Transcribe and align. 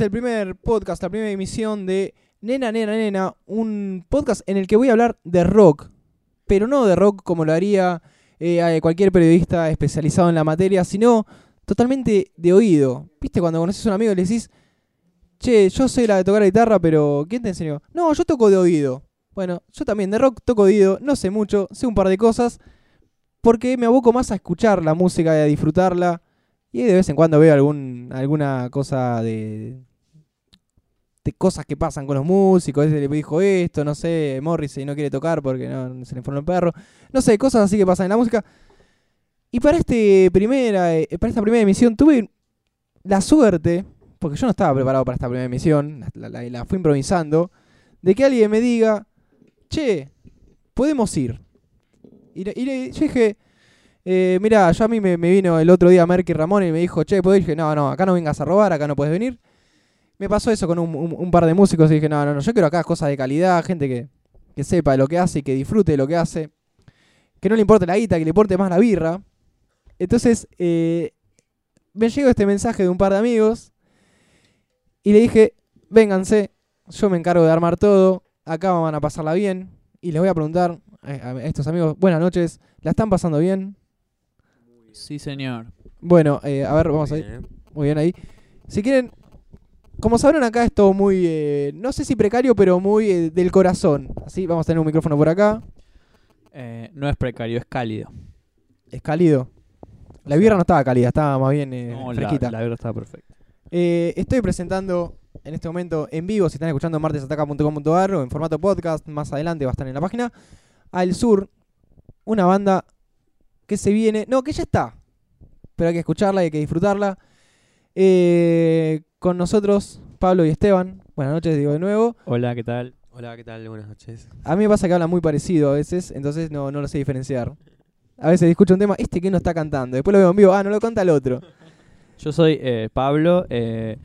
Es 0.00 0.04
el 0.04 0.10
primer 0.10 0.56
podcast, 0.56 1.02
la 1.02 1.10
primera 1.10 1.30
emisión 1.30 1.84
de 1.84 2.14
Nena, 2.40 2.72
Nena, 2.72 2.92
Nena, 2.92 3.34
un 3.44 4.06
podcast 4.08 4.40
en 4.46 4.56
el 4.56 4.66
que 4.66 4.76
voy 4.76 4.88
a 4.88 4.92
hablar 4.92 5.18
de 5.24 5.44
rock, 5.44 5.90
pero 6.46 6.66
no 6.66 6.86
de 6.86 6.96
rock 6.96 7.22
como 7.22 7.44
lo 7.44 7.52
haría 7.52 8.00
eh, 8.38 8.78
cualquier 8.80 9.12
periodista 9.12 9.68
especializado 9.68 10.30
en 10.30 10.36
la 10.36 10.42
materia, 10.42 10.84
sino 10.84 11.26
totalmente 11.66 12.32
de 12.34 12.52
oído. 12.54 13.10
¿Viste 13.20 13.42
cuando 13.42 13.60
conoces 13.60 13.84
a 13.84 13.90
un 13.90 13.94
amigo 13.96 14.12
y 14.12 14.14
le 14.14 14.22
decís, 14.22 14.48
che, 15.38 15.68
yo 15.68 15.86
sé 15.86 16.06
la 16.06 16.16
de 16.16 16.24
tocar 16.24 16.44
guitarra, 16.44 16.78
pero 16.78 17.26
¿quién 17.28 17.42
te 17.42 17.50
enseñó? 17.50 17.82
No, 17.92 18.10
yo 18.14 18.24
toco 18.24 18.48
de 18.48 18.56
oído. 18.56 19.02
Bueno, 19.34 19.62
yo 19.70 19.84
también 19.84 20.10
de 20.10 20.16
rock 20.16 20.40
toco 20.42 20.64
de 20.64 20.72
oído, 20.72 20.98
no 21.02 21.14
sé 21.14 21.28
mucho, 21.28 21.68
sé 21.72 21.86
un 21.86 21.94
par 21.94 22.08
de 22.08 22.16
cosas, 22.16 22.58
porque 23.42 23.76
me 23.76 23.84
aboco 23.84 24.14
más 24.14 24.30
a 24.30 24.36
escuchar 24.36 24.82
la 24.82 24.94
música 24.94 25.36
y 25.36 25.40
a 25.40 25.44
disfrutarla. 25.44 26.22
Y 26.72 26.84
de 26.84 26.94
vez 26.94 27.08
en 27.10 27.16
cuando 27.16 27.38
veo 27.38 27.52
algún, 27.52 28.10
alguna 28.14 28.68
cosa 28.70 29.22
de, 29.22 29.89
de 31.24 31.32
cosas 31.32 31.66
que 31.66 31.76
pasan 31.76 32.06
con 32.06 32.16
los 32.16 32.24
músicos. 32.24 32.86
Ese 32.86 33.00
le 33.00 33.08
dijo 33.08 33.40
esto, 33.40 33.84
no 33.84 33.94
sé, 33.94 34.40
Morrissey 34.42 34.84
no 34.84 34.94
quiere 34.94 35.10
tocar 35.10 35.42
porque 35.42 35.68
no, 35.68 36.04
se 36.04 36.14
le 36.14 36.20
informó 36.20 36.40
el 36.40 36.44
perro. 36.44 36.72
No 37.12 37.20
sé, 37.20 37.36
cosas 37.38 37.62
así 37.62 37.76
que 37.76 37.86
pasan 37.86 38.04
en 38.06 38.10
la 38.10 38.16
música. 38.16 38.44
Y 39.50 39.60
para, 39.60 39.78
este 39.78 40.30
primera, 40.32 40.96
eh, 40.96 41.08
para 41.18 41.28
esta 41.28 41.42
primera 41.42 41.62
emisión 41.62 41.96
tuve 41.96 42.30
la 43.02 43.20
suerte, 43.20 43.84
porque 44.18 44.36
yo 44.36 44.46
no 44.46 44.50
estaba 44.50 44.74
preparado 44.74 45.04
para 45.04 45.14
esta 45.16 45.26
primera 45.26 45.46
emisión, 45.46 46.04
la, 46.14 46.28
la 46.28 46.64
fui 46.64 46.76
improvisando, 46.76 47.50
de 48.02 48.14
que 48.14 48.24
alguien 48.24 48.50
me 48.50 48.60
diga, 48.60 49.06
che, 49.68 50.10
podemos 50.74 51.16
ir. 51.16 51.40
Y, 52.34 52.44
yo 52.44 53.00
dije, 53.00 53.36
eh, 54.04 54.38
mira, 54.40 54.70
yo 54.72 54.84
a 54.84 54.88
mí 54.88 55.00
me, 55.00 55.16
vino 55.16 55.58
el 55.58 55.68
otro 55.70 55.88
día 55.90 56.06
Merky 56.06 56.32
Ramón 56.32 56.64
y 56.64 56.72
me 56.72 56.78
dijo, 56.78 57.04
che, 57.04 57.22
¿puedo 57.22 57.36
ir? 57.36 57.42
Y 57.42 57.44
dije, 57.44 57.56
no, 57.56 57.74
no, 57.74 57.90
acá 57.90 58.06
no 58.06 58.14
vengas 58.14 58.40
a 58.40 58.44
robar, 58.44 58.72
acá 58.72 58.86
no 58.86 58.96
puedes 58.96 59.12
venir. 59.12 59.38
Me 60.20 60.28
pasó 60.28 60.50
eso 60.50 60.66
con 60.66 60.78
un, 60.78 61.30
par 61.30 61.46
de 61.46 61.54
músicos 61.54 61.90
y 61.90 61.94
dije, 61.94 62.06
no, 62.06 62.22
no, 62.26 62.34
no, 62.34 62.40
yo 62.40 62.52
quiero 62.52 62.66
acá 62.66 62.84
cosas 62.84 63.08
de 63.08 63.16
calidad, 63.16 63.64
gente 63.64 63.88
que, 63.88 64.06
que 64.54 64.64
sepa 64.64 64.90
de 64.90 64.98
lo 64.98 65.08
que 65.08 65.16
hace 65.16 65.38
y 65.38 65.42
que 65.42 65.54
disfrute 65.54 65.92
de 65.92 65.96
lo 65.96 66.06
que 66.06 66.14
hace. 66.14 66.50
Que 67.40 67.48
no 67.48 67.54
le 67.54 67.62
importe 67.62 67.86
la 67.86 67.96
guita, 67.96 68.18
que 68.18 68.24
le 68.24 68.28
importe 68.28 68.58
más 68.58 68.68
la 68.68 68.76
birra. 68.76 69.22
Entonces, 69.98 70.46
eh, 70.58 71.14
me 71.94 72.10
llegó 72.10 72.28
este 72.28 72.44
mensaje 72.44 72.82
de 72.82 72.90
un 72.90 72.98
par 72.98 73.12
de 73.12 73.18
amigos 73.18 73.72
y 75.02 75.14
le 75.14 75.20
dije, 75.20 75.54
vénganse, 75.88 76.50
yo 76.88 77.08
me 77.08 77.16
encargo 77.16 77.42
de 77.42 77.50
armar 77.50 77.78
todo, 77.78 78.22
acá 78.44 78.72
van 78.72 78.94
a 78.94 79.00
pasarla 79.00 79.32
bien 79.32 79.70
y 80.02 80.12
les 80.12 80.20
voy 80.20 80.28
a 80.28 80.34
preguntar 80.34 80.78
a 81.00 81.32
estos 81.44 81.66
amigos, 81.66 81.98
buenas 81.98 82.20
noches, 82.20 82.60
¿la 82.82 82.90
están 82.90 83.08
pasando 83.08 83.38
bien? 83.38 83.74
Sí, 84.92 85.18
señor. 85.18 85.72
Bueno, 85.98 86.42
eh, 86.44 86.66
a 86.66 86.74
ver, 86.74 86.88
vamos 86.88 87.10
ahí. 87.10 87.24
Muy 87.72 87.86
bien 87.86 87.96
ahí. 87.96 88.12
Si 88.68 88.82
quieren, 88.82 89.12
como 90.00 90.18
sabrán 90.18 90.44
acá 90.44 90.64
es 90.64 90.72
todo 90.72 90.92
muy, 90.92 91.24
eh, 91.26 91.72
no 91.74 91.92
sé 91.92 92.04
si 92.04 92.16
precario, 92.16 92.54
pero 92.54 92.80
muy 92.80 93.30
del 93.30 93.50
corazón. 93.50 94.08
Así, 94.26 94.46
vamos 94.46 94.64
a 94.64 94.68
tener 94.68 94.80
un 94.80 94.86
micrófono 94.86 95.16
por 95.16 95.28
acá. 95.28 95.62
no 96.94 97.08
es 97.08 97.16
precario, 97.16 97.58
es 97.58 97.64
cálido. 97.64 98.10
Es 98.90 99.02
cálido. 99.02 99.48
La 100.24 100.36
birra 100.36 100.54
no 100.54 100.62
estaba 100.62 100.82
cálida, 100.84 101.08
estaba 101.08 101.38
más 101.38 101.52
bien 101.52 101.70
no, 101.70 102.12
fresquita. 102.14 102.50
La, 102.50 102.58
la 102.58 102.64
birra 102.64 102.74
estaba 102.74 102.94
perfecta. 102.94 103.34
estoy 103.70 104.40
presentando 104.40 105.20
en 105.44 105.54
este 105.54 105.68
momento 105.68 106.08
en 106.10 106.26
vivo, 106.26 106.48
si 106.48 106.56
están 106.56 106.68
escuchando 106.68 106.98
martesataca.com.ar 107.00 108.14
o 108.14 108.22
en 108.22 108.30
formato 108.30 108.58
podcast, 108.58 109.06
más 109.06 109.32
adelante 109.32 109.64
va 109.64 109.70
a 109.70 109.72
estar 109.72 109.86
en 109.86 109.94
la 109.94 110.00
página. 110.00 110.32
Al 110.90 111.14
sur, 111.14 111.48
una 112.24 112.44
banda 112.44 112.84
que 113.66 113.76
se 113.76 113.92
viene, 113.92 114.26
no, 114.28 114.42
que 114.42 114.52
ya 114.52 114.62
está, 114.62 114.96
pero 115.76 115.88
hay 115.88 115.94
que 115.94 116.00
escucharla 116.00 116.42
y 116.42 116.44
hay 116.46 116.50
que 116.50 116.58
disfrutarla. 116.58 117.18
Eh, 117.94 119.02
con 119.18 119.36
nosotros, 119.36 120.00
Pablo 120.18 120.44
y 120.44 120.50
Esteban. 120.50 121.02
Buenas 121.16 121.34
noches, 121.34 121.56
digo 121.56 121.72
de 121.72 121.78
nuevo. 121.78 122.16
Hola, 122.24 122.54
¿qué 122.54 122.62
tal? 122.62 122.94
Hola, 123.10 123.36
¿qué 123.36 123.44
tal? 123.44 123.68
Buenas 123.68 123.88
noches. 123.88 124.28
A 124.44 124.54
mí 124.54 124.62
me 124.64 124.68
pasa 124.68 124.86
que 124.86 124.94
hablan 124.94 125.10
muy 125.10 125.20
parecido 125.20 125.70
a 125.70 125.74
veces, 125.74 126.10
entonces 126.12 126.50
no, 126.50 126.70
no 126.70 126.80
lo 126.80 126.88
sé 126.88 126.98
diferenciar. 126.98 127.52
A 128.18 128.30
veces 128.30 128.48
escucho 128.50 128.74
un 128.74 128.80
tema, 128.80 128.94
este 128.98 129.20
que 129.20 129.30
no 129.30 129.38
está 129.38 129.52
cantando, 129.52 129.96
después 129.96 130.12
lo 130.12 130.18
veo 130.18 130.30
en 130.30 130.36
vivo, 130.36 130.52
ah, 130.52 130.62
no 130.62 130.70
lo 130.70 130.78
canta 130.78 131.02
el 131.02 131.10
otro. 131.10 131.40
Yo 132.18 132.32
soy 132.32 132.58
eh, 132.60 132.88
Pablo, 132.92 133.46
eh, 133.48 133.98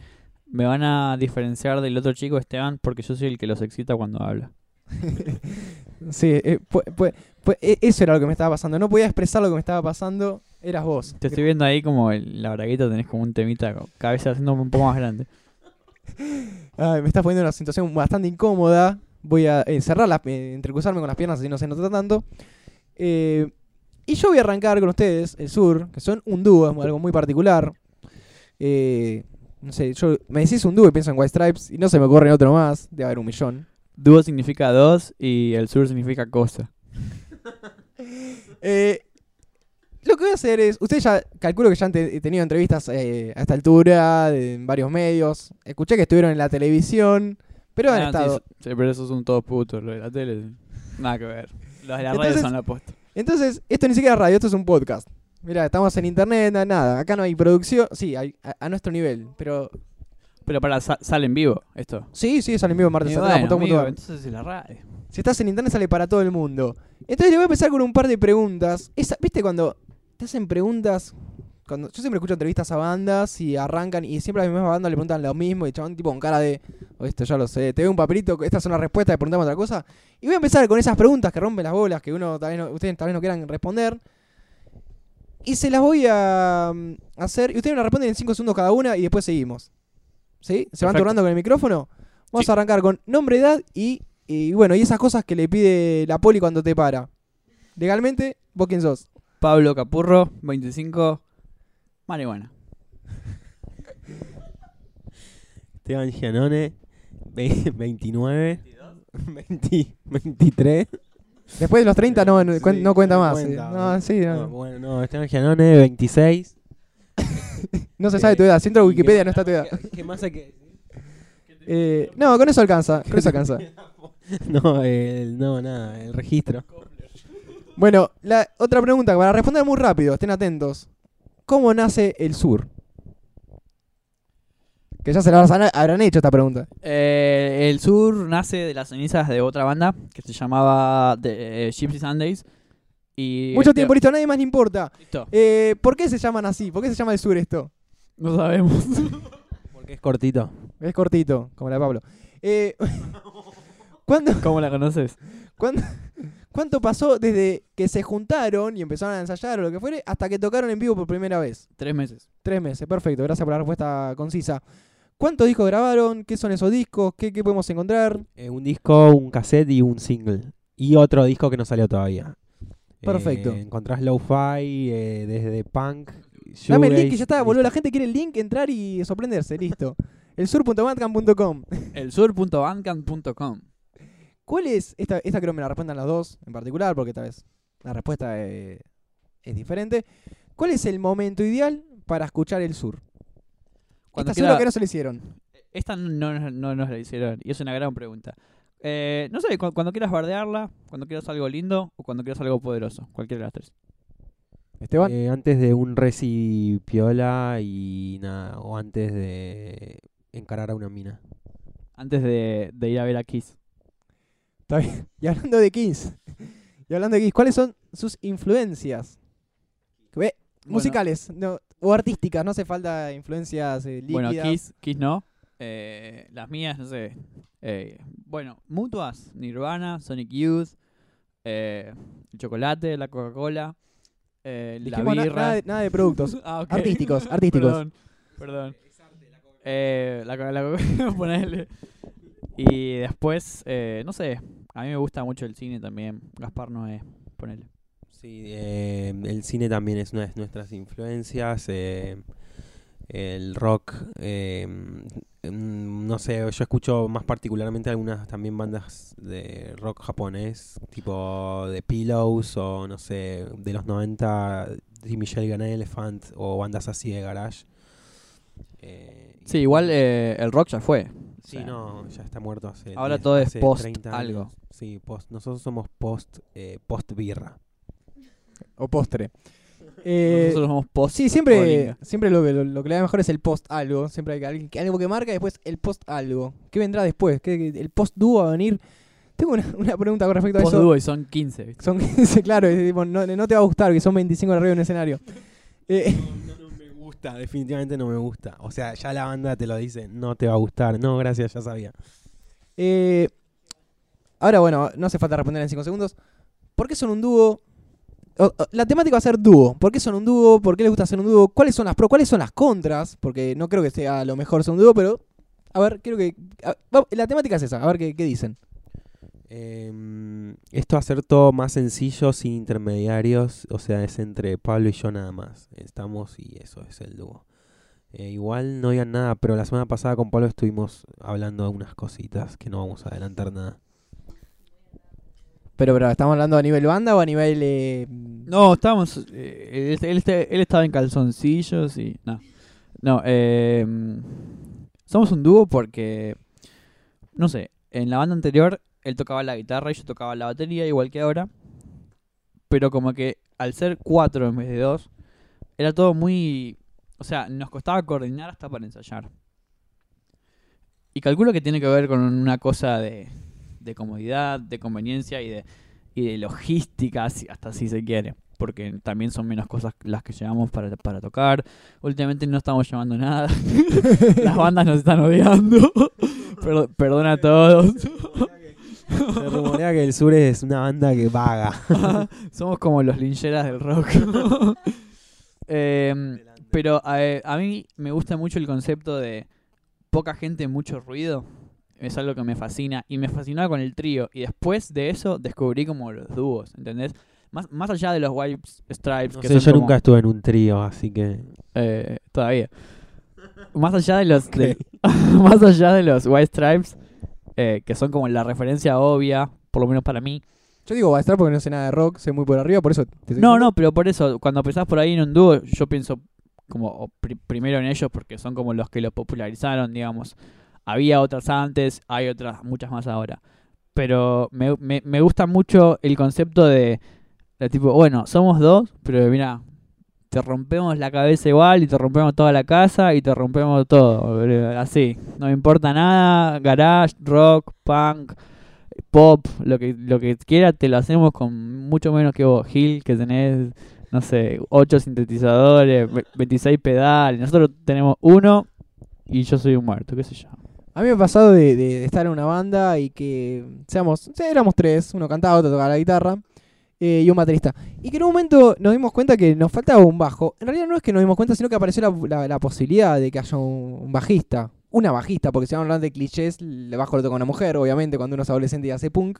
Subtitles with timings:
[0.47, 3.93] me van a diferenciar del otro chico Esteban porque yo soy el que los excita
[3.97, 4.51] cuando habla.
[6.11, 6.59] sí, eh,
[7.61, 8.79] e, eso era lo que me estaba pasando.
[8.79, 11.15] No podía expresar lo que me estaba pasando, eras vos.
[11.19, 14.85] Te estoy viendo ahí como la bragueta, tenés como un temita, cabeza haciendo un poco
[14.85, 15.27] más grande.
[16.17, 18.97] me estás poniendo en una situación bastante incómoda.
[19.21, 22.23] Voy a encerrarla, eh, entrecruzarme con las piernas así no se nota tanto.
[22.95, 23.47] Eh,
[24.07, 27.11] y yo voy a arrancar con ustedes, el sur, que son un dúo, algo muy
[27.11, 27.71] particular.
[28.59, 29.23] Eh,
[29.61, 31.99] no sé, yo me decís un dúo y pienso en White Stripes y no se
[31.99, 33.67] me ocurre otro más, de haber un millón.
[33.95, 36.71] Dúo significa dos y el sur significa cosa.
[38.67, 39.04] Eh,
[40.05, 43.33] lo que voy a hacer es, ustedes ya, calculo que ya han tenido entrevistas eh,
[43.35, 45.51] a esta altura, en varios medios.
[45.63, 47.37] Escuché que estuvieron en la televisión,
[47.73, 48.43] pero han ah, estado...
[48.59, 50.51] Sí, pero esos son todos putos, lo de la tele,
[50.99, 51.49] nada que ver.
[51.87, 52.93] Los de la radio son la posta.
[53.15, 55.07] Entonces, esto ni siquiera es radio, esto es un podcast.
[55.41, 57.87] Mira, estamos en internet, nada, Acá no hay producción.
[57.91, 59.69] Sí, hay, a, nuestro nivel, pero.
[60.43, 62.07] Pero para sale en vivo esto.
[62.11, 64.77] Sí, sí, sale en vivo martes Entonces es la radio.
[65.09, 66.75] Si estás en internet sale para todo el mundo.
[67.07, 68.91] Entonces le voy a empezar con un par de preguntas.
[68.95, 69.77] ¿Viste cuando
[70.17, 71.13] te hacen preguntas?
[71.67, 74.89] Cuando, yo siempre escucho entrevistas a bandas y arrancan y siempre a las mismas bandas
[74.91, 76.61] le preguntan lo mismo y chavan tipo con cara de,
[76.99, 79.45] oh, esto ya lo sé, te veo un papelito, esta es una respuesta, le preguntamos
[79.45, 79.85] otra cosa.
[80.21, 82.67] Y voy a empezar con esas preguntas que rompen las bolas, que uno tal vez
[82.71, 83.99] ustedes tal vez no quieran responder.
[85.43, 87.51] Y se las voy a mm, hacer.
[87.51, 89.71] Y ustedes me responden en 5 segundos cada una y después seguimos.
[90.41, 90.67] ¿Sí?
[90.73, 91.89] ¿Se van turnando con el micrófono?
[92.31, 96.05] Vamos a arrancar con nombre, edad y, y, bueno, y esas cosas que le pide
[96.07, 97.09] la poli cuando te para.
[97.75, 99.07] Legalmente, ¿vos quién sos?
[99.45, 101.21] Pablo Capurro, 25,
[102.07, 102.51] marihuana.
[105.75, 106.73] Esteban Gianone,
[107.31, 108.59] 29,
[110.05, 110.87] 23.
[111.59, 113.47] Después de los 30 no, no, cuenta más.
[113.47, 114.49] no, sí, no.
[114.49, 116.57] bueno, no, Esteban Gianone, 26.
[117.99, 118.59] no se sabe tu edad.
[118.59, 119.67] Si a Wikipedia no está tu edad.
[119.93, 120.55] ¿Qué más hay que
[121.67, 123.03] eh, no, con eso alcanza.
[123.03, 123.59] Con eso alcanza.
[124.47, 126.63] no, el, no, nada, el registro.
[127.77, 130.87] Bueno, la otra pregunta, para responder muy rápido, estén atentos.
[131.45, 132.69] ¿Cómo nace el sur?
[135.03, 136.67] Que ya se la habrán hecho esta pregunta.
[136.81, 141.71] Eh, el sur nace de las cenizas de otra banda que se llamaba The eh,
[141.71, 142.45] Gypsy Sundays.
[143.17, 144.91] Y Mucho este tiempo, listo, a nadie más le importa.
[145.31, 146.71] Eh, ¿Por qué se llaman así?
[146.71, 147.71] ¿Por qué se llama el sur esto?
[148.15, 148.85] No sabemos.
[149.73, 150.49] Porque es cortito.
[150.79, 152.01] Es cortito, como la de Pablo.
[154.41, 155.17] ¿Cómo la conoces?
[156.55, 160.29] ¿Cuánto pasó desde que se juntaron y empezaron a ensayar o lo que fuere hasta
[160.29, 161.67] que tocaron en vivo por primera vez?
[161.75, 162.29] Tres meses.
[162.43, 163.23] Tres meses, perfecto.
[163.23, 164.63] Gracias por la respuesta concisa.
[165.17, 166.23] ¿Cuántos discos grabaron?
[166.23, 167.13] ¿Qué son esos discos?
[167.17, 168.25] ¿Qué, qué podemos encontrar?
[168.37, 170.53] Eh, un disco, un cassette y un single.
[170.77, 172.37] Y otro disco que no salió todavía.
[173.01, 173.49] Perfecto.
[173.49, 176.09] Eh, encontrás lo-fi eh, desde punk.
[176.69, 177.63] Dame el link que ya está, boludo.
[177.63, 179.57] La gente quiere el link, entrar y sorprenderse.
[179.57, 179.97] Listo.
[180.37, 181.63] Elsur.bandcamp.com.
[181.93, 183.59] Elsur.bandcamp.com.
[184.45, 184.93] ¿Cuál es?
[184.97, 187.43] Esta, esta creo que me la respondan las dos en particular, porque tal vez
[187.81, 188.79] la respuesta eh,
[189.43, 190.05] es diferente.
[190.55, 193.01] ¿Cuál es el momento ideal para escuchar el sur?
[194.11, 195.21] Cuando Esta seguro quiera- que no se lo hicieron.
[195.71, 198.33] Esta no, no, no nos la hicieron y es una gran pregunta.
[198.79, 202.59] Eh, no sé, cu- cuando quieras bardearla, cuando quieras algo lindo o cuando quieras algo
[202.61, 203.09] poderoso.
[203.11, 203.73] Cualquiera de las tres.
[204.79, 205.11] Esteban.
[205.11, 208.59] Eh, antes de un reci piola y nada.
[208.59, 209.99] O antes de
[210.31, 211.19] encarar a una mina.
[211.95, 213.57] Antes de, de ir a ver a Kiss.
[214.65, 215.07] Está bien.
[215.21, 216.11] Y hablando de Kiss.
[216.89, 219.19] Y hablando de Kiss, ¿cuáles son sus influencias?
[220.13, 220.31] Bueno.
[220.65, 224.33] Musicales no, o artísticas, no hace falta influencias eh, líquidas.
[224.33, 225.23] Bueno, Kiss, Kiss no.
[225.59, 227.15] Eh, las mías, no sé.
[227.61, 230.69] Eh, bueno, mutuas, Nirvana, Sonic Youth,
[231.43, 231.93] eh,
[232.33, 233.75] el chocolate, la Coca-Cola,
[234.43, 235.35] eh, la birra.
[235.35, 236.37] nada, de, nada de productos.
[236.43, 236.65] Ah.
[236.67, 237.71] Artísticos, artísticos.
[237.71, 237.93] Perdón,
[238.37, 238.75] perdón.
[240.25, 241.67] La, la ponele.
[242.57, 244.39] Y después, eh, no sé,
[244.75, 246.21] a mí me gusta mucho el cine también.
[246.37, 247.01] Gaspar Noé,
[247.37, 247.65] ponele.
[248.11, 251.65] Sí, eh, el cine también es una de nuestras influencias.
[251.69, 252.17] eh,
[253.07, 260.01] el rock, eh, mm, no sé, yo escucho más particularmente algunas también bandas de rock
[260.01, 264.69] japonés, tipo The Pillows o no sé, de los 90,
[265.03, 267.65] The Michelle Gun Elephant o bandas así de garage.
[269.45, 271.07] Sí, igual eh, el rock ya fue.
[271.45, 274.39] Sí, sea, no, ya está muerto hace Ahora 10, todo es hace post 30 algo.
[274.41, 274.53] años.
[274.71, 277.57] Sí, post, nosotros somos post, eh, post birra.
[278.77, 279.31] O postre.
[280.07, 281.15] Eh, Nosotros somos post.
[281.15, 284.07] sí, siempre, siempre lo, que- lo, lo que le da mejor es el post algo.
[284.07, 286.53] Siempre hay que- alguien- que- algo que marca y después el post algo.
[286.69, 287.41] ¿Qué vendrá después?
[287.41, 288.79] ¿Qué, qué- el post dúo va a venir?
[289.35, 290.83] Tengo una, una pregunta con respecto a Post eso.
[290.83, 291.63] dúo y son 15.
[291.65, 291.83] ¿viste?
[291.83, 294.57] Son 15, claro, es tipo, no, no te va a gustar que son 25 de
[294.57, 295.19] arriba en un escenario.
[295.87, 296.15] Eh,
[296.47, 296.64] No, no
[297.33, 298.55] definitivamente no me gusta.
[298.59, 300.99] O sea, ya la banda te lo dice, no te va a gustar.
[300.99, 301.91] No, gracias, ya sabía.
[302.77, 303.27] eh,
[304.39, 306.15] ahora, bueno, no hace falta responder en 5 segundos.
[306.75, 307.61] ¿Por qué son un dúo?
[308.71, 309.77] La temática va a ser dúo.
[309.77, 310.59] ¿Por qué son un dúo?
[310.61, 311.47] ¿Por qué les gusta hacer un dúo?
[311.47, 312.09] ¿Cuáles son las pros?
[312.09, 313.15] ¿Cuáles son las contras?
[313.17, 315.21] Porque no creo que sea lo mejor ser un dúo, pero...
[315.73, 316.35] A ver, quiero que...
[317.11, 318.57] la temática es esa, a ver qué, qué dicen.
[319.49, 323.67] Em, esto hacer todo más sencillo, sin intermediarios.
[323.69, 325.69] O sea, es entre Pablo y yo nada más.
[325.75, 327.45] Estamos y eso es el dúo.
[328.13, 331.95] Eh, igual no digan nada, pero la semana pasada con Pablo estuvimos hablando de unas
[331.95, 333.77] cositas que no vamos a adelantar nada.
[335.75, 337.59] Pero, pero, ¿estamos hablando a nivel banda o a nivel...
[337.61, 339.25] eh, No, estábamos.
[339.33, 342.15] eh, él, él él estaba en calzoncillos y.
[342.23, 342.39] No.
[343.01, 343.85] No, eh,
[345.05, 346.37] somos un dúo porque.
[347.33, 350.85] No sé, en la banda anterior él tocaba la guitarra y yo tocaba la batería,
[350.85, 351.47] igual que ahora.
[352.67, 355.09] Pero como que al ser cuatro en vez de dos,
[355.77, 356.77] era todo muy.
[357.17, 359.29] O sea, nos costaba coordinar hasta para ensayar.
[361.13, 363.29] Y calculo que tiene que ver con una cosa de,
[363.79, 365.65] de comodidad, de conveniencia y de,
[366.15, 368.35] y de logística, hasta si se quiere.
[368.57, 371.63] Porque también son menos cosas las que llevamos para, tocar.
[372.01, 373.49] Últimamente no estamos llevando nada.
[374.43, 375.91] Las bandas nos están odiando.
[376.61, 377.93] Perdo- perdona a todos.
[379.07, 381.71] Se rumorea que el sur es una banda que vaga.
[382.51, 384.07] Somos como los lincheras del rock.
[385.67, 386.39] Em,
[386.71, 389.47] pero eh, a mí me gusta mucho el concepto de
[390.09, 391.45] poca gente, mucho ruido.
[391.97, 393.03] Es algo que me fascina.
[393.07, 394.29] Y me fascinaba con el trío.
[394.33, 397.13] Y después de eso descubrí como los dúos, ¿entendés?
[397.51, 400.19] Más, más allá de los White Stripes, No que sé, son yo como- nunca estuve
[400.19, 401.39] en un trío, así que.
[401.73, 402.69] eh, todavía.
[403.73, 404.77] Más allá de los de-
[405.41, 406.97] más allá de los White Stripes,
[407.57, 410.41] eh, que son como la referencia obvia, por lo menos para mí.
[410.85, 412.81] Yo digo va a estar porque no sé nada de rock, sé muy por arriba,
[412.81, 413.05] por eso...
[413.05, 416.19] te No, no, pero por eso, cuando pensás por ahí en un dúo, yo pienso
[416.69, 417.09] como
[417.47, 420.35] primero en ellos porque son como los que lo popularizaron, digamos.
[420.85, 423.41] Había otras antes, hay otras, muchas más ahora.
[423.93, 426.99] Pero me, me, me gusta mucho el concepto de,
[427.59, 429.61] de tipo, bueno, somos dos, pero mira,
[430.35, 434.41] te rompemos la cabeza igual y te rompemos toda la casa y te rompemos todo,
[434.77, 435.17] así.
[435.39, 438.33] No importa nada, garage, rock, punk,
[439.11, 443.01] pop, lo que lo que quiera te lo hacemos con mucho menos que vos, Gil,
[443.05, 443.71] que tenés,
[444.11, 447.39] no sé, 8 sintetizadores, ve- 26 pedales.
[447.39, 448.67] Nosotros tenemos uno
[449.25, 450.49] y yo soy un muerto, qué sé yo.
[450.93, 454.75] A mí me ha pasado de, de- estar en una banda y que seamos, éramos
[454.75, 456.35] tres, uno cantaba, otro tocaba la guitarra
[456.99, 457.73] eh, y un baterista.
[458.01, 460.55] Y que en un momento nos dimos cuenta que nos faltaba un bajo.
[460.59, 463.19] En realidad no es que nos dimos cuenta, sino que apareció la, la- la posibilidad
[463.19, 464.69] de que haya un, un bajista.
[464.91, 467.75] una bajista, porque si vamos a hablar de clichés, el bajo lo toca una mujer,
[467.77, 469.39] obviamente, cuando uno es adolescente y hace punk.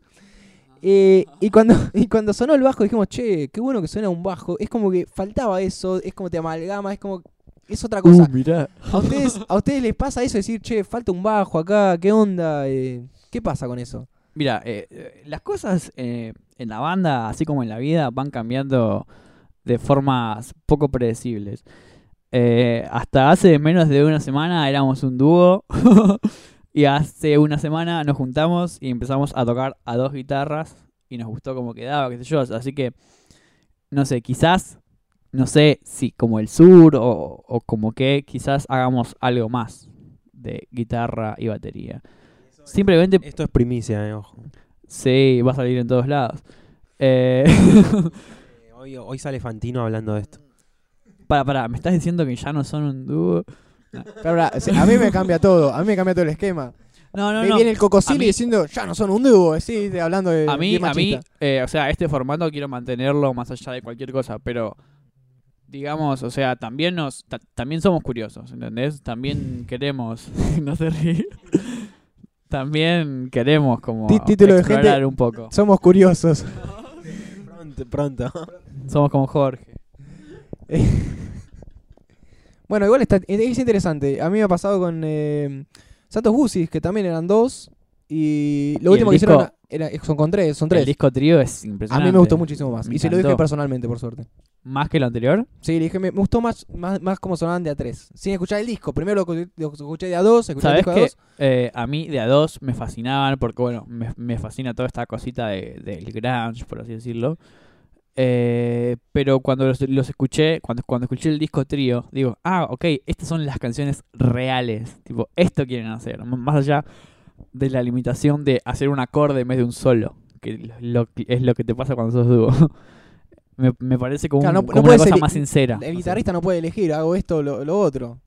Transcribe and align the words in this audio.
Eh, 0.82 1.26
y, 1.40 1.50
cuando, 1.50 1.74
y 1.94 2.08
cuando 2.08 2.34
sonó 2.34 2.54
el 2.56 2.62
bajo 2.62 2.84
dijimos, 2.84 3.08
che, 3.08 3.48
qué 3.50 3.62
bueno 3.62 3.82
que 3.82 3.88
suena 3.88 4.10
un 4.10 4.22
bajo. 4.22 4.58
Es 4.60 4.70
como 4.70 4.92
que 4.92 5.06
faltaba 5.06 5.62
eso, 5.62 6.02
es 6.02 6.14
como 6.14 6.30
te 6.30 6.38
amalgama, 6.38 6.94
es 6.94 7.00
como... 7.00 7.22
Es 7.68 7.84
otra 7.84 8.00
cosa. 8.02 8.24
Uh, 8.30 8.34
mirá. 8.34 8.70
¿A 8.92 8.98
ustedes, 9.00 9.40
¿A 9.48 9.56
ustedes 9.56 9.82
les 9.82 9.96
pasa 9.96 10.22
eso? 10.22 10.38
Decir, 10.38 10.62
che, 10.62 10.84
falta 10.84 11.12
un 11.12 11.24
bajo 11.24 11.58
acá, 11.58 11.98
¿qué 11.98 12.12
onda? 12.12 12.68
Eh, 12.68 13.04
¿Qué 13.32 13.42
pasa 13.42 13.66
con 13.66 13.80
eso? 13.80 14.08
Mira, 14.36 14.62
eh, 14.66 15.24
las 15.26 15.42
cosas 15.42 15.92
eh, 15.96 16.34
en 16.58 16.70
la 16.70 16.80
banda, 16.80 17.30
así 17.30 17.46
como 17.46 17.64
en 17.64 17.70
la 17.70 17.78
vida, 17.78 18.10
van 18.12 18.32
cambiando 18.32 19.08
de 19.64 19.80
formas 19.80 20.54
poco 20.66 20.90
predecibles. 20.90 21.64
Eh, 22.32 22.88
hasta 22.92 23.32
hace 23.32 23.60
menos 23.60 23.88
de 23.90 24.04
una 24.04 24.20
semana 24.20 24.70
éramos 24.70 25.04
un 25.04 25.18
dúo 25.18 25.64
y 26.74 26.86
hace 26.86 27.38
una 27.38 27.58
semana 27.58 28.04
nos 28.04 28.18
juntamos 28.18 28.78
y 28.82 28.90
empezamos 28.90 29.32
a 29.36 29.46
tocar 29.46 29.78
a 29.86 29.96
dos 29.96 30.12
guitarras 30.12 30.76
y 31.08 31.18
nos 31.18 31.28
gustó 31.28 31.56
cómo 31.56 31.74
quedaba, 31.74 32.10
qué 32.10 32.18
sé 32.18 32.24
yo. 32.24 32.40
Así 32.42 32.74
que, 32.74 32.94
no 33.90 34.06
sé, 34.06 34.22
quizás, 34.22 34.80
no 35.32 35.48
sé 35.48 35.80
si 35.84 36.12
como 36.12 36.40
el 36.40 36.48
sur 36.48 36.96
o, 36.96 37.44
o 37.48 37.62
como 37.62 37.92
que 37.94 38.24
quizás 38.26 38.66
hagamos 38.70 39.16
algo 39.20 39.50
más 39.50 39.90
de 40.34 40.68
guitarra 40.72 41.36
y 41.38 41.48
batería. 41.48 42.02
Simplemente 42.66 43.20
Esto 43.22 43.44
es 43.44 43.50
primicia, 43.50 44.08
eh, 44.08 44.14
ojo. 44.14 44.38
Sí, 44.88 45.42
va 45.42 45.52
a 45.52 45.56
salir 45.56 45.78
en 45.78 45.88
todos 45.88 46.08
lados. 46.08 46.42
Eh, 47.00 47.44
Eh, 47.48 48.10
Hoy, 48.78 48.98
hoy 48.98 49.18
sale 49.18 49.40
Fantino 49.40 49.82
hablando 49.84 50.14
de 50.14 50.22
esto. 50.22 50.40
para, 51.28 51.44
para, 51.44 51.68
¿me 51.68 51.78
estás 51.78 51.92
diciendo 51.94 52.24
que 52.26 52.36
ya 52.36 52.54
no 52.54 52.64
son 52.64 52.84
un 52.84 53.06
dúo? 53.08 53.44
A 53.94 54.86
mí 54.86 54.98
me 54.98 55.10
cambia 55.12 55.40
todo, 55.40 55.74
a 55.74 55.80
mí 55.82 55.88
me 55.88 55.96
cambia 55.96 56.14
todo 56.14 56.24
el 56.24 56.30
esquema. 56.30 56.72
No, 57.14 57.32
no, 57.34 57.42
me 57.42 57.48
no. 57.48 57.56
viene 57.56 57.72
el 57.72 57.78
cocosili 57.78 58.20
mí- 58.20 58.26
diciendo, 58.26 58.66
ya 58.68 58.86
no 58.86 58.94
son 58.94 59.10
un 59.10 59.24
dúo, 59.24 59.60
sí, 59.60 59.90
hablando 59.98 60.30
de 60.30 60.46
A 60.50 60.58
mí, 60.58 60.76
a 60.84 60.94
mí, 60.94 61.18
eh, 61.40 61.62
o 61.64 61.68
sea, 61.68 61.90
este 61.90 62.08
formato 62.10 62.52
quiero 62.52 62.68
mantenerlo 62.68 63.34
más 63.34 63.50
allá 63.50 63.72
de 63.72 63.82
cualquier 63.82 64.12
cosa, 64.12 64.38
pero 64.38 64.76
digamos, 65.68 66.22
o 66.24 66.30
sea, 66.30 66.56
también 66.58 66.94
nos, 66.94 67.24
ta- 67.26 67.40
también 67.56 67.82
somos 67.82 68.04
curiosos, 68.04 68.52
¿entendés? 68.52 69.02
También 69.02 69.66
queremos, 69.68 70.30
no 70.62 70.76
se 70.76 70.90
ríe. 70.90 71.26
También 72.60 73.28
queremos 73.30 73.82
como 73.82 74.08
Tí- 74.08 74.20
título 74.22 74.54
de 74.54 74.60
explorar 74.62 74.86
gente- 74.86 75.06
un 75.06 75.16
poco. 75.18 75.50
Somos 75.52 75.78
curiosos. 75.82 76.46
Pronto, 77.46 77.86
pronto. 77.90 78.32
Somos 78.88 79.10
como 79.12 79.28
Jorge. 79.28 79.66
Bueno, 82.68 82.86
igual 82.88 83.02
está, 83.02 83.20
es 83.28 83.60
interesante. 83.60 84.22
A 84.22 84.30
mí 84.30 84.38
me 84.40 84.44
ha 84.44 84.48
pasado 84.48 84.80
con 84.80 85.02
eh, 85.06 85.66
Santos 86.08 86.34
Guzis, 86.34 86.68
que 86.70 86.82
también 86.82 87.06
eran 87.06 87.28
dos. 87.28 87.70
Y 88.10 88.78
lo 88.82 88.90
¿Y 88.92 88.94
último 88.94 89.12
el 89.12 89.14
que 89.14 89.16
hicieron 89.18 89.38
disco? 89.40 89.55
Era- 89.70 89.90
son 90.04 90.16
con 90.16 90.32
tres, 90.32 90.58
son 90.58 90.68
El 90.68 90.70
tres. 90.70 90.86
disco 90.86 91.12
trío 91.12 91.40
es 91.42 91.64
A 91.64 91.68
impresionante. 91.68 92.06
mí 92.08 92.12
me 92.14 92.20
gustó 92.20 92.38
muchísimo 92.38 92.72
más. 92.72 92.88
Me 92.88 92.96
y 92.96 93.00
se 93.00 93.08
lo 93.10 93.18
dije 93.18 93.28
encantó. 93.28 93.38
personalmente, 93.38 93.88
por 93.88 94.00
suerte. 94.00 94.26
¿Más 94.64 94.90
que 94.90 95.00
lo 95.00 95.06
anterior? 95.06 95.46
Sí, 95.62 95.74
le 95.74 95.86
dije, 95.86 96.00
me, 96.00 96.12
me 96.12 96.18
gustó 96.20 96.42
más, 96.42 96.66
más, 96.76 97.00
más 97.02 97.20
como 97.20 97.38
sonaban 97.38 97.64
de 97.64 97.70
a 97.70 97.76
tres. 97.76 98.10
Sin 98.16 98.34
escuchar 98.34 98.60
el 98.62 98.68
disco. 98.68 98.94
Primero 98.94 99.22
lo, 99.22 99.28
escu- 99.28 99.52
lo 99.58 99.72
escuché 99.74 100.08
de 100.08 100.16
a 100.16 100.24
dos, 100.24 100.50
escuché 100.50 100.68
el 100.68 100.72
¿Sabes 100.72 100.86
disco 100.86 100.92
de 100.92 100.96
a 100.96 100.96
que 100.96 101.02
dos. 101.02 101.18
eh, 101.38 101.72
a 101.74 101.86
mí 101.88 102.08
de 102.08 102.20
a 102.20 102.28
dos 102.28 102.62
me 102.62 102.74
fascinaban 102.74 103.38
porque, 103.38 103.62
bueno, 103.62 103.86
me, 103.88 104.12
me 104.18 104.38
fascina 104.40 104.74
toda 104.74 104.88
esta 104.88 105.06
cosita 105.06 105.48
de- 105.50 105.80
del 105.84 106.06
grunge, 106.12 106.66
por 106.66 106.82
así 106.82 106.94
decirlo. 106.94 107.38
Eh, 108.18 108.96
pero 109.12 109.42
cuando 109.42 109.66
los, 109.66 109.82
los 109.82 110.10
escuché, 110.10 110.62
cuando, 110.62 110.84
cuando 110.86 111.06
escuché 111.06 111.30
el 111.30 111.38
disco 111.40 111.66
trío, 111.66 112.06
digo, 112.12 112.38
ah, 112.44 112.66
ok, 112.70 112.86
estas 113.06 113.28
son 113.28 113.46
las 113.46 113.60
canciones 113.60 114.04
reales. 114.14 114.98
Tipo, 115.04 115.30
esto 115.36 115.66
quieren 115.66 115.88
hacer. 115.88 116.22
m- 116.22 116.38
Más 116.38 116.56
allá 116.56 116.86
de 117.54 117.70
la 117.70 117.82
limitación 117.84 118.44
de 118.46 118.62
hacer 118.66 118.90
un 118.90 119.00
acorde 119.00 119.42
en 119.42 119.48
vez 119.48 119.58
de 119.58 119.64
un 119.64 119.72
solo. 119.72 120.16
Que 120.42 120.72
lo, 120.80 121.08
es 121.28 121.42
lo 121.42 121.54
que 121.56 121.64
te 121.64 121.74
pasa 121.76 121.96
cuando 121.96 122.12
sos 122.12 122.28
dúo. 122.28 122.50
me, 123.58 123.72
me 123.80 123.98
parece 123.98 124.28
como, 124.30 124.42
Claro, 124.42 124.60
un- 124.62 124.66
no- 124.66 124.72
como 124.72 124.88
no 124.88 124.94
una 124.94 124.98
cosa 125.04 125.18
más 125.18 125.34
sincera. 125.34 125.80
El 125.82 125.96
guitarrista 125.96 126.32
no 126.34 126.42
puede 126.42 126.60
elegir, 126.60 126.94
hago 126.94 127.16
esto 127.16 127.38
o 127.38 127.42
lo, 127.44 127.64
lo 127.66 127.80
otro. 127.80 128.20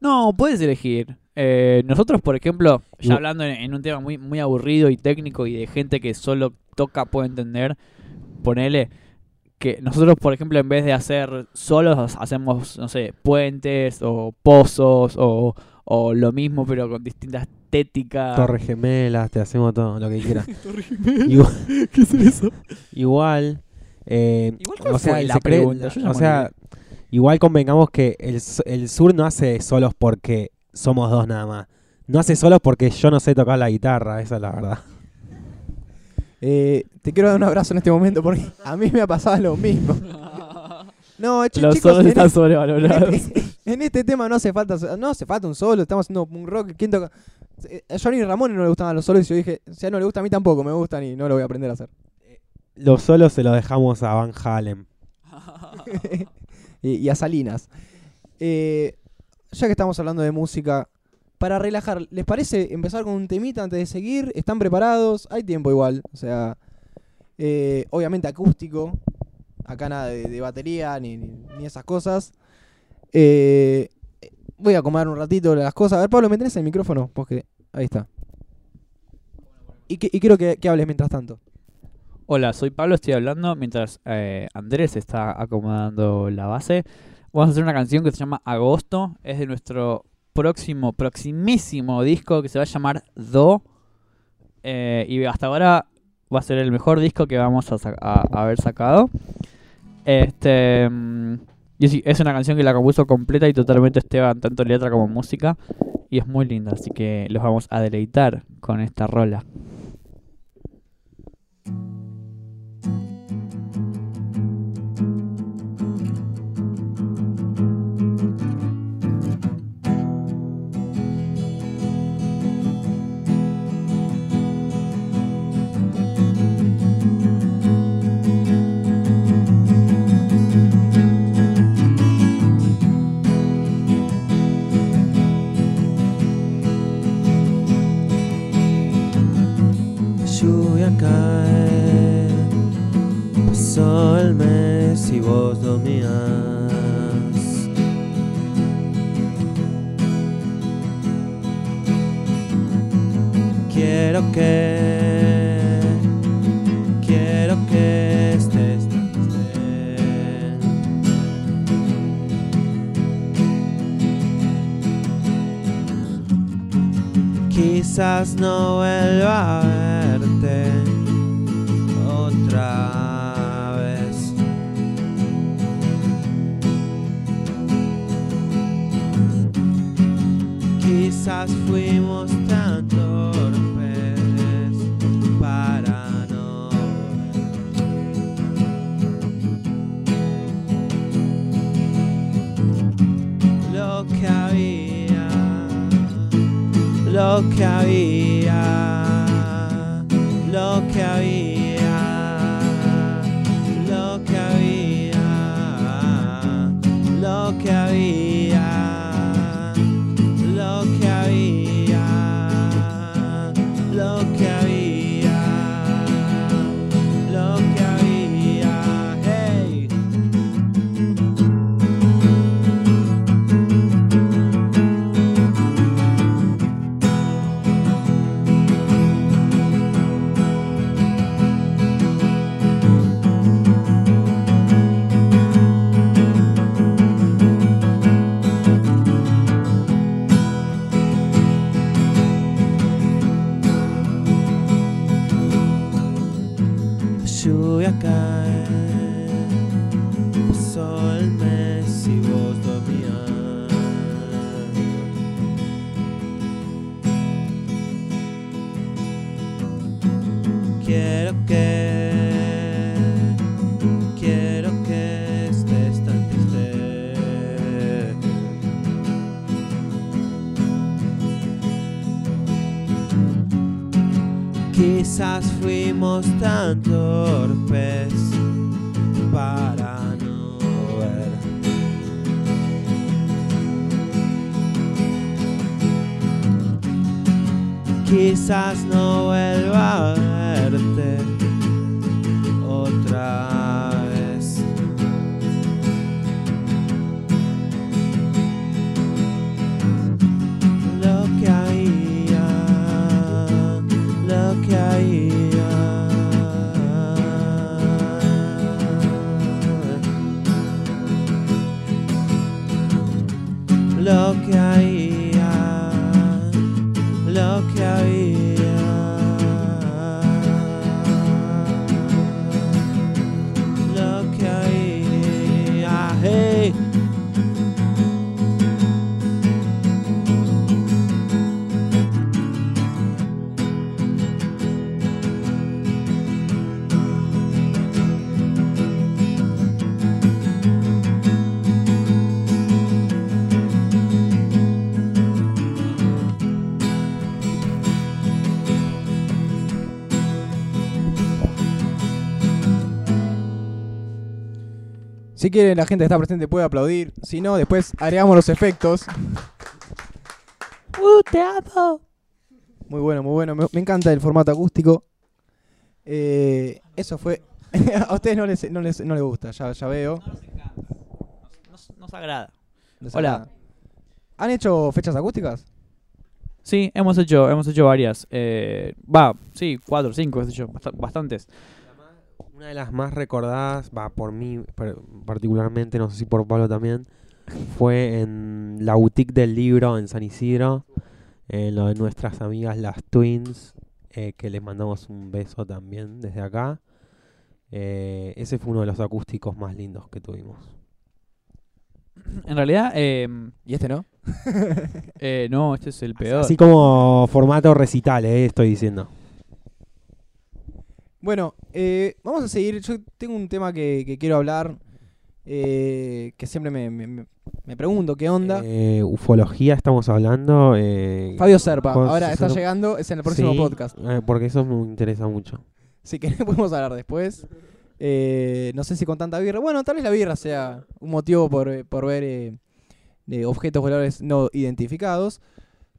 No, 0.00 0.32
puedes 0.36 0.60
elegir. 0.60 1.16
Eh, 1.34 1.82
nosotros, 1.86 2.20
por 2.20 2.36
ejemplo, 2.36 2.82
ya 3.00 3.14
hablando 3.14 3.44
en, 3.44 3.50
en 3.52 3.74
un 3.74 3.82
tema 3.82 4.00
muy, 4.00 4.16
muy 4.18 4.38
aburrido 4.40 4.90
y 4.90 4.96
técnico 4.96 5.46
y 5.46 5.54
de 5.54 5.66
gente 5.66 6.00
que 6.00 6.14
solo 6.14 6.52
toca 6.76 7.04
puede 7.06 7.28
entender, 7.28 7.76
ponele 8.42 8.90
que 9.58 9.80
nosotros, 9.82 10.14
por 10.20 10.32
ejemplo, 10.32 10.58
en 10.60 10.68
vez 10.68 10.84
de 10.84 10.92
hacer 10.92 11.48
solos, 11.52 12.16
hacemos, 12.18 12.78
no 12.78 12.86
sé, 12.88 13.12
puentes 13.24 14.00
o 14.02 14.32
pozos 14.42 15.16
o, 15.18 15.54
o 15.84 16.14
lo 16.14 16.30
mismo 16.32 16.64
pero 16.64 16.88
con 16.88 17.02
distinta 17.02 17.46
estética. 17.68 18.34
Torres 18.34 18.64
gemelas, 18.64 19.30
te 19.30 19.40
hacemos 19.40 19.74
todo 19.74 19.98
lo 19.98 20.08
que 20.08 20.20
quieras. 20.20 20.46
igual, 21.28 21.52
¿Qué 21.92 22.02
es 22.02 22.14
eso? 22.14 22.50
igual, 22.92 23.62
eh, 24.06 24.52
Igual, 24.58 24.78
¿cuál 24.80 24.94
o 24.94 24.98
sea, 24.98 25.22
la 25.22 25.38
pregunta? 25.38 25.88
O 26.06 26.14
sea, 26.14 26.50
igual 27.10 27.38
convengamos 27.38 27.90
que 27.90 28.16
el, 28.18 28.40
el 28.66 28.88
sur 28.88 29.14
no 29.14 29.24
hace 29.26 29.60
solos 29.60 29.92
porque 29.98 30.50
somos 30.72 31.10
dos 31.10 31.26
nada 31.28 31.46
más. 31.46 31.66
No 32.06 32.18
hace 32.18 32.36
solos 32.36 32.60
porque 32.62 32.88
yo 32.90 33.10
no 33.10 33.20
sé 33.20 33.34
tocar 33.34 33.58
la 33.58 33.68
guitarra, 33.68 34.22
esa 34.22 34.36
es 34.36 34.40
la 34.42 34.50
verdad. 34.50 34.78
Eh, 36.40 36.84
te 37.02 37.12
quiero 37.12 37.28
dar 37.28 37.36
un 37.36 37.42
abrazo 37.42 37.74
en 37.74 37.78
este 37.78 37.90
momento 37.90 38.22
porque 38.22 38.46
a 38.64 38.76
mí 38.76 38.90
me 38.92 39.00
ha 39.00 39.06
pasado 39.06 39.36
lo 39.42 39.56
mismo. 39.56 39.94
No, 41.18 41.42
Los 41.42 41.50
chicos, 41.50 41.78
solos 41.80 42.00
en, 42.02 42.06
están 42.06 42.26
este- 42.28 42.34
sobrevalorados. 42.36 43.08
en 43.08 43.14
este, 43.14 43.44
en 43.64 43.82
este 43.82 44.04
tema 44.04 44.28
no 44.28 44.36
hace 44.36 44.52
falta 44.52 44.76
no 44.96 45.08
hace 45.08 45.26
falta 45.26 45.48
un 45.48 45.54
solo, 45.56 45.82
estamos 45.82 46.06
haciendo 46.06 46.22
un 46.30 46.46
rock. 46.46 46.74
¿Quién 46.76 46.92
toca? 46.92 47.10
Eh, 47.64 47.82
A 47.88 47.98
Johnny 47.98 48.22
Ramón 48.24 48.54
no 48.54 48.62
le 48.62 48.68
gustaban 48.68 48.94
los 48.96 49.04
solos 49.04 49.24
y 49.26 49.28
yo 49.28 49.34
dije, 49.36 49.62
si 49.70 49.86
a 49.86 49.88
él 49.88 49.92
no 49.92 49.98
le 49.98 50.04
gusta 50.04 50.20
a 50.20 50.22
mí 50.22 50.30
tampoco, 50.30 50.62
me 50.64 50.72
gustan 50.72 51.04
y 51.04 51.16
no 51.16 51.28
lo 51.28 51.34
voy 51.34 51.42
a 51.42 51.44
aprender 51.46 51.70
a 51.70 51.72
hacer. 51.74 51.88
Los 52.76 53.02
solos 53.02 53.32
se 53.32 53.42
los 53.42 53.54
dejamos 53.54 54.02
a 54.02 54.14
Van 54.14 54.32
Halen. 54.44 54.86
y, 56.82 56.94
y 56.94 57.08
a 57.08 57.14
Salinas. 57.14 57.68
Eh, 58.40 58.96
ya 59.52 59.66
que 59.66 59.72
estamos 59.72 59.98
hablando 59.98 60.22
de 60.22 60.30
música, 60.30 60.88
para 61.38 61.58
relajar, 61.58 62.06
¿les 62.10 62.24
parece 62.24 62.72
empezar 62.72 63.04
con 63.04 63.14
un 63.14 63.28
temita 63.28 63.62
antes 63.62 63.78
de 63.78 63.86
seguir? 63.86 64.32
¿Están 64.34 64.58
preparados? 64.58 65.26
Hay 65.30 65.42
tiempo 65.44 65.70
igual. 65.70 66.02
O 66.12 66.16
sea, 66.16 66.56
eh, 67.38 67.86
obviamente 67.90 68.28
acústico. 68.28 68.92
Acá 69.64 69.88
nada 69.88 70.06
de, 70.06 70.24
de 70.24 70.40
batería 70.40 70.98
ni, 71.00 71.16
ni- 71.16 71.44
ni 71.58 71.66
esas 71.66 71.84
cosas. 71.84 72.32
Eh, 73.12 73.88
voy 74.58 74.74
a 74.74 74.80
acomodar 74.80 75.08
un 75.08 75.16
ratito 75.16 75.54
las 75.54 75.72
cosas. 75.74 75.98
A 75.98 76.00
ver, 76.02 76.10
Pablo, 76.10 76.28
¿me 76.28 76.38
tenés 76.38 76.56
el 76.56 76.64
micrófono? 76.64 77.10
Porque 77.12 77.46
ahí 77.72 77.84
está. 77.84 78.06
Y, 79.88 79.96
que- 79.98 80.10
y 80.12 80.20
quiero 80.20 80.36
que, 80.36 80.56
que 80.56 80.68
hables 80.68 80.86
mientras 80.86 81.08
tanto. 81.10 81.38
Hola, 82.26 82.52
soy 82.52 82.70
Pablo, 82.70 82.94
estoy 82.96 83.14
hablando 83.14 83.56
mientras 83.56 84.00
eh, 84.04 84.48
Andrés 84.52 84.96
está 84.96 85.40
acomodando 85.40 86.28
la 86.28 86.46
base. 86.46 86.84
Vamos 87.32 87.48
a 87.48 87.52
hacer 87.52 87.62
una 87.62 87.72
canción 87.72 88.04
que 88.04 88.10
se 88.10 88.18
llama 88.18 88.42
Agosto, 88.44 89.16
es 89.22 89.38
de 89.38 89.46
nuestro 89.46 90.04
próximo, 90.34 90.92
proximísimo 90.92 92.02
disco 92.02 92.42
que 92.42 92.48
se 92.50 92.58
va 92.58 92.64
a 92.64 92.66
llamar 92.66 93.02
Do. 93.14 93.62
Eh, 94.62 95.06
y 95.08 95.24
hasta 95.24 95.46
ahora 95.46 95.86
va 96.34 96.38
a 96.40 96.42
ser 96.42 96.58
el 96.58 96.70
mejor 96.70 97.00
disco 97.00 97.26
que 97.26 97.38
vamos 97.38 97.72
a, 97.72 97.76
a 98.00 98.42
haber 98.42 98.60
sacado. 98.60 99.08
Este 100.04 100.88
mm, 100.90 101.34
y 101.78 102.02
es 102.04 102.20
una 102.20 102.32
canción 102.32 102.56
que 102.56 102.64
la 102.64 102.74
compuso 102.74 103.06
completa 103.06 103.48
y 103.48 103.52
totalmente 103.52 104.00
Esteban, 104.00 104.40
tanto 104.40 104.64
letra 104.64 104.90
como 104.90 105.06
música. 105.06 105.56
Y 106.10 106.18
es 106.18 106.26
muy 106.26 106.46
linda, 106.46 106.72
así 106.72 106.90
que 106.90 107.26
los 107.30 107.42
vamos 107.42 107.66
a 107.70 107.80
deleitar 107.80 108.44
con 108.60 108.80
esta 108.80 109.06
rola. 109.06 109.44
Vos 145.28 145.60
dormías. 145.60 146.08
Quiero 153.72 154.32
que, 154.32 155.80
quiero 157.06 157.56
que 157.70 158.34
estés 158.36 158.88
bien. 158.88 159.08
Quizás 167.50 168.34
no 168.34 168.78
vuelva 168.78 169.60
a 169.60 169.64
verte 169.64 169.87
Fuimos 181.28 182.30
tan 182.48 182.88
torpes 182.88 184.18
para 185.38 186.26
no 186.30 186.70
lo 193.74 194.06
que 194.06 194.26
había, 194.26 195.28
lo 197.04 197.44
que 197.54 197.62
había, 197.62 198.54
lo 200.50 200.82
que 200.90 201.02
había, 201.02 201.47
there's 288.78 288.94
no 288.94 289.07
Si 355.48 355.52
quieren, 355.52 355.78
la 355.78 355.86
gente 355.86 356.02
que 356.02 356.04
está 356.04 356.18
presente 356.18 356.46
puede 356.46 356.66
aplaudir. 356.66 357.10
Si 357.22 357.40
no, 357.40 357.56
después 357.56 357.92
agregamos 357.96 358.36
los 358.36 358.50
efectos. 358.50 359.06
¡Uh, 361.00 361.22
te 361.30 361.40
amo! 361.40 362.02
Muy 362.86 363.00
bueno, 363.00 363.22
muy 363.22 363.32
bueno. 363.32 363.54
Me, 363.54 363.64
me 363.72 363.80
encanta 363.80 364.12
el 364.12 364.20
formato 364.20 364.50
acústico. 364.52 365.04
Eh, 366.04 366.82
eso 366.96 367.16
fue. 367.16 367.40
a 368.08 368.12
ustedes 368.12 368.36
no 368.36 368.44
les, 368.44 368.70
no 368.70 368.82
les, 368.82 369.00
no 369.00 369.14
les 369.14 369.22
gusta, 369.22 369.50
ya, 369.52 369.72
ya 369.72 369.86
veo. 369.86 370.20
Nos, 371.70 371.92
nos 371.96 372.12
agrada. 372.12 372.50
Les 373.00 373.14
Hola. 373.14 373.32
agrada. 373.36 373.50
¿Han 374.36 374.50
hecho 374.50 374.92
fechas 374.92 375.16
acústicas? 375.16 375.64
Sí, 376.62 376.90
hemos 376.92 377.16
hecho, 377.16 377.48
hemos 377.48 377.66
hecho 377.68 377.86
varias. 377.86 378.26
Eh, 378.30 378.92
Va, 379.08 379.34
sí, 379.54 379.78
cuatro, 379.88 380.12
cinco, 380.12 380.42
bast- 380.42 380.92
bastantes. 380.94 381.48
Una 382.58 382.66
de 382.66 382.74
las 382.74 382.92
más 382.92 383.14
recordadas, 383.14 383.92
va 383.96 384.08
por 384.08 384.32
mí 384.32 384.58
particularmente, 385.24 385.96
no 385.96 386.10
sé 386.10 386.16
si 386.16 386.24
por 386.24 386.44
Pablo 386.44 386.68
también, 386.68 387.06
fue 387.76 388.20
en 388.20 388.78
la 388.80 388.96
boutique 388.96 389.32
del 389.32 389.54
libro 389.54 389.96
en 389.96 390.08
San 390.08 390.24
Isidro, 390.24 390.84
en 391.46 391.76
lo 391.76 391.86
de 391.86 391.94
nuestras 391.94 392.40
amigas 392.40 392.76
las 392.76 393.04
Twins, 393.04 393.74
eh, 394.10 394.32
que 394.32 394.50
les 394.50 394.60
mandamos 394.60 395.08
un 395.08 395.30
beso 395.30 395.66
también 395.66 396.20
desde 396.20 396.40
acá. 396.40 396.80
Eh, 397.70 398.34
ese 398.36 398.58
fue 398.58 398.72
uno 398.72 398.80
de 398.80 398.86
los 398.86 398.98
acústicos 398.98 399.56
más 399.56 399.76
lindos 399.76 400.08
que 400.08 400.20
tuvimos. 400.20 400.58
En 402.44 402.56
realidad, 402.56 402.90
eh, 402.96 403.28
¿Y 403.66 403.74
este 403.74 403.86
no? 403.86 404.04
eh, 405.20 405.46
no, 405.48 405.76
este 405.76 405.90
es 405.90 406.02
el 406.02 406.14
peor. 406.14 406.40
Así 406.40 406.56
como 406.56 407.28
formato 407.30 407.72
recital, 407.72 408.24
eh, 408.24 408.46
estoy 408.46 408.70
diciendo. 408.70 409.08
Bueno, 411.20 411.54
eh, 411.72 412.16
vamos 412.22 412.44
a 412.44 412.48
seguir. 412.48 412.80
Yo 412.80 412.96
tengo 413.16 413.34
un 413.34 413.48
tema 413.48 413.72
que, 413.72 414.04
que 414.06 414.18
quiero 414.18 414.36
hablar. 414.36 414.76
eh, 415.50 416.32
que 416.36 416.46
siempre 416.46 416.70
me, 416.70 416.90
me- 416.90 417.06
me- 417.64 417.76
pregunto 417.76 418.16
qué 418.16 418.28
onda. 418.28 418.60
Eh, 418.64 419.02
ufología 419.02 419.74
estamos 419.74 420.08
hablando. 420.10 420.74
eh, 420.76 421.34
Fabio 421.38 421.58
Serpa, 421.58 421.92
ahora 421.92 422.32
está 422.32 422.48
llegando, 422.48 422.98
es 422.98 423.10
en 423.10 423.18
el 423.18 423.24
próximo 423.24 423.52
Sí, 423.52 423.58
podcast. 423.58 423.96
eh, 423.98 424.20
porque 424.26 424.46
eso 424.46 424.64
me 424.64 424.74
interesa 424.86 425.26
mucho. 425.26 425.64
Si 426.02 426.18
querés 426.18 426.38
podemos 426.44 426.72
hablar 426.72 426.92
después. 426.94 427.46
Eh, 427.98 428.72
no 428.74 428.84
sé 428.84 428.94
si 428.94 429.06
con 429.06 429.16
tanta 429.18 429.38
birra. 429.40 429.58
Bueno, 429.58 429.82
tal 429.84 429.94
vez 429.96 430.04
la 430.04 430.10
birra 430.10 430.36
sea 430.36 430.84
un 431.00 431.10
motivo 431.10 431.48
por, 431.48 431.84
por 431.86 432.04
ver 432.06 432.22
eh, 432.22 432.52
de 433.26 433.46
objetos 433.46 433.80
voladores 433.82 434.20
no 434.22 434.50
identificados. 434.52 435.40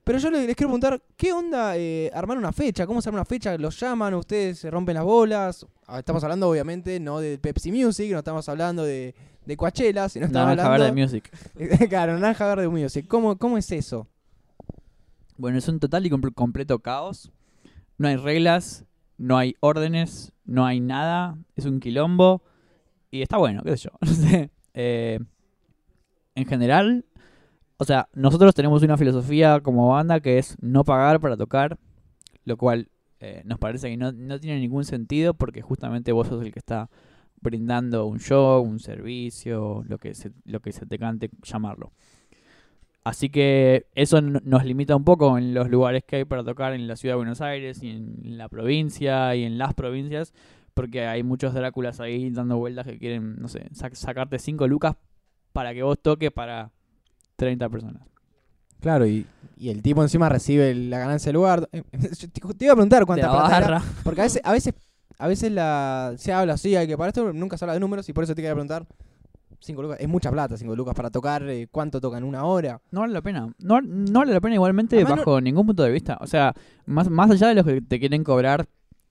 Pero 0.04 0.18
yo 0.18 0.32
les, 0.32 0.48
les 0.48 0.56
quiero 0.56 0.70
preguntar, 0.70 1.02
¿qué 1.16 1.32
onda 1.34 1.78
eh, 1.78 2.10
armar 2.14 2.38
una 2.38 2.52
fecha? 2.52 2.88
¿Cómo 2.88 3.02
se 3.02 3.10
arma 3.10 3.20
una 3.20 3.26
fecha? 3.26 3.56
¿Los 3.58 3.80
llaman? 3.80 4.14
¿Ustedes 4.16 4.58
se 4.60 4.72
rompen 4.72 4.96
las 4.96 5.04
bolas? 5.04 5.66
Ah, 5.86 6.00
Estamos 6.00 6.24
hablando, 6.24 6.50
obviamente, 6.50 7.00
no 7.00 7.20
de 7.20 7.38
Pepsi 7.38 7.72
Music, 7.72 8.12
no 8.12 8.20
estamos 8.20 8.50
hablando 8.50 8.84
de, 8.84 9.14
de 9.46 9.58
Coachella, 9.58 10.10
sino 10.10 10.26
estamos 10.26 10.48
Naranja 10.50 10.70
Verde 10.72 10.86
hablando... 10.88 11.02
Music. 11.04 11.32
claro, 11.90 12.14
Naranja 12.14 12.48
Verde 12.48 12.68
Music. 12.70 13.06
¿Cómo, 13.08 13.38
¿Cómo 13.38 13.58
es 13.58 13.72
eso? 13.72 14.08
Bueno, 15.38 15.58
es 15.60 15.68
un 15.68 15.80
total 15.80 16.06
y 16.06 16.10
comple- 16.10 16.34
completo 16.34 16.80
caos. 16.80 17.32
No 17.98 18.08
hay 18.08 18.16
reglas, 18.16 18.86
no 19.18 19.38
hay 19.38 19.56
órdenes, 19.60 20.32
no 20.46 20.66
hay 20.66 20.80
nada. 20.80 21.38
Es 21.56 21.66
un 21.66 21.80
quilombo. 21.80 22.42
Y 23.12 23.22
está 23.22 23.38
bueno, 23.38 23.62
qué 23.64 23.78
sé 23.78 23.90
yo. 23.90 23.92
No 24.02 24.14
sé. 24.14 24.50
Eh, 24.74 25.20
en 26.36 26.46
general, 26.46 27.06
O 27.82 27.86
sea, 27.86 28.10
nosotros 28.14 28.54
tenemos 28.54 28.84
una 28.84 28.98
filosofía 28.98 29.62
como 29.62 29.88
banda 29.90 30.20
que 30.20 30.38
es 30.38 30.58
no 30.62 30.84
pagar 30.84 31.22
para 31.22 31.38
tocar, 31.38 31.78
lo 32.44 32.58
cual 32.58 32.90
eh, 33.22 33.42
nos 33.46 33.58
parece 33.58 33.90
que 33.90 33.96
no, 33.98 34.12
no 34.12 34.40
tiene 34.40 34.60
ningún 34.60 34.84
sentido 34.84 35.34
porque 35.34 35.62
justamente 35.62 36.12
vos 36.12 36.28
sos 36.28 36.44
el 36.44 36.52
que 36.52 36.60
está 36.60 36.90
brindando 37.42 38.06
un 38.06 38.20
show, 38.20 38.62
un 38.62 38.80
servicio, 38.80 39.84
lo 39.88 39.98
que 39.98 40.14
se, 40.14 40.32
lo 40.46 40.60
que 40.60 40.74
se 40.74 40.86
te 40.86 41.00
cante 41.00 41.30
llamarlo. 41.44 41.94
Así 43.04 43.30
que 43.30 43.88
eso 43.96 44.22
nos 44.22 44.66
limita 44.66 44.96
un 44.96 45.06
poco 45.06 45.38
en 45.38 45.54
los 45.54 45.70
lugares 45.70 46.04
que 46.06 46.18
hay 46.18 46.26
para 46.26 46.44
tocar 46.44 46.74
en 46.74 46.88
la 46.88 46.98
ciudad 46.98 47.14
de 47.14 47.18
Buenos 47.18 47.42
Aires 47.42 47.82
y 47.82 47.90
en 47.90 48.38
la 48.38 48.50
provincia 48.50 49.36
y 49.36 49.44
en 49.46 49.58
las 49.58 49.74
provincias, 49.74 50.34
porque 50.74 51.06
hay 51.06 51.24
muchos 51.24 51.54
Dráculas 51.54 52.02
ahí 52.02 52.30
dando 52.30 52.58
vueltas 52.58 52.86
que 52.86 53.00
quieren, 53.00 53.38
no 53.40 53.48
sé, 53.48 53.70
sac- 53.72 53.96
sacarte 53.96 54.38
5 54.38 54.68
lucas 54.68 54.96
para 55.54 55.74
que 55.74 55.82
vos 55.82 55.98
toques 56.00 56.32
para 56.32 56.72
30 57.40 57.70
personas. 57.70 58.04
Claro, 58.82 59.08
y, 59.08 59.26
y 59.58 59.70
el 59.70 59.82
tipo 59.82 60.02
encima 60.04 60.30
recibe 60.30 60.74
la 60.76 61.00
ganancia 61.00 61.30
del 61.30 61.36
lugar. 61.36 61.68
Eh, 61.72 61.84
Te 62.58 62.66
iba 62.66 62.74
a 62.74 62.76
preguntar 62.76 63.00
De 63.00 63.06
cuánta 63.06 63.28
la 63.28 63.40
plata 63.40 63.58
era. 63.58 63.84
Porque 64.04 64.22
a 64.22 64.24
veces, 64.26 64.42
a 64.44 64.52
veces, 64.52 64.74
a 65.18 65.28
veces 65.28 65.52
la, 65.52 66.14
se 66.18 66.32
habla 66.32 66.54
así, 66.54 66.76
hay 66.76 66.88
que 66.88 66.98
para 66.98 67.10
esto 67.10 67.34
nunca 67.34 67.58
se 67.58 67.66
habla 67.66 67.74
de 67.74 67.80
números 67.80 68.08
y 68.10 68.14
por 68.14 68.24
eso 68.24 68.36
te 68.36 68.42
quería 68.42 68.54
preguntar. 68.54 68.86
5 69.62 69.82
lucas, 69.82 69.98
es 70.00 70.08
mucha 70.08 70.32
plata, 70.32 70.56
5 70.56 70.74
lucas 70.74 70.96
para 70.96 71.10
tocar, 71.10 71.44
eh, 71.50 71.68
¿cuánto 71.70 72.00
tocan? 72.00 72.24
¿Una 72.24 72.46
hora? 72.46 72.80
No 72.92 73.02
vale 73.02 73.12
la 73.12 73.22
pena. 73.22 73.54
No, 73.60 73.82
no 73.82 74.20
vale 74.20 74.32
la 74.32 74.40
pena 74.40 74.56
igualmente 74.56 74.96
Además, 74.96 75.18
bajo 75.18 75.42
ningún 75.42 75.66
punto 75.66 75.84
de 75.84 75.92
vista. 75.92 76.18
O 76.22 76.28
sea, 76.28 76.54
más, 76.86 77.10
más 77.10 77.30
allá 77.30 77.50
de 77.50 77.56
los 77.56 77.66
que 77.66 77.82
te 77.82 78.00
quieren 78.00 78.24
cobrar 78.24 78.68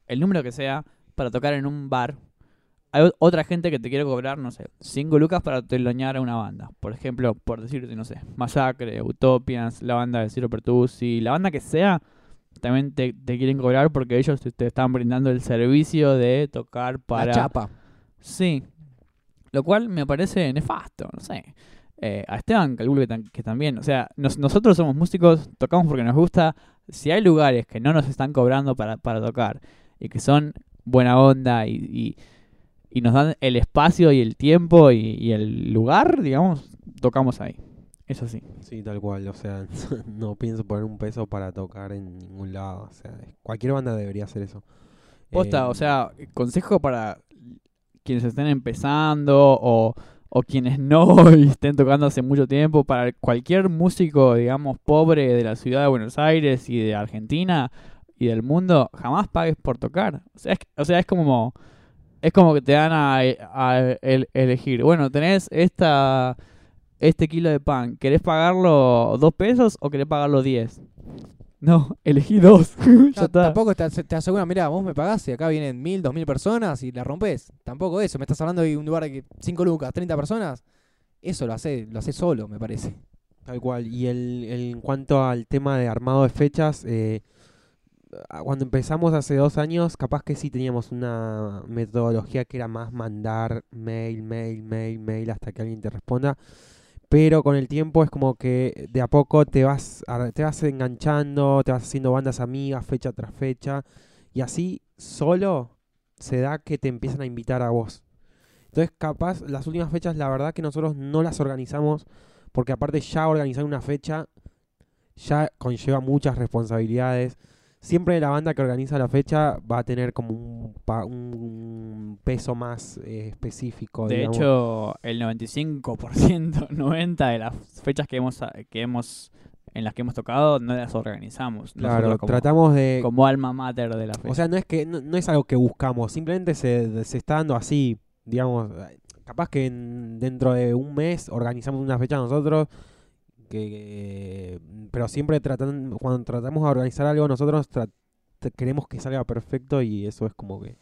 el 0.06 0.20
número 0.20 0.42
que 0.42 0.52
sea 0.52 0.84
para 1.14 1.30
tocar 1.30 1.52
en 1.52 1.66
un 1.66 1.90
bar, 1.90 2.16
hay 2.92 3.10
otra 3.18 3.44
gente 3.44 3.70
que 3.70 3.78
te 3.78 3.88
quiere 3.90 4.04
cobrar, 4.04 4.38
no 4.38 4.50
sé, 4.50 4.68
5 4.80 5.18
lucas 5.18 5.42
para 5.42 5.62
telonear 5.62 6.16
a 6.16 6.20
una 6.20 6.36
banda. 6.36 6.70
Por 6.80 6.92
ejemplo, 6.92 7.34
por 7.34 7.60
decirte, 7.60 7.94
no 7.96 8.04
sé, 8.04 8.20
Masacre, 8.36 9.02
Utopians, 9.02 9.82
la 9.82 9.94
banda 9.94 10.20
de 10.20 10.30
Ciro 10.30 10.48
Pertusi, 10.48 11.20
la 11.20 11.32
banda 11.32 11.50
que 11.50 11.60
sea, 11.60 12.00
también 12.60 12.92
te, 12.94 13.12
te 13.12 13.36
quieren 13.38 13.58
cobrar 13.58 13.90
porque 13.92 14.18
ellos 14.18 14.40
te, 14.40 14.50
te 14.52 14.66
están 14.66 14.92
brindando 14.92 15.30
el 15.30 15.40
servicio 15.40 16.14
de 16.14 16.48
tocar 16.50 16.98
para... 16.98 17.26
La 17.26 17.32
chapa. 17.32 17.70
Sí. 18.20 18.62
Lo 19.52 19.62
cual 19.62 19.88
me 19.88 20.06
parece 20.06 20.52
nefasto, 20.52 21.08
no 21.12 21.20
sé. 21.20 21.54
Eh, 22.00 22.24
a 22.28 22.36
Esteban 22.36 22.76
calculo 22.76 23.00
que, 23.00 23.08
tam- 23.08 23.30
que 23.30 23.42
también. 23.42 23.78
O 23.78 23.82
sea, 23.82 24.08
nos- 24.16 24.38
nosotros 24.38 24.76
somos 24.76 24.94
músicos, 24.94 25.48
tocamos 25.58 25.86
porque 25.86 26.04
nos 26.04 26.14
gusta. 26.14 26.54
Si 26.88 27.10
hay 27.10 27.20
lugares 27.22 27.66
que 27.66 27.80
no 27.80 27.92
nos 27.92 28.08
están 28.08 28.32
cobrando 28.32 28.74
para, 28.76 28.96
para 28.96 29.20
tocar 29.24 29.60
y 29.98 30.08
que 30.08 30.20
son 30.20 30.52
buena 30.84 31.18
onda 31.20 31.66
y, 31.66 31.74
y, 31.76 32.16
y 32.90 33.00
nos 33.00 33.14
dan 33.14 33.36
el 33.40 33.56
espacio 33.56 34.12
y 34.12 34.20
el 34.20 34.36
tiempo 34.36 34.90
y, 34.90 35.16
y 35.18 35.32
el 35.32 35.72
lugar, 35.72 36.22
digamos, 36.22 36.70
tocamos 37.00 37.40
ahí. 37.40 37.56
Eso 38.06 38.26
sí. 38.26 38.42
Sí, 38.60 38.82
tal 38.82 39.00
cual. 39.00 39.28
O 39.28 39.34
sea, 39.34 39.66
no 40.06 40.34
pienso 40.36 40.64
poner 40.64 40.84
un 40.84 40.98
peso 40.98 41.26
para 41.26 41.52
tocar 41.52 41.92
en 41.92 42.18
ningún 42.18 42.52
lado. 42.52 42.88
O 42.90 42.92
sea, 42.92 43.12
cualquier 43.42 43.72
banda 43.74 43.94
debería 43.94 44.24
hacer 44.24 44.42
eso. 44.42 44.64
Posta, 45.30 45.66
Eh, 45.66 45.68
o 45.68 45.74
sea, 45.74 46.12
consejo 46.32 46.80
para 46.80 47.20
quienes 48.02 48.24
estén 48.24 48.46
empezando 48.46 49.58
o, 49.60 49.94
o 50.30 50.42
quienes 50.42 50.78
no 50.80 51.30
y 51.36 51.42
estén 51.48 51.76
tocando 51.76 52.06
hace 52.06 52.22
mucho 52.22 52.46
tiempo, 52.46 52.84
para 52.84 53.12
cualquier 53.12 53.68
músico, 53.68 54.34
digamos, 54.34 54.78
pobre 54.78 55.34
de 55.34 55.44
la 55.44 55.56
ciudad 55.56 55.82
de 55.82 55.88
Buenos 55.88 56.18
Aires 56.18 56.68
y 56.70 56.78
de 56.80 56.94
Argentina 56.94 57.70
y 58.18 58.26
del 58.28 58.42
mundo, 58.42 58.90
jamás 58.94 59.28
pagues 59.28 59.56
por 59.60 59.76
tocar. 59.78 60.22
O 60.34 60.38
sea, 60.38 60.54
es, 60.54 60.58
o 60.78 60.84
sea, 60.86 60.98
es 60.98 61.06
como 61.06 61.52
es 62.22 62.32
como 62.32 62.54
que 62.54 62.62
te 62.62 62.72
dan 62.72 62.92
a, 62.92 63.18
a 63.18 63.96
el- 64.02 64.28
elegir, 64.34 64.82
bueno, 64.82 65.10
tenés 65.10 65.48
esta 65.50 66.36
este 66.98 67.28
kilo 67.28 67.48
de 67.48 67.60
pan, 67.60 67.96
¿querés 67.96 68.20
pagarlo 68.20 69.16
dos 69.20 69.32
pesos 69.34 69.76
o 69.80 69.88
querés 69.90 70.06
pagarlo 70.06 70.42
diez? 70.42 70.80
No, 71.60 71.96
elegí 72.04 72.40
dos. 72.40 72.74
ya 72.80 72.86
No, 72.86 73.10
está. 73.10 73.28
tampoco 73.28 73.74
te, 73.74 73.88
te 73.90 74.16
aseguran, 74.16 74.46
mira, 74.48 74.68
vos 74.68 74.82
me 74.84 74.94
pagás 74.94 75.26
y 75.28 75.32
acá 75.32 75.48
vienen 75.48 75.80
mil, 75.80 76.02
dos 76.02 76.12
mil 76.14 76.26
personas 76.26 76.82
y 76.82 76.90
la 76.92 77.04
rompes. 77.04 77.52
Tampoco 77.64 78.00
eso, 78.00 78.18
me 78.18 78.24
estás 78.24 78.40
hablando 78.40 78.62
de 78.62 78.76
un 78.76 78.84
lugar 78.84 79.04
de 79.04 79.12
que 79.12 79.24
5 79.40 79.64
lucas, 79.64 79.92
30 79.92 80.16
personas. 80.16 80.64
Eso 81.22 81.46
lo 81.46 81.52
hace, 81.52 81.86
lo 81.90 81.98
hace 81.98 82.12
solo, 82.12 82.46
me 82.48 82.58
parece. 82.60 82.94
Tal 83.44 83.60
cual. 83.60 83.86
Y 83.88 84.06
el, 84.06 84.44
el- 84.48 84.70
en 84.72 84.80
cuanto 84.80 85.24
al 85.24 85.46
tema 85.46 85.78
de 85.78 85.88
armado 85.88 86.22
de 86.24 86.28
fechas, 86.28 86.84
eh, 86.84 87.22
cuando 88.44 88.64
empezamos 88.64 89.12
hace 89.14 89.36
dos 89.36 89.58
años, 89.58 89.96
capaz 89.96 90.22
que 90.22 90.36
sí 90.36 90.50
teníamos 90.50 90.92
una 90.92 91.62
metodología 91.66 92.44
que 92.44 92.56
era 92.56 92.68
más 92.68 92.92
mandar 92.92 93.64
mail, 93.70 94.22
mail, 94.22 94.62
mail, 94.62 94.98
mail 94.98 95.30
hasta 95.30 95.52
que 95.52 95.62
alguien 95.62 95.80
te 95.80 95.90
responda. 95.90 96.36
Pero 97.08 97.42
con 97.42 97.56
el 97.56 97.68
tiempo 97.68 98.04
es 98.04 98.10
como 98.10 98.34
que 98.34 98.88
de 98.90 99.00
a 99.00 99.08
poco 99.08 99.46
te 99.46 99.64
vas, 99.64 100.04
te 100.34 100.42
vas 100.42 100.62
enganchando, 100.62 101.62
te 101.64 101.72
vas 101.72 101.84
haciendo 101.84 102.12
bandas 102.12 102.40
amigas, 102.40 102.84
fecha 102.84 103.12
tras 103.12 103.32
fecha. 103.32 103.84
Y 104.34 104.42
así 104.42 104.82
solo 104.96 105.78
se 106.18 106.40
da 106.40 106.58
que 106.58 106.78
te 106.78 106.88
empiezan 106.88 107.22
a 107.22 107.26
invitar 107.26 107.62
a 107.62 107.70
vos. 107.70 108.02
Entonces, 108.66 108.92
capaz, 108.98 109.40
las 109.42 109.66
últimas 109.66 109.90
fechas, 109.90 110.16
la 110.16 110.28
verdad 110.28 110.52
que 110.52 110.62
nosotros 110.62 110.96
no 110.96 111.22
las 111.22 111.40
organizamos 111.40 112.04
porque 112.52 112.72
aparte 112.72 113.00
ya 113.00 113.28
organizar 113.28 113.64
una 113.64 113.80
fecha 113.80 114.28
ya 115.16 115.50
conlleva 115.58 116.00
muchas 116.00 116.36
responsabilidades. 116.36 117.38
Siempre 117.80 118.18
la 118.18 118.28
banda 118.30 118.54
que 118.54 118.62
organiza 118.62 118.98
la 118.98 119.08
fecha 119.08 119.56
va 119.70 119.78
a 119.78 119.84
tener 119.84 120.12
como 120.12 120.30
un, 120.30 120.74
pa- 120.84 121.04
un 121.04 122.18
peso 122.24 122.54
más 122.54 122.98
eh, 123.04 123.28
específico. 123.28 124.08
De 124.08 124.16
digamos. 124.16 124.36
hecho, 124.36 124.94
el 125.02 125.20
95%, 125.22 126.68
90% 126.70 127.16
de 127.32 127.38
las 127.38 127.54
fechas 127.82 128.06
que 128.06 128.16
hemos 128.16 128.40
que 128.70 128.80
hemos 128.82 129.30
en 129.74 129.84
las 129.84 129.94
que 129.94 130.00
hemos 130.02 130.14
tocado 130.14 130.58
no 130.58 130.74
las 130.74 130.94
organizamos. 130.94 131.72
claro, 131.74 132.18
como, 132.18 132.26
tratamos 132.26 132.74
de... 132.74 133.00
como 133.02 133.26
alma 133.26 133.52
mater 133.52 133.94
de 133.94 134.06
la 134.06 134.14
fecha. 134.14 134.28
O 134.30 134.34
sea, 134.34 134.48
no 134.48 134.56
es 134.56 134.64
que 134.64 134.84
no, 134.86 135.00
no 135.00 135.16
es 135.16 135.28
algo 135.28 135.44
que 135.44 135.56
buscamos, 135.56 136.10
simplemente 136.12 136.54
se, 136.54 137.04
se 137.04 137.18
está 137.18 137.34
dando 137.34 137.54
así, 137.54 137.96
digamos, 138.24 138.70
capaz 139.24 139.48
que 139.50 139.66
en- 139.66 140.18
dentro 140.18 140.52
de 140.54 140.74
un 140.74 140.94
mes 140.94 141.28
organizamos 141.28 141.80
una 141.82 141.98
fecha 141.98 142.16
nosotros, 142.16 142.66
que 143.48 144.60
pero 144.90 145.08
siempre 145.08 145.40
tratan, 145.40 145.90
cuando 145.98 146.24
tratamos 146.24 146.62
de 146.62 146.68
organizar 146.70 147.06
algo 147.06 147.26
nosotros 147.28 147.68
queremos 148.56 148.86
que 148.86 149.00
salga 149.00 149.24
perfecto 149.24 149.82
y 149.82 150.06
eso 150.06 150.26
es 150.26 150.34
como 150.34 150.60
que 150.60 150.76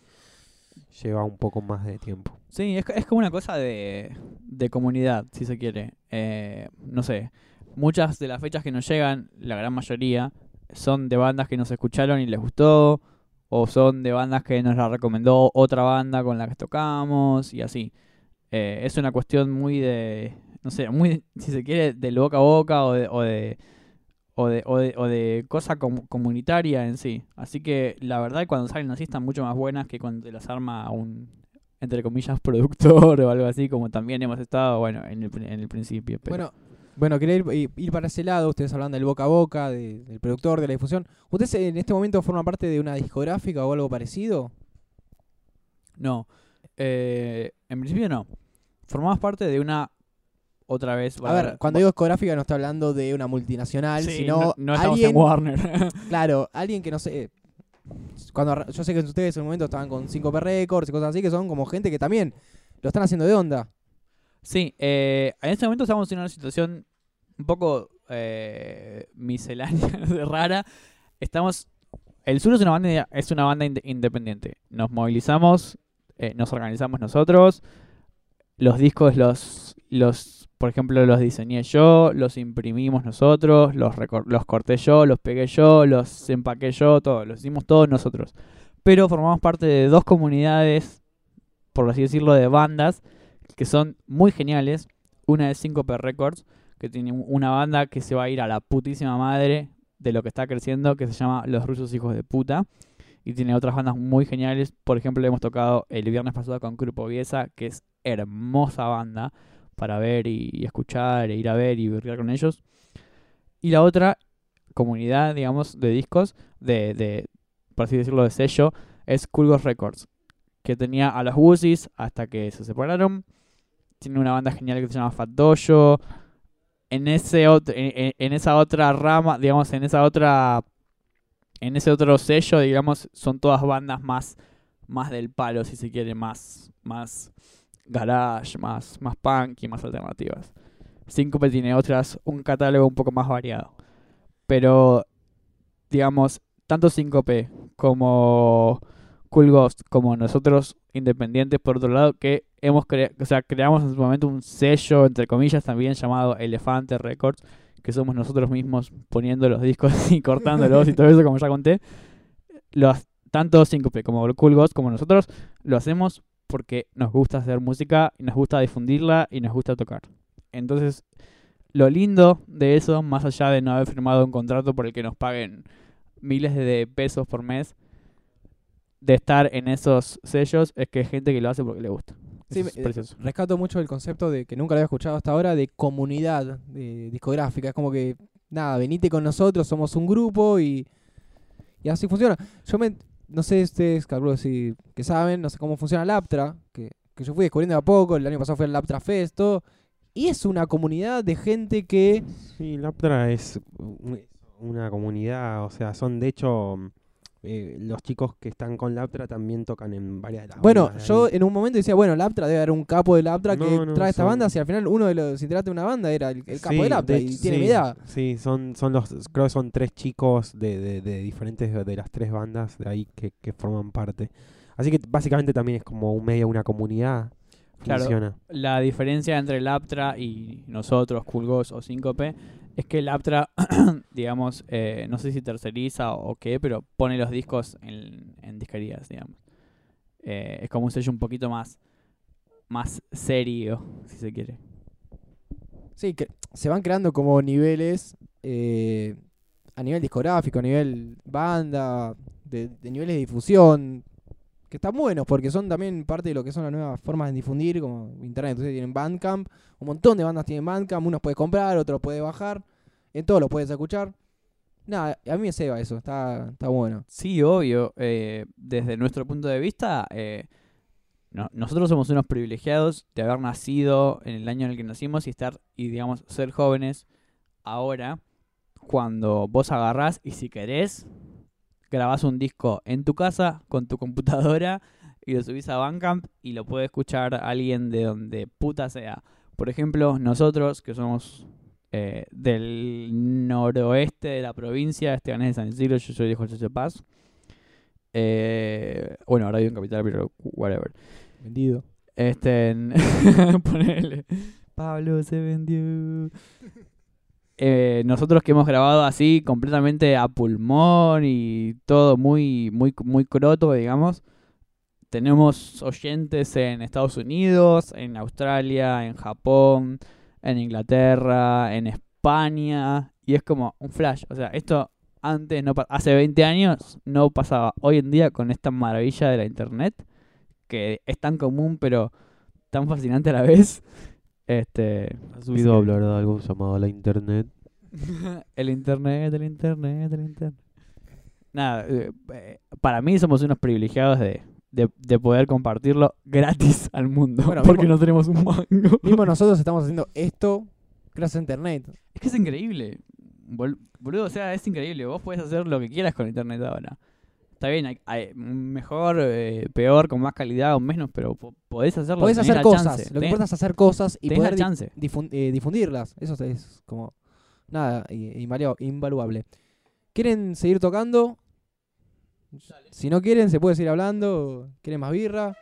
lleva 1.03 1.25
un 1.25 1.39
poco 1.39 1.61
más 1.63 1.85
de 1.85 1.99
tiempo. 1.99 2.39
Sí, 2.49 2.77
es, 2.77 2.85
es 2.95 3.07
como 3.07 3.19
una 3.19 3.31
cosa 3.31 3.57
de, 3.57 4.17
de 4.41 4.71
comunidad, 4.71 5.27
si 5.33 5.45
se 5.45 5.59
quiere. 5.59 5.95
Eh, 6.11 6.69
no 6.79 7.03
sé, 7.03 7.31
muchas 7.75 8.19
de 8.19 8.29
las 8.29 8.41
fechas 8.41 8.63
que 8.63 8.73
nos 8.73 8.87
llegan, 8.89 9.31
la 9.39 9.57
gran 9.57 9.73
mayoría, 9.73 10.33
son 10.73 11.09
de 11.09 11.17
bandas 11.17 11.49
que 11.49 11.57
nos 11.57 11.71
escucharon 11.71 12.21
y 12.21 12.27
les 12.27 12.41
gustó, 12.41 13.01
o 13.49 13.67
son 13.67 14.03
de 14.03 14.13
bandas 14.13 14.43
que 14.43 14.63
nos 14.63 14.77
la 14.77 14.89
recomendó 14.89 15.51
otra 15.55 15.83
banda 15.83 16.25
con 16.25 16.39
la 16.39 16.49
que 16.49 16.57
tocamos, 16.57 17.55
y 17.55 17.63
así. 17.63 17.93
Eh, 18.51 18.81
es 18.85 18.97
una 18.97 19.13
cuestión 19.13 19.51
muy 19.51 19.81
de, 19.81 20.35
no 20.67 20.73
sé, 20.73 20.91
muy, 20.91 21.23
si 21.37 21.53
se 21.53 21.63
quiere, 21.63 21.93
del 21.95 22.19
boca 22.19 22.39
a 22.39 22.41
boca 22.41 22.85
o 22.85 22.93
de... 22.93 23.07
O 23.09 23.23
de 23.23 23.57
o 24.39 24.49
de, 24.49 24.63
o 24.67 24.77
de, 24.79 24.95
o 24.99 25.07
de 25.07 25.45
cosa 25.49 25.77
com- 25.77 26.05
comunitaria 26.09 26.87
en 26.87 26.99
sí. 26.99 27.23
Así 27.37 27.63
que 27.63 27.97
la 28.01 28.21
verdad 28.21 28.45
cuando 28.47 28.69
salen 28.69 28.91
así 28.91 29.05
están 29.05 29.23
mucho 29.23 29.43
más 29.45 29.55
buenas 29.57 29.87
que 29.87 29.99
cuando 29.99 30.31
las 30.31 30.51
arma 30.51 30.91
un, 30.91 31.31
entre 31.81 32.03
comillas, 32.03 32.39
productor 32.43 33.19
o 33.21 33.31
algo 33.31 33.47
así, 33.47 33.69
como 33.71 33.89
también 33.89 34.21
hemos 34.23 34.39
estado, 34.39 34.79
bueno, 34.81 35.03
en 35.09 35.23
el, 35.23 35.31
en 35.43 35.61
el 35.61 35.69
principio. 35.69 36.19
Pero 36.23 36.37
Bueno, 36.37 36.53
bueno, 36.97 37.19
quería 37.19 37.37
ir, 37.37 37.45
ir- 37.47 37.71
ir 37.77 37.91
para 37.91 38.09
ese 38.09 38.25
lado, 38.25 38.51
ustedes 38.51 38.75
hablan 38.75 38.93
del 38.93 39.07
boca 39.07 39.25
a 39.25 39.29
boca, 39.29 39.71
de- 39.71 40.05
del 40.05 40.21
productor, 40.21 40.61
de 40.61 40.67
la 40.67 40.73
difusión. 40.73 41.07
¿Ustedes 41.31 41.55
en 41.55 41.79
este 41.79 41.95
momento 41.95 42.21
forman 42.21 42.45
parte 42.45 42.67
de 42.67 42.79
una 42.79 42.95
discográfica 42.95 43.65
o 43.65 43.73
algo 43.73 43.89
parecido? 43.89 44.51
no, 45.97 46.27
eh, 46.77 47.53
en 47.71 47.81
principio 47.81 48.07
no. 48.09 48.27
Formamos 48.87 49.19
parte 49.19 49.47
de 49.47 49.61
una, 49.61 49.91
otra 50.67 50.97
vez... 50.97 51.17
A 51.23 51.33
ver, 51.33 51.57
cuando 51.59 51.79
digo 51.79 51.89
discográfica 51.89 52.35
no 52.35 52.43
está 52.43 52.55
hablando 52.55 52.93
de 52.93 53.15
una 53.15 53.27
multinacional, 53.27 54.05
Sí, 54.05 54.19
sino 54.19 54.41
no, 54.41 54.55
no 54.57 54.75
estamos 54.75 54.95
alguien, 54.95 55.11
en 55.11 55.17
Warner. 55.17 55.61
claro, 56.09 56.51
alguien 56.53 56.83
que 56.83 56.91
no 56.91 56.99
sé, 56.99 57.31
cuando 58.33 58.67
yo 58.67 58.85
sé 58.85 58.93
que 58.93 59.01
ustedes 59.01 59.37
en 59.37 59.43
un 59.43 59.47
momento 59.49 59.67
estaban 59.67 59.89
con 59.89 60.09
5P 60.09 60.41
Records 60.41 60.89
y 60.89 60.93
cosas 60.93 61.11
así, 61.11 61.23
que 61.23 61.31
son 61.31 61.49
como 61.49 61.67
gente 61.67 61.91
que 61.91 61.99
también 61.99 62.35
lo 62.83 62.89
están 62.89 63.03
haciendo 63.03 63.25
de 63.27 63.35
onda. 63.35 63.69
Sí, 64.43 64.75
eh, 64.79 65.33
en 65.43 65.51
este 65.51 65.67
momento 65.67 65.85
estamos 65.85 66.11
en 66.13 66.19
una 66.19 66.29
situación 66.29 66.87
un 67.39 67.45
poco 67.47 67.91
eh, 68.09 69.09
miscelánea, 69.15 69.89
rara. 70.27 70.65
Estamos. 71.21 71.69
El 72.25 72.41
Sur 72.41 72.55
es 72.55 72.61
una 72.61 72.73
banda, 72.73 73.09
es 73.13 73.31
una 73.31 73.45
banda 73.45 73.65
inde- 73.67 73.81
independiente. 73.85 74.59
Nos 74.69 74.91
movilizamos, 74.91 75.79
eh, 76.19 76.33
nos 76.35 76.53
organizamos 76.53 77.01
nosotros. 77.01 77.63
Los 78.57 78.79
discos 78.79 79.17
los, 79.17 79.77
los, 79.91 80.46
por 80.59 80.71
ejemplo, 80.71 81.05
los 81.07 81.21
diseñé 81.21 81.63
yo, 81.63 82.13
los 82.15 82.37
imprimimos 82.37 83.05
nosotros, 83.05 83.75
los, 83.75 83.95
los 84.27 84.45
corté 84.47 84.77
yo, 84.77 85.05
los 85.07 85.19
pegué 85.19 85.47
yo, 85.47 85.85
los 85.87 86.29
empaqué 86.31 86.73
yo, 86.73 87.01
todo, 87.01 87.25
los 87.25 87.41
hicimos 87.41 87.65
todos 87.67 87.89
nosotros. 87.89 88.35
Pero 88.83 89.09
formamos 89.09 89.41
parte 89.41 89.67
de 89.67 89.89
dos 89.89 90.05
comunidades, 90.05 91.03
por 91.73 91.91
así 91.91 92.03
decirlo, 92.03 92.33
de 92.35 92.47
bandas 92.49 93.03
que 93.57 93.65
son 93.65 93.97
muy 94.07 94.33
geniales. 94.33 94.89
Una 95.27 95.51
es 95.51 95.59
5P 95.59 95.97
Records, 95.99 96.45
que 96.79 96.89
tiene 96.89 97.11
un- 97.13 97.25
una 97.27 97.51
banda 97.51 97.87
que 97.87 98.01
se 98.01 98.15
va 98.15 98.25
a 98.25 98.29
ir 98.31 98.41
a 98.41 98.47
la 98.47 98.61
putísima 98.61 99.17
madre 99.19 99.71
de 99.99 100.13
lo 100.13 100.23
que 100.23 100.29
está 100.29 100.47
creciendo, 100.47 100.95
que 100.97 101.07
se 101.07 101.13
llama 101.15 101.43
Los 101.47 101.67
Rusos 101.67 101.93
Hijos 101.95 102.15
de 102.15 102.23
Puta. 102.23 102.65
Y 103.25 103.35
tiene 103.35 103.55
otras 103.57 103.75
bandas 103.75 103.97
muy 103.97 104.25
geniales. 104.25 104.73
Por 104.85 104.99
ejemplo, 104.99 105.27
hemos 105.27 105.41
tocado 105.41 105.85
el 105.89 106.09
viernes 106.11 106.33
pasado 106.33 106.61
con 106.61 106.77
Grupo 106.77 107.07
Viesa, 107.07 107.49
que 107.57 107.67
es 107.67 107.83
hermosa 108.05 108.85
banda 108.85 109.33
para 109.77 109.99
ver 109.99 110.27
y, 110.27 110.65
escuchar, 110.65 111.31
e 111.31 111.37
ir 111.37 111.49
a 111.49 111.55
ver 111.55 111.79
y 111.79 111.89
berrear 111.89 112.17
con 112.17 112.31
ellos. 112.31 112.63
Y 113.61 113.71
la 113.71 113.83
otra 113.83 114.19
comunidad, 114.75 115.35
digamos, 115.35 115.79
de 115.79 115.91
discos, 115.91 116.35
de, 116.61 116.95
de 116.95 117.27
por 117.75 117.85
así 117.85 117.97
decirlo, 117.97 118.25
de 118.25 118.31
sello, 118.31 118.73
es 119.07 119.27
Cool 119.29 119.59
Records, 119.61 120.09
que 120.63 120.77
tenía 120.77 121.11
a 121.11 121.23
los 121.23 121.37
Woozies 121.37 121.91
hasta 121.97 122.27
que 122.27 122.51
se 122.51 122.65
separaron. 122.65 123.25
Tiene 123.99 124.19
una 124.19 124.33
banda 124.33 124.51
genial 124.51 124.81
que 124.81 124.89
se 124.89 124.95
llama 124.95 125.11
Fat 125.11 125.29
Dojo. 125.29 126.01
En, 126.91 127.09
ese 127.09 127.49
otro, 127.49 127.75
en 127.77 128.33
esa 128.33 128.57
otra 128.57 128.93
rama, 128.93 129.39
digamos, 129.39 129.73
en 129.73 129.85
esa 129.85 130.03
otra. 130.03 130.63
En 131.61 131.75
ese 131.75 131.91
otro 131.91 132.19
sello, 132.19 132.61
digamos, 132.61 133.09
son 133.13 133.41
todas 133.41 133.63
bandas 133.63 134.03
más, 134.03 134.37
más 134.87 135.11
del 135.11 135.31
palo, 135.31 135.65
si 135.65 135.75
se 135.75 135.91
quiere, 135.91 136.15
más, 136.15 136.71
más 136.83 137.33
garage, 137.89 138.59
más, 138.59 139.01
más 139.01 139.17
punk 139.17 139.63
y 139.63 139.69
más 139.69 139.85
alternativas. 139.85 140.53
Síncope 141.07 141.51
tiene 141.51 141.75
otras, 141.75 142.19
un 142.25 142.43
catálogo 142.43 142.87
un 142.87 142.95
poco 142.95 143.13
más 143.13 143.29
variado. 143.29 143.73
Pero, 144.47 145.05
digamos, 145.91 146.41
tanto 146.67 146.91
Síncope 146.91 147.49
como 147.77 148.81
Cool 149.29 149.51
Ghost, 149.51 149.83
como 149.89 150.17
nosotros 150.17 150.77
independientes, 150.93 151.61
por 151.61 151.77
otro 151.77 151.91
lado, 151.91 152.15
que 152.15 152.45
hemos 152.61 152.85
cre- 152.87 153.13
o 153.21 153.25
sea, 153.25 153.43
creamos 153.43 153.83
en 153.83 153.95
su 153.95 154.01
momento 154.01 154.27
un 154.29 154.43
sello, 154.43 155.07
entre 155.07 155.27
comillas, 155.27 155.65
también 155.65 155.95
llamado 155.95 156.37
Elefante 156.39 156.99
Records, 156.99 157.43
que 157.83 157.93
somos 157.93 158.15
nosotros 158.15 158.51
mismos 158.51 158.93
poniendo 159.09 159.49
los 159.49 159.61
discos 159.61 159.93
y 160.11 160.23
cortándolos 160.23 160.89
y 160.89 160.95
todo 160.95 161.09
eso, 161.09 161.23
como 161.23 161.39
ya 161.39 161.49
conté. 161.49 161.81
Los, 162.73 163.07
tanto 163.31 163.65
Síncope 163.65 164.03
como 164.03 164.33
Cool 164.35 164.55
Ghost, 164.55 164.73
como 164.75 164.91
nosotros, 164.91 165.27
lo 165.63 165.77
hacemos 165.77 166.23
porque 166.47 166.87
nos 166.95 167.13
gusta 167.13 167.39
hacer 167.39 167.61
música, 167.61 168.13
y 168.19 168.25
nos 168.25 168.35
gusta 168.35 168.61
difundirla 168.61 169.29
y 169.31 169.41
nos 169.41 169.53
gusta 169.53 169.77
tocar. 169.77 170.03
Entonces, 170.53 171.05
lo 171.73 171.91
lindo 171.91 172.41
de 172.47 172.77
eso, 172.77 173.03
más 173.03 173.25
allá 173.25 173.51
de 173.51 173.61
no 173.61 173.73
haber 173.73 173.87
firmado 173.87 174.25
un 174.25 174.31
contrato 174.31 174.75
por 174.75 174.87
el 174.87 174.93
que 174.93 175.03
nos 175.03 175.17
paguen 175.17 175.65
miles 176.21 176.55
de 176.55 176.89
pesos 176.93 177.27
por 177.27 177.43
mes, 177.43 177.75
de 179.01 179.15
estar 179.15 179.51
en 179.53 179.69
esos 179.69 180.19
sellos, 180.25 180.73
es 180.75 180.89
que 180.89 181.01
hay 181.01 181.05
gente 181.05 181.33
que 181.33 181.41
lo 181.41 181.51
hace 181.51 181.63
porque 181.63 181.83
le 181.83 181.89
gusta. 181.89 182.15
Sí, 182.51 182.61
es 182.61 182.77
precioso. 182.77 183.17
Rescato 183.19 183.59
mucho 183.59 183.81
el 183.81 183.89
concepto 183.89 184.31
de 184.31 184.47
que 184.47 184.57
nunca 184.57 184.75
lo 184.75 184.79
había 184.79 184.85
escuchado 184.85 185.17
hasta 185.17 185.33
ahora 185.33 185.55
de 185.55 185.69
comunidad 185.69 186.59
de 186.61 187.11
discográfica. 187.11 187.69
Es 187.69 187.75
como 187.75 187.91
que, 187.91 188.17
nada, 188.49 188.79
venite 188.79 189.11
con 189.11 189.25
nosotros, 189.25 189.67
somos 189.67 189.97
un 189.97 190.07
grupo 190.07 190.59
y, 190.61 190.87
y 191.83 191.89
así 191.89 192.07
funciona. 192.07 192.37
Yo 192.65 192.79
me, 192.79 192.97
no 193.29 193.43
sé 193.43 193.63
ustedes, 193.63 194.07
calculo 194.07 194.37
si 194.37 194.75
que 194.95 195.05
saben, 195.05 195.41
no 195.41 195.51
sé 195.51 195.59
cómo 195.59 195.77
funciona 195.77 196.03
el 196.05 196.11
que, 196.73 196.91
que 197.15 197.25
yo 197.25 197.35
fui 197.35 197.45
descubriendo 197.45 197.75
de 197.75 197.79
a 197.79 197.83
poco, 197.83 198.17
el 198.17 198.27
año 198.27 198.39
pasado 198.39 198.57
fue 198.57 198.67
el 198.67 198.77
Aptra 198.77 199.01
Fest, 199.01 199.35
todo, 199.37 199.63
y 200.15 200.29
es 200.29 200.45
una 200.47 200.67
comunidad 200.67 201.23
de 201.25 201.37
gente 201.37 201.85
que, 201.87 202.25
Sí, 202.57 202.77
Laptra 202.79 203.31
es 203.31 203.61
un- 203.79 204.21
una 204.61 204.89
comunidad, 204.91 205.65
o 205.65 205.71
sea, 205.71 205.93
son 205.93 206.19
de 206.21 206.29
hecho 206.29 206.79
eh, 207.47 207.77
los 207.79 208.03
chicos 208.03 208.35
que 208.41 208.49
están 208.49 208.77
con 208.77 208.95
Laptra 208.95 209.27
también 209.27 209.65
tocan 209.65 209.93
en 209.95 210.21
varias 210.21 210.43
de 210.43 210.49
las 210.49 210.61
bueno, 210.61 210.87
bandas 210.87 211.03
de 211.03 211.09
yo 211.09 211.29
en 211.29 211.43
un 211.43 211.53
momento 211.53 211.77
decía, 211.79 211.95
bueno, 211.95 212.13
el 212.15 212.21
Aptra 212.21 212.47
debe 212.47 212.59
haber 212.59 212.71
un 212.73 212.85
capo 212.85 213.17
del 213.17 213.27
Aptra 213.29 213.57
que 213.57 213.65
No, 213.65 213.95
trae 213.95 214.11
esta 214.11 214.23
son- 214.23 214.31
banda, 214.31 214.51
si 214.51 214.59
al 214.59 214.67
final 214.67 214.87
uno 214.87 215.07
de 215.07 215.15
los 215.15 215.41
integrantes 215.41 215.67
de 215.67 215.71
una 215.71 215.85
banda 215.85 216.11
era 216.13 216.31
el, 216.31 216.39
el 216.47 216.61
capo 216.61 216.75
Sí, 216.75 216.83
de 217.07 217.19
y 217.21 217.27
hecho, 217.29 217.41
tiene 217.43 217.57
sí, 217.57 217.63
mi 217.63 217.69
edad. 217.69 217.97
Sí, 218.05 218.37
son, 218.39 218.75
son 218.77 218.93
los, 218.93 219.09
creo 219.33 219.47
que 219.47 219.51
son 219.51 219.71
tres 219.71 219.93
chicos 219.95 220.53
de, 220.59 220.79
de, 220.81 221.01
de 221.01 221.19
diferentes, 221.21 221.73
de 221.87 221.97
las 221.97 222.11
tres 222.11 222.31
bandas 222.33 222.77
de 222.79 222.89
ahí 222.89 223.07
que, 223.15 223.33
que 223.41 223.53
forman 223.53 223.93
parte. 223.93 224.31
Así 224.77 224.91
que 224.91 225.01
básicamente 225.09 225.53
también 225.55 225.77
es 225.77 225.85
como 225.85 226.13
un 226.13 226.25
medio, 226.25 226.49
una 226.49 226.63
comunidad. 226.63 227.33
Claro. 227.83 228.01
Funciona. 228.01 228.35
La 228.49 228.81
diferencia 228.81 229.39
entre 229.39 229.59
el 229.59 229.69
Aptra 229.69 230.19
y 230.19 230.65
nosotros, 230.67 231.25
Cool 231.25 231.47
Ghost 231.47 231.73
o 231.73 231.81
Síncope, 231.81 232.35
es 232.77 232.85
que 232.87 232.99
el 232.99 233.09
Aptra, 233.09 233.51
digamos, 234.11 234.65
eh, 234.69 235.07
no 235.09 235.19
sé 235.19 235.33
si 235.33 235.43
terceriza 235.43 236.13
o, 236.13 236.33
o 236.33 236.37
qué, 236.37 236.61
pero 236.61 236.85
pone 236.97 237.17
los 237.17 237.31
discos 237.31 237.77
en, 237.83 238.35
en 238.43 238.59
disquerías, 238.59 239.09
digamos. 239.09 239.37
Eh, 240.23 240.59
es 240.63 240.69
como 240.69 240.87
un 240.87 240.91
sello 240.91 241.13
un 241.13 241.19
poquito 241.19 241.49
más, 241.49 241.79
más 242.69 243.01
serio, 243.13 243.83
si 244.07 244.17
se 244.17 244.33
quiere. 244.33 244.59
Sí, 245.95 246.15
que 246.15 246.27
se 246.53 246.69
van 246.69 246.83
creando 246.83 247.13
como 247.13 247.41
niveles 247.41 248.17
eh, 248.43 249.15
a 249.77 249.83
nivel 249.83 250.03
discográfico, 250.03 250.59
a 250.59 250.63
nivel 250.63 251.17
banda, 251.25 252.15
de, 252.45 252.69
de 252.69 252.91
niveles 252.91 253.15
de 253.15 253.21
difusión, 253.21 254.05
que 254.77 254.87
están 254.87 254.97
buenos 254.97 255.25
porque 255.27 255.51
son 255.51 255.69
también 255.69 256.05
parte 256.05 256.29
de 256.29 256.35
lo 256.35 256.45
que 256.45 256.53
son 256.53 256.63
las 256.65 256.73
nuevas 256.73 257.01
formas 257.01 257.29
de 257.29 257.35
difundir, 257.35 257.81
como 257.81 258.13
internet. 258.23 258.57
Ustedes 258.57 258.75
tienen 258.75 258.93
Bandcamp, 258.93 259.49
un 259.79 259.87
montón 259.87 260.17
de 260.19 260.25
bandas 260.25 260.45
tienen 260.45 260.65
Bandcamp, 260.65 261.07
unos 261.07 261.21
puedes 261.21 261.37
comprar, 261.37 261.77
otros 261.79 262.01
puedes 262.01 262.23
bajar, 262.23 262.63
en 263.15 263.25
todos 263.25 263.41
los 263.41 263.49
puedes 263.49 263.71
escuchar. 263.71 264.13
Nada, 264.87 265.19
a 265.27 265.37
mí 265.37 265.43
me 265.43 265.53
ceba 265.53 265.81
eso, 265.81 265.97
está, 265.97 266.49
está 266.53 266.69
bueno. 266.69 267.05
Sí, 267.09 267.43
obvio. 267.43 267.93
eh, 267.97 268.47
desde 268.57 268.97
nuestro 268.97 269.27
punto 269.27 269.49
de 269.49 269.59
vista, 269.59 270.07
eh, 270.11 270.45
no- 271.31 271.49
nosotros 271.53 271.89
somos 271.89 272.09
unos 272.11 272.27
privilegiados 272.27 273.07
de 273.15 273.23
haber 273.23 273.41
nacido 273.41 274.21
en 274.25 274.35
el 274.37 274.49
año 274.49 274.67
en 274.67 274.73
el 274.73 274.77
que 274.77 274.85
nacimos 274.85 275.27
y 275.27 275.31
estar, 275.31 275.61
y 275.75 275.89
digamos, 275.89 276.23
ser 276.29 276.51
jóvenes 276.51 277.07
ahora, 277.65 278.21
cuando 278.87 279.49
vos 279.49 279.73
agarrás 279.73 280.21
y 280.23 280.31
si 280.33 280.49
querés, 280.49 281.07
grabás 281.91 282.25
un 282.25 282.39
disco 282.39 282.83
en 282.85 283.05
tu 283.05 283.15
casa 283.15 283.63
con 283.69 283.87
tu 283.87 283.99
computadora 283.99 284.83
y 285.25 285.35
lo 285.35 285.43
subís 285.43 285.69
a 285.69 285.77
Bandcamp 285.77 286.27
y 286.43 286.53
lo 286.53 286.65
puede 286.65 286.87
escuchar 286.87 287.35
alguien 287.35 287.91
de 287.91 288.05
donde 288.05 288.47
puta 288.47 288.89
sea. 288.89 289.23
Por 289.57 289.69
ejemplo, 289.69 290.19
nosotros 290.19 290.83
que 290.83 290.95
somos 290.95 291.47
eh, 291.93 292.27
del 292.31 293.11
noroeste 293.49 294.29
de 294.29 294.43
la 294.43 294.53
provincia, 294.53 295.15
Estebanés 295.15 295.49
de 295.49 295.55
San 295.55 295.69
Isidro, 295.69 295.97
yo 295.97 296.13
soy 296.13 296.29
de 296.29 296.35
José 296.35 296.59
de 296.59 296.71
Paz. 296.71 297.03
Eh, 298.13 299.17
bueno, 299.27 299.47
ahora 299.47 299.59
vivo 299.59 299.71
en 299.71 299.75
Capital, 299.75 300.05
pero 300.05 300.33
whatever. 300.39 300.93
Vendido. 301.43 301.85
Este, 302.15 302.75
ponele. 303.65 304.25
Pablo 304.75 305.23
se 305.23 305.41
vendió. 305.41 306.31
Eh, 307.59 308.03
nosotros 308.05 308.43
que 308.43 308.53
hemos 308.53 308.67
grabado 308.67 309.05
así 309.05 309.43
completamente 309.45 310.17
a 310.17 310.29
pulmón 310.29 311.25
y 311.25 311.75
todo 311.87 312.17
muy 312.17 312.71
muy 312.73 312.95
muy 313.05 313.25
croto, 313.25 313.73
digamos. 313.73 314.23
Tenemos 315.11 315.83
oyentes 315.83 316.55
en 316.57 316.83
Estados 316.83 317.17
Unidos, 317.17 317.95
en 317.97 318.17
Australia, 318.17 319.07
en 319.07 319.15
Japón, 319.15 319.99
en 320.43 320.59
Inglaterra, 320.59 321.75
en 321.77 321.87
España 321.87 323.13
y 323.25 323.35
es 323.35 323.43
como 323.43 323.75
un 323.79 323.91
flash, 323.91 324.25
o 324.29 324.35
sea, 324.35 324.49
esto 324.49 324.91
antes 325.23 325.65
no 325.65 325.73
hace 325.89 326.15
20 326.15 326.45
años 326.45 326.99
no 327.05 327.31
pasaba. 327.31 327.73
Hoy 327.81 327.99
en 327.99 328.11
día 328.11 328.31
con 328.31 328.51
esta 328.51 328.71
maravilla 328.71 329.31
de 329.31 329.37
la 329.39 329.45
internet 329.47 329.95
que 330.69 331.03
es 331.07 331.19
tan 331.19 331.39
común 331.39 331.79
pero 331.79 332.13
tan 332.71 332.89
fascinante 332.89 333.31
a 333.31 333.35
la 333.35 333.43
vez. 333.43 333.83
Este, 334.47 335.17
¿Has 335.37 335.49
oído 335.49 335.75
hablar 335.75 336.01
de 336.03 336.15
algo 336.17 336.39
llamado 336.39 336.79
la 336.79 336.89
internet? 336.89 337.47
el 338.57 338.71
internet, 338.71 339.33
el 339.35 339.43
internet, 339.43 340.13
el 340.13 340.21
internet. 340.21 340.55
Nada, 341.53 341.87
eh, 341.89 342.11
eh, 342.35 342.59
para 342.81 343.01
mí 343.03 343.19
somos 343.19 343.43
unos 343.43 343.59
privilegiados 343.59 344.19
de, 344.19 344.43
de, 344.71 344.89
de 344.99 345.19
poder 345.19 345.47
compartirlo 345.47 346.15
gratis 346.25 346.89
al 346.93 347.09
mundo. 347.09 347.43
Bueno, 347.45 347.63
porque 347.63 347.83
mismo- 347.83 347.95
no 347.95 347.99
tenemos 347.99 348.29
un 348.29 348.45
mango. 348.45 348.65
Mismo 349.03 349.25
nosotros 349.27 349.59
estamos 349.59 349.85
haciendo 349.85 350.09
esto 350.15 350.67
gracias 351.15 351.37
a 351.37 351.41
internet. 351.43 351.89
Es 352.15 352.21
que 352.21 352.29
es 352.29 352.35
increíble. 352.35 353.01
Bol- 353.49 353.79
Boludo, 353.99 354.25
o 354.25 354.29
sea, 354.31 354.53
es 354.55 354.67
increíble. 354.67 355.07
Vos 355.07 355.23
podés 355.23 355.41
hacer 355.41 355.67
lo 355.67 355.81
que 355.81 355.89
quieras 355.89 356.15
con 356.15 356.29
internet 356.29 356.61
ahora. 356.63 356.99
Está 357.57 357.69
bien, 357.69 357.87
hay, 357.87 357.99
hay 358.05 358.35
mejor, 358.35 359.17
eh, 359.19 359.67
peor, 359.73 360.09
con 360.09 360.21
más 360.21 360.35
calidad 360.35 360.77
o 360.77 360.81
menos, 360.81 361.09
pero 361.11 361.35
po- 361.35 361.55
podés 361.69 361.97
hacerlo. 361.97 362.21
Podés 362.21 362.37
hacer 362.37 362.61
cosas, 362.61 362.85
chance, 362.99 363.15
lo 363.15 363.21
que 363.21 363.27
importa 363.27 363.45
es 363.45 363.53
hacer 363.55 363.75
cosas 363.75 364.19
y 364.21 364.29
poder 364.31 364.55
di- 364.55 364.61
chance. 364.61 364.93
eh, 365.33 365.51
difundirlas. 365.53 366.15
Eso 366.21 366.35
es 366.45 366.83
como 366.85 367.15
nada, 367.69 368.05
invalu- 368.11 368.77
invaluable. 368.81 369.47
¿Quieren 370.13 370.55
seguir 370.55 370.81
tocando? 370.81 371.39
Si 372.91 373.09
no 373.09 373.23
quieren, 373.23 373.49
se 373.51 373.59
puede 373.59 373.75
seguir 373.75 373.89
hablando. 373.89 374.69
¿Quieren 374.83 375.01
más 375.01 375.13
birra? 375.13 375.57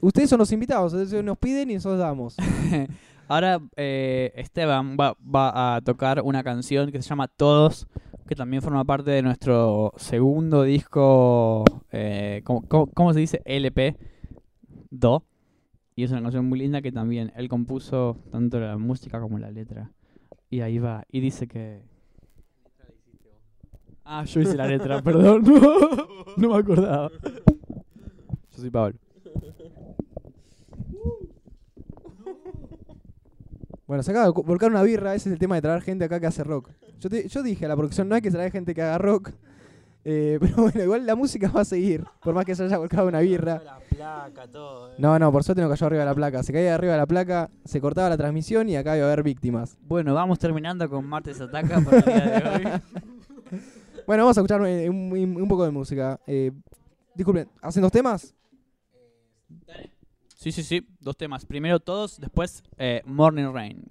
Ustedes 0.00 0.28
son 0.28 0.38
los 0.38 0.52
invitados, 0.52 0.92
nos 0.92 1.38
piden 1.38 1.70
y 1.70 1.74
nosotros 1.74 1.98
damos. 2.00 2.36
Ahora 3.28 3.60
eh, 3.76 4.30
Esteban 4.36 4.96
va, 5.00 5.16
va 5.22 5.76
a 5.76 5.80
tocar 5.80 6.20
una 6.22 6.44
canción 6.44 6.92
que 6.92 7.00
se 7.02 7.08
llama 7.08 7.28
Todos, 7.28 7.86
que 8.26 8.34
también 8.34 8.62
forma 8.62 8.84
parte 8.84 9.10
de 9.10 9.22
nuestro 9.22 9.92
segundo 9.96 10.62
disco, 10.62 11.64
eh, 11.92 12.42
¿cómo, 12.44 13.12
se 13.12 13.20
dice? 13.20 13.42
LP, 13.44 13.96
Do. 14.90 15.24
Y 15.94 16.04
es 16.04 16.10
una 16.10 16.22
canción 16.22 16.46
muy 16.46 16.58
linda 16.58 16.82
que 16.82 16.92
también 16.92 17.32
él 17.36 17.48
compuso 17.48 18.18
tanto 18.30 18.60
la 18.60 18.76
música 18.76 19.20
como 19.20 19.38
la 19.38 19.50
letra. 19.50 19.92
Y 20.50 20.60
ahí 20.60 20.78
va. 20.78 21.04
Y 21.10 21.20
dice 21.20 21.46
que... 21.46 21.82
Ah, 24.04 24.24
yo 24.24 24.40
hice 24.40 24.56
la 24.56 24.66
letra, 24.66 25.02
perdón. 25.04 25.44
No, 26.36 26.50
me 26.50 26.56
acordaba. 26.56 27.10
Yo 28.50 28.58
soy 28.58 28.70
Pablo. 28.70 28.98
Bueno, 33.86 34.02
se 34.02 34.10
acaba 34.10 34.26
de 34.26 34.32
volcar 34.32 34.70
una 34.70 34.82
birra, 34.82 35.14
ese 35.14 35.28
es 35.28 35.32
el 35.34 35.38
tema 35.38 35.54
de 35.54 35.62
traer 35.62 35.80
gente 35.82 36.04
acá 36.04 36.18
que 36.18 36.26
hace 36.26 36.42
rock. 36.42 36.70
Yo, 37.00 37.08
te- 37.08 37.28
yo 37.28 37.42
dije 37.42 37.66
a 37.66 37.68
la 37.68 37.76
producción, 37.76 38.08
no 38.08 38.14
hay 38.16 38.20
que 38.22 38.30
traer 38.30 38.50
gente 38.50 38.74
que 38.74 38.82
haga 38.82 38.98
rock. 38.98 39.30
eh, 40.04 40.38
pero 40.40 40.56
bueno, 40.56 40.82
igual 40.82 41.06
la 41.06 41.14
música 41.14 41.50
va 41.54 41.60
a 41.60 41.64
seguir, 41.64 42.04
por 42.22 42.34
más 42.34 42.44
que 42.44 42.54
se 42.54 42.64
haya 42.64 42.78
volcado 42.78 43.06
una 43.08 43.20
birra. 43.20 43.62
La 43.64 43.78
placa, 43.78 44.48
todo. 44.48 44.90
eh. 44.92 44.94
No, 44.98 45.18
no, 45.18 45.30
por 45.30 45.44
suerte 45.44 45.62
no 45.62 45.68
cayó 45.68 45.86
arriba 45.86 46.02
de 46.02 46.06
la 46.06 46.14
placa. 46.14 46.42
Se 46.42 46.52
caía 46.52 46.74
arriba 46.74 46.92
de 46.94 46.98
la 46.98 47.06
placa, 47.06 47.48
se 47.64 47.80
cortaba 47.80 48.08
la 48.08 48.16
transmisión 48.16 48.68
y 48.68 48.76
acá 48.76 48.96
iba 48.96 49.06
a 49.06 49.12
haber 49.12 49.22
víctimas. 49.22 49.76
Bueno, 49.82 50.14
vamos 50.14 50.38
terminando 50.38 50.88
con 50.90 51.04
Martes 51.06 51.40
Ataca 51.40 51.80
por 51.80 51.94
el 51.94 52.02
día 52.04 52.40
de 52.40 52.48
hoy. 52.48 52.80
Bueno, 54.06 54.22
vamos 54.22 54.38
a 54.38 54.40
escuchar 54.40 54.64
eh, 54.66 54.88
un, 54.88 55.10
un- 55.12 55.42
un 55.42 55.48
poco 55.48 55.64
de 55.64 55.72
música. 55.72 56.20
Eh, 56.28 56.52
disculpen, 57.14 57.48
¿hacen 57.60 57.82
dos 57.82 57.90
temas? 57.90 58.32
Sí, 60.46 60.52
sí, 60.52 60.62
sí. 60.62 60.86
Dos 61.00 61.16
temas. 61.16 61.44
Primero 61.44 61.80
todos, 61.80 62.20
después 62.20 62.62
eh, 62.78 63.02
Morning 63.04 63.52
Rain. 63.52 63.82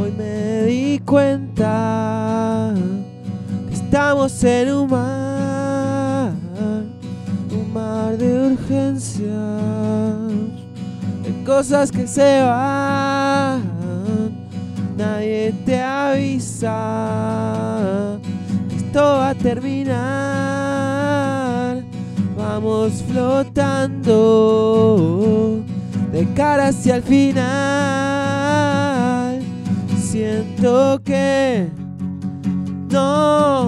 Hoy 0.00 0.10
me 0.16 0.62
di 0.62 1.00
cuenta 1.00 2.72
que 3.68 3.74
estamos 3.74 4.42
en 4.42 4.88
mar, 4.88 5.23
de 8.16 8.52
urgencias, 8.52 9.30
de 11.22 11.44
cosas 11.44 11.90
que 11.90 12.06
se 12.06 12.42
van, 12.42 13.62
nadie 14.96 15.52
te 15.64 15.80
avisa 15.80 17.24
esto 18.94 19.02
va 19.02 19.30
a 19.30 19.34
terminar. 19.34 19.90
Vamos 22.36 23.02
flotando 23.08 24.04
de 26.12 26.24
cara 26.34 26.68
hacia 26.68 26.94
el 26.94 27.02
final. 27.02 27.42
Siento 30.00 31.00
que 31.02 31.66
no 32.88 33.63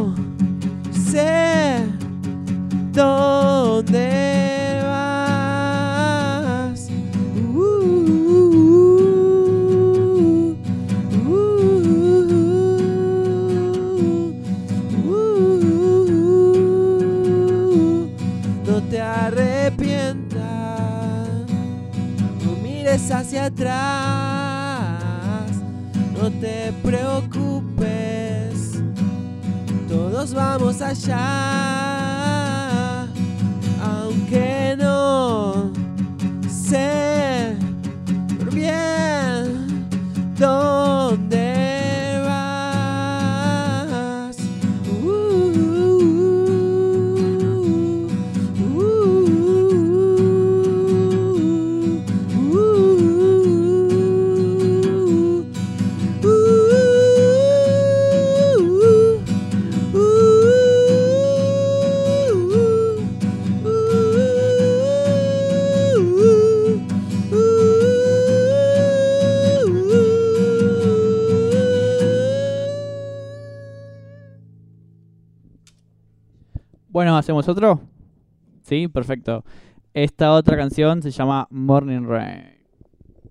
atrás, 23.46 25.00
no 26.14 26.30
te 26.40 26.72
preocupes, 26.82 28.72
todos 29.88 30.34
vamos 30.34 30.82
allá, 30.82 31.16
aunque 33.80 34.74
no 34.76 35.70
sé 36.48 37.05
¿hacemos 77.18 77.48
otro? 77.48 77.80
Sí, 78.62 78.88
perfecto. 78.88 79.44
Esta 79.94 80.32
otra 80.32 80.56
canción 80.56 81.02
se 81.02 81.10
llama 81.10 81.46
Morning 81.50 82.02
Rain. 82.04 82.44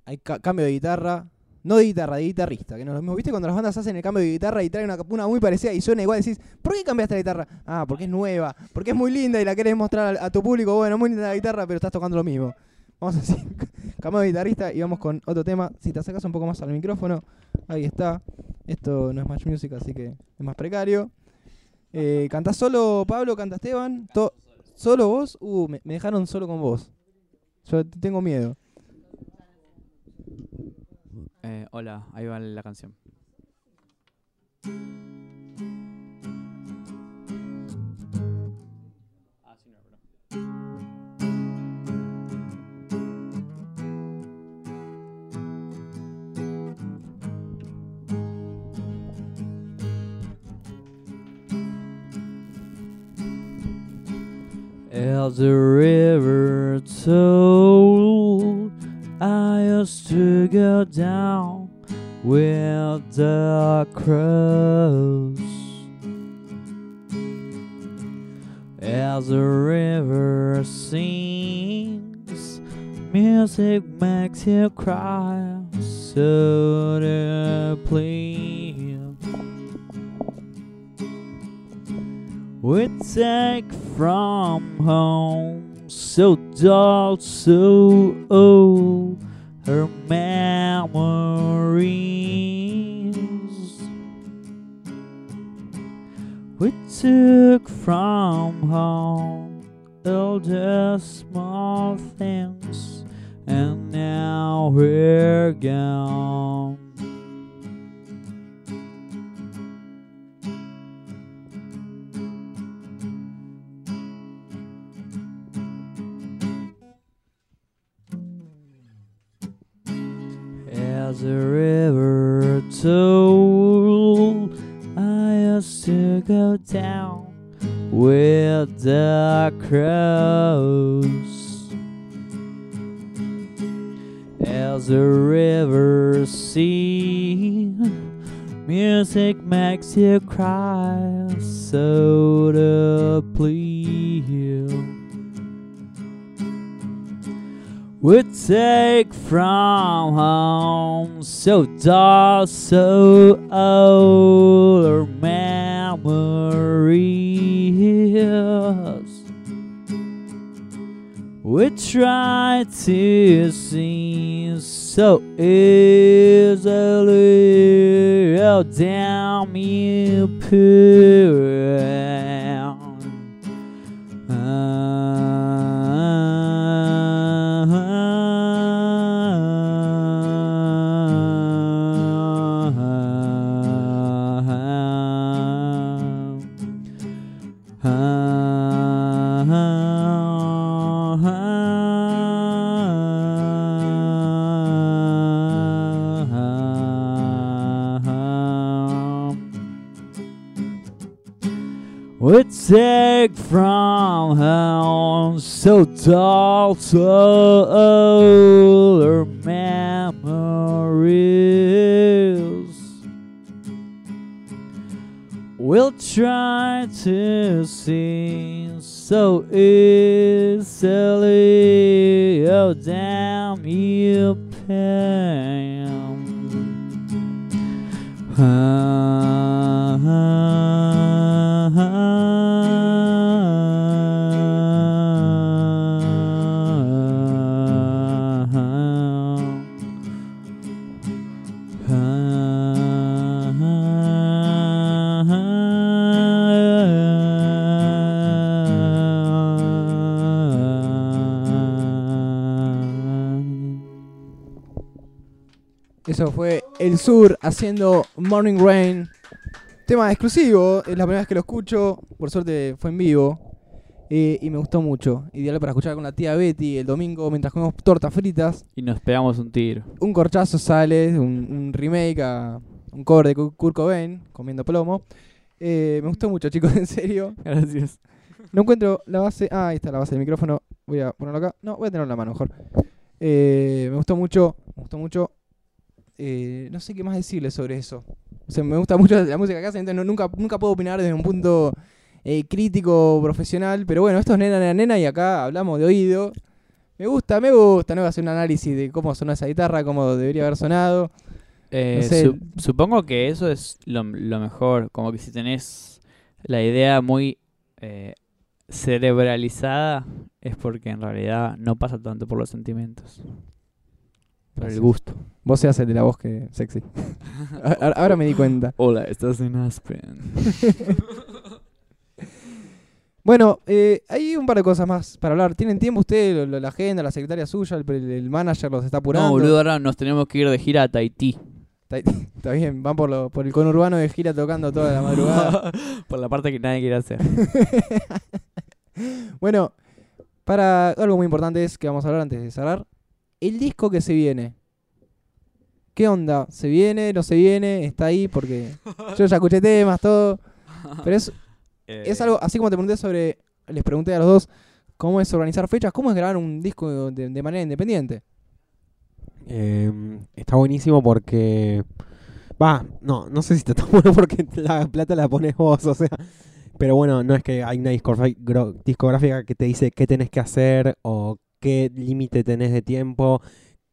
Hay 0.06 0.17
ca- 0.17 0.39
cambio 0.39 0.65
de 0.65 0.71
guitarra. 0.71 1.28
No 1.63 1.78
de 1.78 1.86
guitarra, 1.86 2.17
de 2.17 2.24
guitarrista. 2.24 2.76
Que 2.76 2.86
no 2.86 2.93
lo 2.93 3.02
mismo. 3.02 3.15
¿Viste 3.15 3.32
cuando 3.32 3.48
las 3.48 3.56
bandas 3.56 3.76
hacen 3.76 3.95
el 3.95 4.04
cambio 4.04 4.24
de 4.24 4.32
guitarra 4.34 4.62
y 4.62 4.69
traen 4.69 4.89
una, 4.89 5.02
una 5.10 5.28
muy 5.28 5.39
parecida 5.39 5.74
y 5.74 5.82
suena 5.82 6.04
igual? 6.04 6.19
Decís, 6.19 6.39
¿por 6.62 6.74
qué 6.76 6.84
cambiaste 6.84 7.15
la 7.15 7.19
guitarra? 7.19 7.48
Ah, 7.65 7.86
porque 7.88 8.04
es 8.04 8.10
nueva. 8.10 8.56
Porque 8.71 8.91
es 8.91 8.95
muy 8.95 9.12
linda 9.12 9.41
y 9.41 9.45
la 9.45 9.56
querés 9.56 9.76
mostrar 9.76 10.17
a, 10.21 10.30
tu 10.30 10.43
público. 10.43 10.76
Bueno, 10.76 10.98
muy 10.98 11.10
linda 11.10 11.28
la 11.28 11.34
guitarra, 11.36 11.65
pero 11.65 11.78
estás 11.78 11.91
tocando 11.91 12.15
lo 12.17 12.24
mismo. 12.24 12.54
Vamos 13.00 13.15
a 13.15 13.19
decir, 13.19 13.38
cambio 14.00 14.19
de 14.21 14.28
guitarrista 14.28 14.71
y 14.71 14.80
vamos 14.82 15.00
con 15.00 15.21
otro 15.26 15.43
tema. 15.43 15.71
Si 15.80 15.91
te 15.91 16.00
acercas 16.00 16.24
un 16.24 16.32
poco 16.32 16.45
más 16.45 16.62
al 16.62 16.69
micrófono, 16.69 17.24
ahí 17.67 17.86
está. 17.86 18.21
Esto 18.67 19.12
no 19.12 19.21
es 19.21 19.28
Match 19.28 19.45
Music, 19.48 19.74
así 19.74 19.93
que 19.93 20.06
es 20.08 20.45
más 20.45 20.56
precario. 20.56 21.10
Eh, 21.97 22.27
¿Cantás 22.29 22.58
solo, 22.58 23.05
Pablo? 23.08 23.38
¿Canta 23.38 23.55
Esteban? 23.55 24.10
¿Solo 24.73 25.08
vos? 25.08 25.38
Uh, 25.39 25.69
me, 25.69 25.79
me 25.86 25.93
dejaron 25.93 26.27
solo 26.27 26.45
con 26.45 26.60
vos. 26.60 26.91
Yo 27.63 27.88
tengo 27.88 28.21
miedo. 28.21 28.58
Eh, 31.43 31.65
hola, 31.71 32.05
ahí 32.12 32.25
va 32.25 32.38
la 32.38 32.62
canción. 32.62 32.93
As 55.15 55.38
the 55.38 55.54
river 55.54 56.81
told, 57.04 58.71
I 59.21 59.63
used 59.63 60.08
to 60.10 60.50
go 60.50 60.83
down 60.83 61.69
with 62.21 63.15
the 63.15 63.87
crows. 63.94 65.39
As 68.79 69.29
the 69.29 69.42
river 69.42 70.63
sings, 70.65 72.60
music 73.13 73.85
makes 74.02 74.46
you 74.46 74.69
cry 74.71 75.62
so 75.79 77.00
to 77.00 77.75
deeply. 77.85 78.98
We 82.62 82.89
take 83.13 83.85
from 83.96 84.77
home 84.79 85.65
so 85.87 86.35
dull, 86.35 87.17
so 87.17 88.15
old, 88.29 89.23
her 89.65 89.87
memories. 90.10 90.96
We 96.60 96.73
took 97.00 97.69
from 97.69 98.63
home 98.69 99.69
all 100.06 100.39
the 100.39 100.98
small 101.00 101.98
things, 101.98 103.06
and 103.48 103.91
now 103.91 104.71
we're 104.73 105.54
gone. 105.54 106.85
As 121.15 121.23
a 121.23 121.27
river 121.27 122.61
told, 122.81 124.51
I 124.97 125.55
used 125.55 125.85
to 125.85 126.19
go 126.23 126.57
down 126.57 127.33
with 127.89 128.81
the 128.81 129.53
crows. 129.69 131.71
As 134.45 134.89
a 134.89 134.99
river 134.99 136.25
sea, 136.25 137.71
music 138.67 139.37
makes 139.37 139.95
you 139.95 140.19
cry, 140.19 141.33
so 141.39 142.51
to 142.51 143.23
please. 143.35 143.64
We 148.06 148.21
take 148.21 149.12
from 149.12 150.13
home 150.13 151.23
so 151.23 151.65
dark, 151.65 152.47
so 152.49 153.39
old 153.51 154.85
our 154.85 155.08
memories. 155.08 156.13
We 161.41 161.69
try 161.71 162.65
to 162.85 163.51
see 163.51 164.60
so 164.60 165.23
easily 165.39 166.75
oh, 168.37 168.43
how 168.43 168.62
down 168.62 169.56
you 169.56 170.27
put. 170.41 171.54
snow 219.26 219.46
is 219.52 220.67
silly. 220.67 222.48
Oh, 222.48 222.73
damn 222.76 223.65
you, 223.65 224.36
pain. 224.67 225.54
Sur 256.98 257.37
haciendo 257.41 258.06
Morning 258.17 258.58
Rain. 258.60 259.08
Tema 259.85 260.12
exclusivo, 260.12 260.79
es 260.85 260.98
la 260.98 261.04
primera 261.06 261.19
vez 261.19 261.27
que 261.27 261.35
lo 261.35 261.41
escucho. 261.41 262.00
Por 262.17 262.29
suerte 262.31 262.75
fue 262.77 262.89
en 262.91 262.98
vivo. 262.98 263.39
eh, 264.10 264.37
y 264.41 264.50
me 264.50 264.58
gustó 264.58 264.81
mucho. 264.81 265.25
Ideal 265.33 265.60
para 265.60 265.71
escuchar 265.71 265.96
con 265.96 266.04
la 266.04 266.12
tía 266.12 266.35
Betty 266.35 266.77
el 266.77 266.85
domingo 266.85 267.29
mientras 267.29 267.52
comemos 267.54 267.73
tortas 267.83 268.13
fritas. 268.13 268.65
Y 268.75 268.81
nos 268.81 269.00
pegamos 269.00 269.37
un 269.39 269.52
tiro. 269.52 269.83
Un 270.00 270.13
corchazo 270.13 270.58
sale, 270.58 271.17
un, 271.19 271.48
un 271.50 271.73
remake 271.73 272.21
a 272.21 272.60
un 272.91 273.04
cover 273.04 273.27
de 273.27 273.35
Ku- 273.35 273.54
Kurt 273.56 273.75
Cobain 273.75 274.21
comiendo 274.31 274.63
plomo. 274.63 275.04
Eh, 275.60 276.00
me 276.04 276.10
gustó 276.10 276.29
mucho, 276.29 276.50
chicos, 276.50 276.73
en 276.75 276.85
serio. 276.87 277.33
Gracias. 277.43 278.00
No 278.52 278.62
encuentro 278.62 279.02
la 279.06 279.19
base. 279.21 279.50
Ah, 279.52 279.69
ahí 279.69 279.75
está 279.77 279.91
la 279.91 280.00
base 280.00 280.12
del 280.12 280.19
micrófono. 280.19 280.62
Voy 280.85 281.00
a 281.00 281.12
ponerlo 281.12 281.39
acá. 281.39 281.56
No, 281.62 281.77
voy 281.77 281.87
a 281.87 281.91
tenerlo 281.91 282.04
en 282.06 282.10
la 282.10 282.15
mano 282.15 282.31
mejor. 282.31 282.50
Eh, 283.19 283.87
me 283.89 283.98
gustó 283.98 284.15
mucho. 284.15 284.56
Me 284.75 284.81
gustó 284.83 284.98
mucho. 284.98 285.31
Eh, 286.17 286.69
no 286.71 286.79
sé 286.79 286.93
qué 286.93 287.03
más 287.03 287.15
decirle 287.15 287.51
sobre 287.51 287.77
eso. 287.77 288.03
O 288.47 288.51
sea, 288.51 288.63
me 288.63 288.77
gusta 288.77 288.97
mucho 288.97 289.21
la 289.23 289.37
música 289.37 289.59
que 289.59 289.65
hacen. 289.67 289.79
entonces 289.81 289.95
no- 289.97 290.03
nunca, 290.03 290.29
nunca 290.37 290.57
puedo 290.59 290.73
opinar 290.73 290.99
desde 291.01 291.13
un 291.13 291.23
punto 291.23 291.73
eh, 292.23 292.43
crítico 292.47 293.19
profesional. 293.23 293.85
Pero 293.85 294.01
bueno, 294.01 294.19
esto 294.19 294.33
es 294.33 294.39
nena, 294.39 294.59
nena, 294.59 294.73
nena. 294.73 294.99
Y 294.99 295.05
acá 295.05 295.45
hablamos 295.45 295.79
de 295.79 295.85
oído. 295.85 296.31
Me 296.97 297.07
gusta, 297.07 297.41
me 297.41 297.51
gusta. 297.51 297.93
No 297.95 298.01
voy 298.01 298.05
a 298.05 298.09
hacer 298.09 298.23
un 298.23 298.29
análisis 298.29 298.75
de 298.75 298.91
cómo 298.91 299.13
sonó 299.15 299.33
esa 299.33 299.47
guitarra, 299.47 299.83
cómo 299.83 300.15
debería 300.15 300.43
haber 300.43 300.55
sonado. 300.57 301.11
Eh, 301.71 301.99
No 302.01 302.07
sé. 302.07 302.23
su- 302.25 302.37
supongo 302.57 303.03
que 303.03 303.27
eso 303.27 303.51
es 303.51 303.77
lo, 303.85 304.03
lo 304.03 304.39
mejor. 304.39 304.89
Como 304.91 305.11
que 305.11 305.17
si 305.17 305.31
tenés 305.31 305.99
la 306.43 306.63
idea 306.63 307.01
muy 307.01 307.37
eh, 307.81 308.13
cerebralizada, 308.69 310.05
es 310.41 310.55
porque 310.55 310.89
en 310.89 311.01
realidad 311.01 311.57
no 311.57 311.75
pasa 311.75 311.99
tanto 311.99 312.27
por 312.27 312.37
los 312.37 312.49
sentimientos. 312.49 313.21
Por 314.56 314.69
el 314.69 314.79
gusto. 314.79 315.13
Vos 315.43 315.60
seas 315.60 315.77
el 315.79 315.87
de 315.87 315.93
la 315.93 316.03
voz 316.03 316.17
que 316.17 316.47
sexy. 316.51 316.81
ahora, 317.63 317.93
ahora 317.95 318.15
me 318.15 318.25
di 318.25 318.33
cuenta. 318.33 318.73
Hola, 318.77 319.03
estás 319.03 319.39
en 319.41 319.56
Aspen. 319.56 320.33
Bueno, 323.25 323.60
eh, 323.65 324.03
hay 324.08 324.35
un 324.35 324.45
par 324.45 324.58
de 324.58 324.62
cosas 324.62 324.87
más 324.87 325.17
para 325.17 325.31
hablar. 325.31 325.56
¿Tienen 325.56 325.79
tiempo 325.79 326.01
ustedes? 326.01 326.47
La 326.47 326.67
agenda, 326.67 327.01
la 327.01 327.10
secretaria 327.10 327.47
suya, 327.47 327.75
el, 327.75 327.89
el 327.89 328.29
manager 328.29 328.69
los 328.69 328.85
está 328.85 328.97
apurando. 328.97 329.29
no, 329.29 329.33
boludo, 329.33 329.58
ahora 329.58 329.79
nos 329.79 329.97
tenemos 329.97 330.27
que 330.27 330.37
ir 330.37 330.47
de 330.47 330.60
gira 330.60 330.83
a 330.83 330.89
Tahití. 330.89 331.35
Está, 331.89 331.97
está 332.35 332.51
bien, 332.51 332.83
van 332.83 332.95
por, 332.95 333.10
lo, 333.10 333.31
por 333.31 333.47
el 333.47 333.51
conurbano 333.51 333.97
de 333.97 334.10
gira 334.10 334.31
tocando 334.31 334.71
toda 334.71 334.93
la 334.93 335.01
madrugada. 335.01 335.71
por 336.08 336.19
la 336.19 336.29
parte 336.29 336.51
que 336.51 336.60
nadie 336.60 336.81
quiere 336.81 336.97
hacer. 336.97 337.17
bueno, 339.41 339.73
para 340.43 340.91
algo 340.91 341.17
muy 341.17 341.25
importante 341.25 341.63
es 341.63 341.79
que 341.79 341.87
vamos 341.87 342.06
a 342.06 342.10
hablar 342.10 342.21
antes 342.21 342.39
de 342.39 342.51
cerrar. 342.51 342.85
El 343.40 343.60
disco 343.60 343.90
que 343.90 344.02
se 344.02 344.13
viene. 344.13 344.54
¿Qué 345.94 346.08
onda? 346.08 346.48
¿Se 346.50 346.67
viene? 346.67 347.13
¿No 347.13 347.23
se 347.23 347.36
viene? 347.36 347.86
¿Está 347.86 348.08
ahí? 348.08 348.27
Porque 348.27 348.71
yo 349.17 349.25
ya 349.25 349.36
escuché 349.38 349.62
temas, 349.62 350.00
todo. 350.02 350.40
Pero 351.04 351.15
es, 351.15 351.31
es 351.88 352.19
algo, 352.21 352.38
así 352.42 352.58
como 352.58 352.69
te 352.69 352.75
pregunté 352.75 352.98
sobre, 352.98 353.38
les 353.67 353.83
pregunté 353.83 354.13
a 354.13 354.19
los 354.19 354.27
dos, 354.27 354.50
¿cómo 354.98 355.21
es 355.21 355.33
organizar 355.33 355.67
fechas? 355.67 355.94
¿Cómo 355.94 356.10
es 356.10 356.15
grabar 356.15 356.38
un 356.38 356.62
disco 356.62 357.12
de, 357.12 357.29
de 357.29 357.44
manera 357.44 357.63
independiente? 357.63 358.23
Eh, 359.48 359.92
está 360.36 360.56
buenísimo 360.56 361.02
porque. 361.02 361.83
Va, 362.62 362.86
no, 363.02 363.27
no 363.29 363.42
sé 363.42 363.56
si 363.56 363.60
está 363.60 363.73
tan 363.73 363.90
bueno 363.92 364.13
porque 364.13 364.46
la 364.56 364.88
plata 364.88 365.15
la 365.15 365.27
pones 365.29 365.56
vos, 365.56 365.86
o 365.86 365.94
sea. 365.94 366.10
Pero 366.77 366.96
bueno, 366.96 367.23
no 367.23 367.36
es 367.36 367.44
que 367.44 367.63
hay 367.63 367.79
una 367.79 367.92
discográfica 367.92 369.44
que 369.46 369.56
te 369.56 369.65
dice 369.65 369.92
qué 369.92 370.08
tenés 370.08 370.29
que 370.29 370.42
hacer 370.42 370.98
o 371.04 371.38
qué 371.65 371.91
límite 371.95 372.43
tenés 372.43 372.71
de 372.71 372.83
tiempo, 372.83 373.41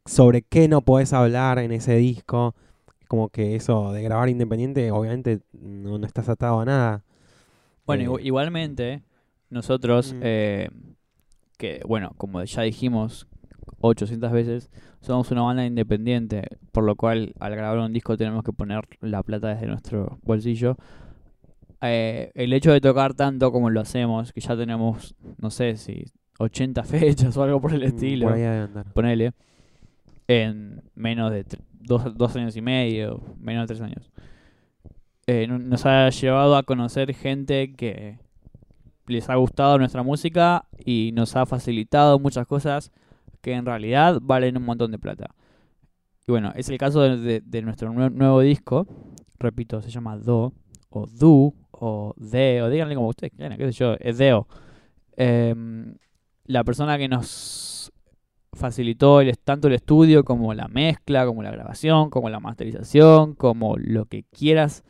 sobre 0.04 0.42
qué 0.42 0.68
no 0.68 0.82
podés 0.82 1.14
hablar 1.14 1.58
en 1.58 1.72
ese 1.72 1.96
disco. 1.96 2.54
Como 3.08 3.30
que 3.30 3.56
eso 3.56 3.92
de 3.92 4.02
grabar 4.02 4.28
independiente, 4.28 4.90
obviamente 4.90 5.40
no, 5.52 5.96
no 5.98 6.06
estás 6.06 6.28
atado 6.28 6.60
a 6.60 6.64
nada. 6.66 7.04
Bueno, 7.86 8.02
Eh, 8.02 8.06
igu- 8.08 8.20
igualmente, 8.22 9.02
nosotros, 9.48 10.12
Mm. 10.12 10.20
eh, 10.22 10.70
que 11.56 11.80
bueno, 11.86 12.12
como 12.18 12.42
ya 12.44 12.60
dijimos 12.62 13.26
800 13.80 14.32
veces, 14.32 14.70
somos 15.00 15.30
una 15.30 15.42
banda 15.42 15.64
independiente, 15.64 16.42
por 16.72 16.84
lo 16.84 16.94
cual 16.94 17.32
al 17.40 17.56
grabar 17.56 17.78
un 17.78 17.92
disco 17.94 18.16
tenemos 18.18 18.44
que 18.44 18.52
poner 18.52 18.82
la 19.00 19.22
plata 19.22 19.48
desde 19.48 19.66
nuestro 19.66 20.18
bolsillo. 20.24 20.76
Eh, 21.80 22.30
el 22.34 22.52
hecho 22.52 22.70
de 22.72 22.80
tocar 22.80 23.14
tanto 23.14 23.50
como 23.50 23.70
lo 23.70 23.80
hacemos, 23.80 24.32
que 24.32 24.40
ya 24.40 24.56
tenemos, 24.56 25.14
no 25.38 25.50
sé 25.50 25.76
si 25.76 26.04
80 26.38 26.82
fechas 26.84 27.36
o 27.36 27.42
algo 27.42 27.60
por 27.60 27.72
el 27.72 27.80
mm, 27.82 27.84
estilo, 27.84 28.26
Por 28.26 28.34
ahí 28.34 28.40
debe 28.42 28.58
andar. 28.58 28.92
ponele, 28.92 29.32
en 30.28 30.82
menos 30.94 31.30
de 31.32 31.44
dos, 31.80 32.16
dos 32.16 32.36
años 32.36 32.56
y 32.56 32.62
medio, 32.62 33.20
menos 33.38 33.64
de 33.68 33.74
tres 33.74 33.80
años. 33.80 34.10
Eh, 35.26 35.46
no- 35.46 35.58
nos 35.58 35.84
ha 35.86 36.08
llevado 36.10 36.56
a 36.56 36.62
conocer 36.62 37.14
gente 37.14 37.74
que 37.74 38.18
les 39.06 39.28
ha 39.28 39.34
gustado 39.36 39.78
nuestra 39.78 40.02
música 40.02 40.64
y 40.84 41.10
nos 41.14 41.36
ha 41.36 41.46
facilitado 41.46 42.18
muchas 42.18 42.46
cosas 42.46 42.92
que 43.40 43.52
en 43.52 43.66
realidad 43.66 44.18
valen 44.22 44.56
un 44.56 44.64
montón 44.64 44.90
de 44.92 44.98
plata. 44.98 45.34
Y 46.26 46.30
bueno, 46.32 46.52
es 46.54 46.68
el 46.68 46.78
caso 46.78 47.02
de, 47.02 47.16
de- 47.18 47.40
de 47.40 47.62
nuestro 47.62 47.92
nue- 47.92 48.12
nuevo 48.12 48.40
disco. 48.40 48.86
Repito, 49.38 49.82
se 49.82 49.90
llama 49.90 50.16
Do, 50.16 50.52
o 50.88 51.06
Du, 51.06 51.52
o 51.72 52.14
De, 52.16 52.62
o 52.62 52.70
díganle 52.70 52.94
como 52.94 53.08
ustedes 53.08 53.32
quieran, 53.36 53.58
qué 53.58 53.66
sé 53.66 53.72
yo, 53.72 53.96
es 53.98 54.18
Deo. 54.18 54.46
Em, 55.16 55.96
la 56.52 56.64
persona 56.64 56.98
que 56.98 57.08
nos 57.08 57.92
facilitó 58.52 59.20
el, 59.20 59.36
tanto 59.38 59.68
el 59.68 59.74
estudio 59.74 60.24
como 60.24 60.52
la 60.54 60.68
mezcla, 60.68 61.24
como 61.26 61.42
la 61.42 61.50
grabación, 61.50 62.10
como 62.10 62.28
la 62.28 62.40
masterización, 62.40 63.34
como 63.34 63.76
lo 63.78 64.04
que 64.04 64.24
quieras 64.24 64.84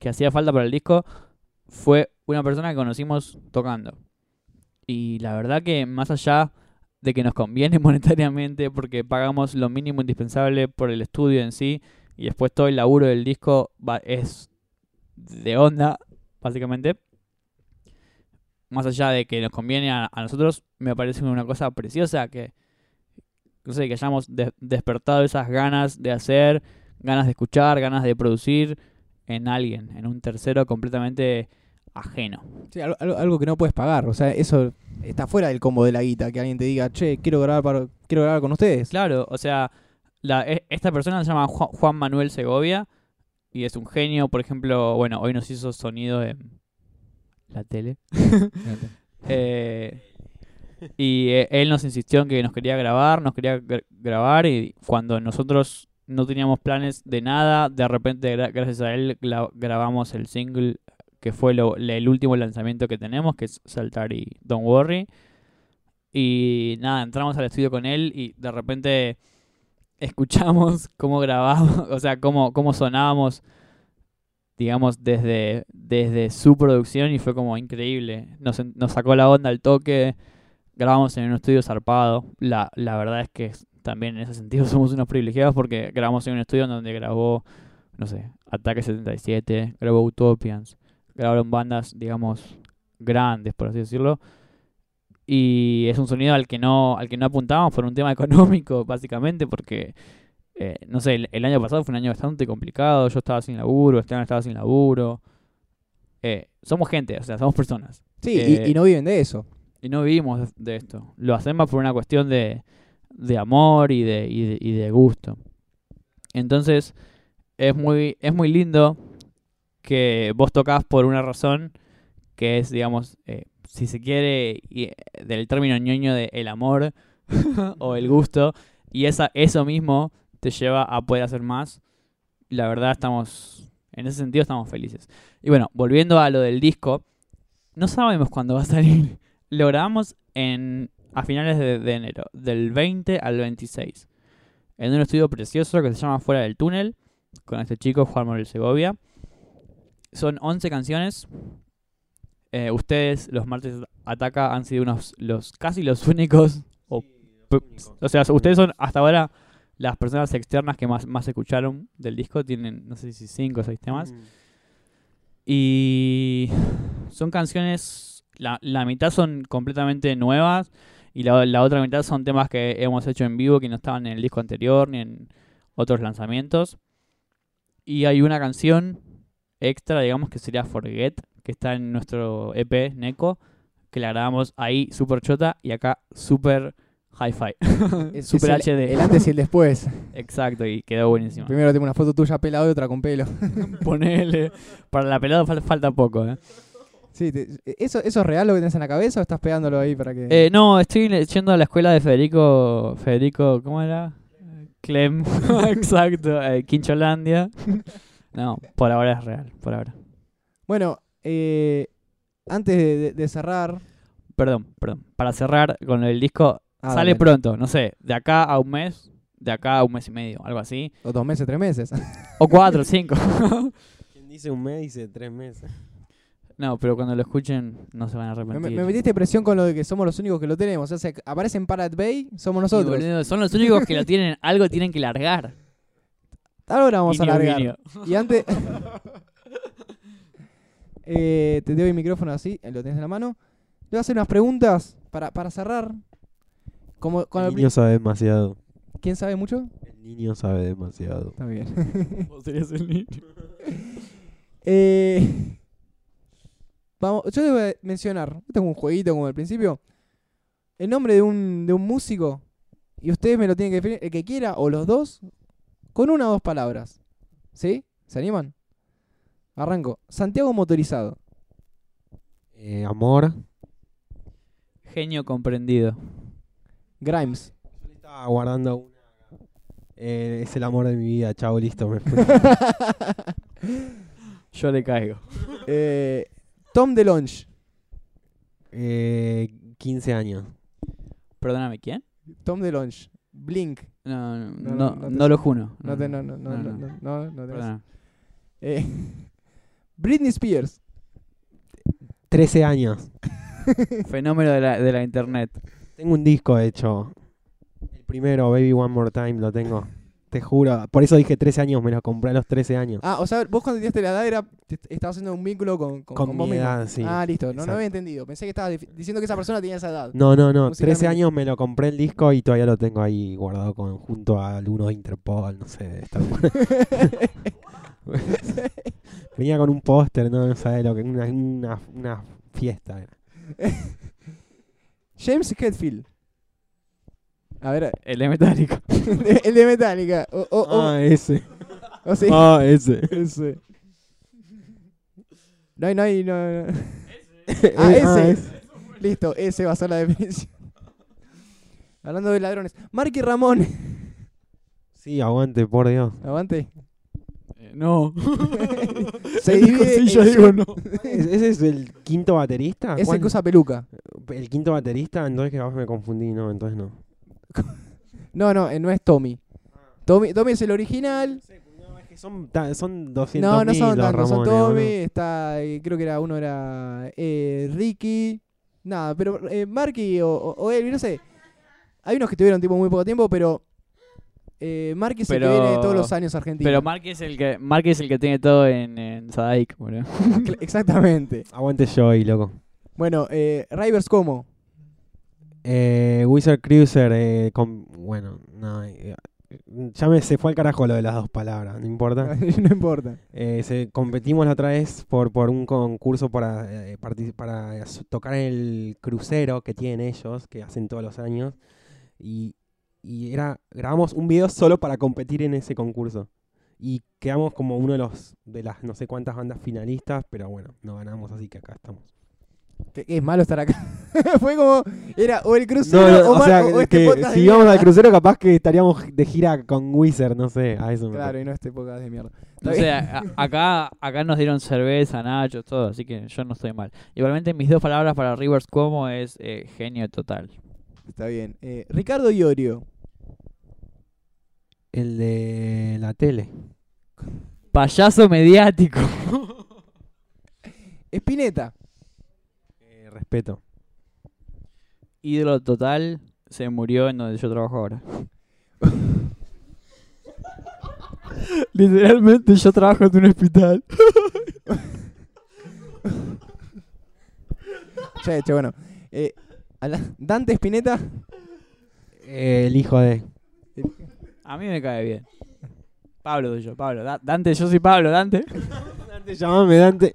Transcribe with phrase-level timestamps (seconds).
[0.00, 1.04] que hacía falta para el disco,
[1.68, 3.96] fue una persona que conocimos tocando.
[4.86, 6.52] Y la verdad que más allá
[7.00, 11.82] de que nos conviene monetariamente porque pagamos lo mínimo indispensable por el estudio en sí
[12.16, 14.50] y después todo el laburo del disco va, es
[15.16, 15.98] de onda,
[16.40, 16.96] básicamente.
[18.68, 22.52] Más allá de que nos conviene a, a nosotros, me parece una cosa preciosa que,
[23.64, 26.62] no sé, que hayamos de- despertado esas ganas de hacer,
[27.00, 28.78] ganas de escuchar, ganas de producir
[29.26, 31.48] en alguien, en un tercero completamente
[31.94, 32.42] ajeno.
[32.70, 34.06] Sí, algo, algo- que no puedes pagar.
[34.08, 36.30] O sea, eso está fuera del combo de la guita.
[36.32, 38.90] Que alguien te diga, che, quiero grabar, para, quiero grabar con ustedes.
[38.90, 39.70] Claro, o sea,
[40.22, 42.86] la, e- esta persona se llama Juan, Juan Manuel Segovia
[43.52, 44.28] y es un genio.
[44.28, 46.60] Por ejemplo, bueno, hoy nos hizo sonido en
[47.48, 47.96] la tele.
[49.28, 50.02] Eh,
[50.96, 54.74] y eh, él nos insistió en que nos quería grabar, nos quería gra- grabar y
[54.86, 59.18] cuando nosotros no teníamos planes de nada, de repente gra- gracias a él
[59.54, 60.76] grabamos el single
[61.18, 65.08] que fue lo- el último lanzamiento que tenemos, que es Saltar y Don't Worry.
[66.12, 69.18] Y nada, entramos al estudio con él y de repente
[69.98, 73.42] escuchamos cómo grabamos, o sea, cómo, cómo sonábamos,
[74.56, 78.36] digamos, desde, desde su producción y fue como increíble.
[78.40, 80.16] Nos, sacó la onda al toque,
[80.74, 82.24] grabamos en un estudio zarpado.
[82.38, 83.52] La, la verdad es que
[83.82, 87.44] también en ese sentido somos unos privilegiados porque grabamos en un estudio donde grabó,
[87.96, 90.76] no sé, Ataque 77, grabó Utopians,
[91.14, 92.58] grabaron bandas, digamos,
[92.98, 94.20] grandes, por así decirlo.
[95.26, 98.84] Y es un sonido al que no, al que no apuntábamos por un tema económico,
[98.84, 99.94] básicamente, porque
[100.58, 103.56] eh, no sé, el, el año pasado fue un año bastante complicado, yo estaba sin
[103.56, 105.20] laburo, Esteban estaba sin laburo.
[106.22, 108.02] Eh, somos gente, o sea, somos personas.
[108.22, 109.46] Sí, y- Eh, y, no viven de eso.
[109.82, 111.14] Y no vivimos de, esto.
[111.16, 112.64] Lo hacemos por una cuestión de,
[113.10, 115.36] de amor y de, y, de, y de gusto.
[116.32, 116.94] Entonces,
[117.58, 118.96] es muy, es muy lindo
[119.82, 121.72] que vos tocas por una razón
[122.34, 124.90] que es, digamos, eh, si se quiere, y,
[125.24, 126.92] del término ñoño de el amor
[127.78, 128.52] o el gusto.
[128.90, 131.80] Y esa, eso mismo te lleva a poder hacer más.
[132.48, 135.08] La verdad, estamos, en ese sentido, estamos felices.
[135.42, 137.04] Y bueno, volviendo a lo del disco,
[137.74, 139.18] no sabemos cuándo va a salir.
[139.50, 144.08] Lo grabamos en, a finales de, de enero, del 20 al 26,
[144.78, 146.96] en un estudio precioso que se llama Fuera del Túnel,
[147.44, 148.96] con este chico Juan Manuel Segovia.
[150.12, 151.28] Son 11 canciones.
[152.52, 156.62] Eh, ustedes, los martes Ataca, han sido unos, los casi los únicos,
[158.00, 159.30] o sea, ustedes son hasta ahora
[159.78, 162.44] las personas externas que más, más escucharon del disco.
[162.44, 164.12] Tienen, no sé si 5 o 6 temas.
[164.12, 164.16] Mm.
[165.46, 166.50] Y
[167.10, 170.72] son canciones, la, la mitad son completamente nuevas
[171.14, 174.06] y la, la otra mitad son temas que hemos hecho en vivo que no estaban
[174.06, 175.28] en el disco anterior ni en
[175.74, 176.78] otros lanzamientos.
[177.84, 179.00] Y hay una canción
[179.60, 183.38] extra, digamos, que sería Forget, que está en nuestro EP Neko,
[183.90, 186.74] que la grabamos ahí super chota y acá super
[187.20, 187.54] hi-fi.
[188.22, 188.92] Super el, HD.
[188.92, 189.88] el antes y el después.
[190.14, 191.46] Exacto, y quedó buenísimo.
[191.46, 193.24] Primero tengo una foto tuya pelado y otra con pelo.
[193.82, 194.52] Ponele.
[194.90, 196.36] Para la pelada fal- falta poco, ¿eh?
[197.12, 199.78] Sí, te- ¿eso, ¿Eso es real lo que tenés en la cabeza o estás pegándolo
[199.78, 200.26] ahí para que...?
[200.30, 202.94] Eh, no, estoy yendo a la escuela de Federico.
[203.02, 204.12] Federico, ¿cómo era?
[204.82, 205.24] Clem.
[205.68, 207.48] Exacto, eh, Quincholandia.
[208.34, 209.94] No, por ahora es real, por ahora.
[210.68, 211.86] Bueno, eh,
[212.48, 213.78] antes de cerrar...
[214.36, 215.02] Perdón, perdón.
[215.16, 217.16] Para cerrar con el disco, Ah, sale dale.
[217.16, 220.44] pronto, no sé, de acá a un mes, de acá a un mes y medio,
[220.44, 220.92] algo así.
[221.02, 221.90] O dos meses, tres meses.
[222.38, 223.14] O cuatro, cinco.
[224.12, 225.70] Quien dice un mes dice tres meses.
[226.58, 228.76] no, pero cuando lo escuchen no se van a arrepentir.
[228.76, 230.90] me metiste presión con lo de que somos los únicos que lo tenemos.
[230.90, 232.90] O sea, aparece en Bay, somos Y, nosotros.
[232.98, 235.54] boludo, son los únicos que lo tienen, algo tienen que largar.
[236.66, 237.78] Ahora vamos a largar.
[238.06, 238.44] Y antes...
[241.08, 243.36] Eh, te doy el micrófono así, eh, lo tenés en la mano.
[243.82, 245.92] Le voy a hacer unas preguntas para, para cerrar.
[247.06, 248.56] Como, con el niño sabe demasiado.
[249.00, 249.68] ¿Quién sabe mucho?
[249.80, 251.30] El niño sabe demasiado.
[251.30, 252.26] Está bien.
[252.28, 253.06] Vos serías el niño.
[254.68, 255.56] Eh,
[256.98, 259.80] vamos, yo le voy a mencionar, es un jueguito como al principio,
[260.76, 262.42] el nombre de un, de un músico
[263.00, 265.20] y ustedes me lo tienen que definir, el que quiera o los dos,
[265.92, 267.00] con una o dos palabras.
[267.52, 267.84] ¿Sí?
[268.08, 268.54] ¿Se animan?
[269.54, 270.00] Arranco.
[270.08, 271.16] Santiago Motorizado.
[272.54, 273.32] Eh, amor.
[274.82, 275.96] Genio comprendido.
[277.00, 277.52] Grimes.
[277.82, 278.96] Yo le estaba guardando una.
[279.96, 281.88] Eh, es el amor de mi vida, chao, listo.
[281.88, 282.18] Me fui.
[284.52, 285.16] Yo le caigo.
[285.66, 286.26] Eh,
[286.72, 287.46] Tom DeLonge.
[288.72, 290.44] Eh, 15 años.
[291.40, 292.02] Perdóname, ¿quién?
[292.44, 293.10] Tom DeLonge.
[293.32, 293.80] Blink.
[294.04, 295.76] No, no, No, no, no, no te lo juno.
[295.82, 296.98] No, te, no, no, no, no, no, no.
[297.00, 297.80] no, no, no te- Perdóname.
[298.60, 298.86] Eh,
[299.96, 300.80] Britney Spears.
[302.28, 303.10] 13 años.
[304.08, 305.50] Fenómeno de la, de la internet.
[305.96, 307.12] Tengo un disco, hecho.
[307.92, 309.86] El primero, Baby One More Time, lo tengo.
[310.28, 310.86] Te juro.
[310.90, 313.00] Por eso dije 13 años, me lo compré a los 13 años.
[313.04, 314.44] Ah, o sea, vos cuando tenías la edad era,
[314.90, 316.62] estabas haciendo un vínculo con, con, Con con mi vos mismo.
[316.62, 317.02] edad, sí.
[317.06, 317.54] Ah, listo.
[317.54, 318.26] No, no había entendido.
[318.26, 320.10] Pensé que estabas diciendo que esa persona tenía esa edad.
[320.12, 320.72] No, no, no.
[320.72, 321.06] 13 Musicalmente.
[321.06, 324.56] años me lo compré el disco y todavía lo tengo ahí guardado con, junto a
[324.58, 326.52] alguno de Interpol, no sé, de Wars.
[329.38, 333.00] Venía con un póster, no, no sabes lo que una, una, una fiesta.
[333.00, 333.16] era.
[335.18, 336.04] James Hetfield.
[337.60, 338.82] A ver, El de Metallica.
[339.44, 340.26] el de Metallica.
[340.30, 341.42] O, o, o- Ah, ese.
[342.04, 342.26] o sí.
[342.30, 343.00] Ah, ese.
[343.10, 343.58] Ese.
[345.76, 346.68] No hay, no hay, no, no.
[347.48, 348.30] Eh, Ah, ese.
[348.30, 348.50] ese.
[349.00, 350.50] Listo, ese va a ser la definición.
[352.02, 352.74] Hablando de ladrones.
[352.92, 353.66] Marky Ramón.
[354.94, 356.12] Sí, aguante, por Dios.
[356.24, 356.70] Aguante.
[357.56, 358.14] Eh, no.
[359.42, 360.64] Se divide sí, yo digo no.
[361.04, 362.94] ¿Ese ese es el quinto baterista?
[362.94, 363.20] Ese ¿Cuál?
[363.20, 363.86] que usa peluca.
[364.28, 365.26] ¿El quinto baterista?
[365.26, 366.92] Entonces que me confundí, no, entonces no.
[368.32, 369.38] No, no, eh, no es Tommy.
[370.04, 371.40] Tommy, Tommy es el original.
[371.78, 375.80] No, es que son, ta- son 200 No, no son tantos, son Tommy, está, eh,
[375.82, 378.40] creo que era uno era eh, Ricky,
[378.84, 381.18] nada, pero eh, Marky o, o, o Elvis, no sé.
[382.02, 383.62] Hay unos que tuvieron tipo muy poco tiempo, pero
[384.60, 386.68] eh, Marky es el que viene todos los años argentinos.
[386.68, 390.02] Pero Mark es el que, Mark es el que tiene todo en, en Sadaik, boludo.
[390.60, 391.44] Exactamente.
[391.52, 392.52] Aguante Joey, loco.
[392.96, 394.46] Bueno, eh, Rivers como.
[395.64, 399.16] Eh, Wizard Cruiser, eh, con, bueno, no, eh,
[399.94, 402.34] ya me se fue al carajo lo de las dos palabras, no importa.
[402.60, 403.18] no importa.
[403.32, 407.14] Eh, se, competimos la otra vez por, por un concurso para, eh, para
[408.08, 411.54] tocar el crucero que tienen ellos, que hacen todos los años.
[412.18, 412.54] Y,
[413.02, 416.28] y era grabamos un video solo para competir en ese concurso.
[416.78, 420.74] Y quedamos como uno de los de las no sé cuántas bandas finalistas, pero bueno,
[420.82, 422.15] no ganamos, así que acá estamos.
[422.92, 423.74] Que, que es malo estar acá.
[424.40, 424.82] Fue como,
[425.16, 427.28] era o el crucero No, no, o, o sea, o- o que, este que podcast
[427.28, 430.92] de si íbamos al crucero capaz que estaríamos de gira con Wizard, no sé, a
[430.92, 432.30] eso me Claro, y no este podcast de mierda.
[432.62, 436.90] No sé, acá, acá nos dieron cerveza, nachos, todo, así que yo no estoy mal.
[437.14, 440.48] Igualmente mis dos palabras para Rivers como es eh, genio total.
[441.08, 441.56] Está bien.
[441.60, 442.82] Eh, Ricardo Iorio.
[444.92, 446.48] El de la tele.
[447.72, 449.00] Payaso mediático.
[451.12, 451.72] Spinetta.
[453.16, 453.62] Respeto.
[455.22, 458.02] Ídolo total, se murió en donde yo trabajo ahora.
[461.72, 463.82] Literalmente yo trabajo en un hospital.
[468.24, 468.72] Che, che, bueno.
[469.12, 469.32] Eh,
[470.18, 470.98] Dante Spinetta.
[472.26, 473.22] Eh, el hijo de.
[474.44, 475.26] A mí me cae bien.
[476.22, 477.04] Pablo soy yo, Pablo.
[477.04, 478.44] Da- Dante, yo soy Pablo, Dante.
[479.08, 480.14] Dante, llamame Dante.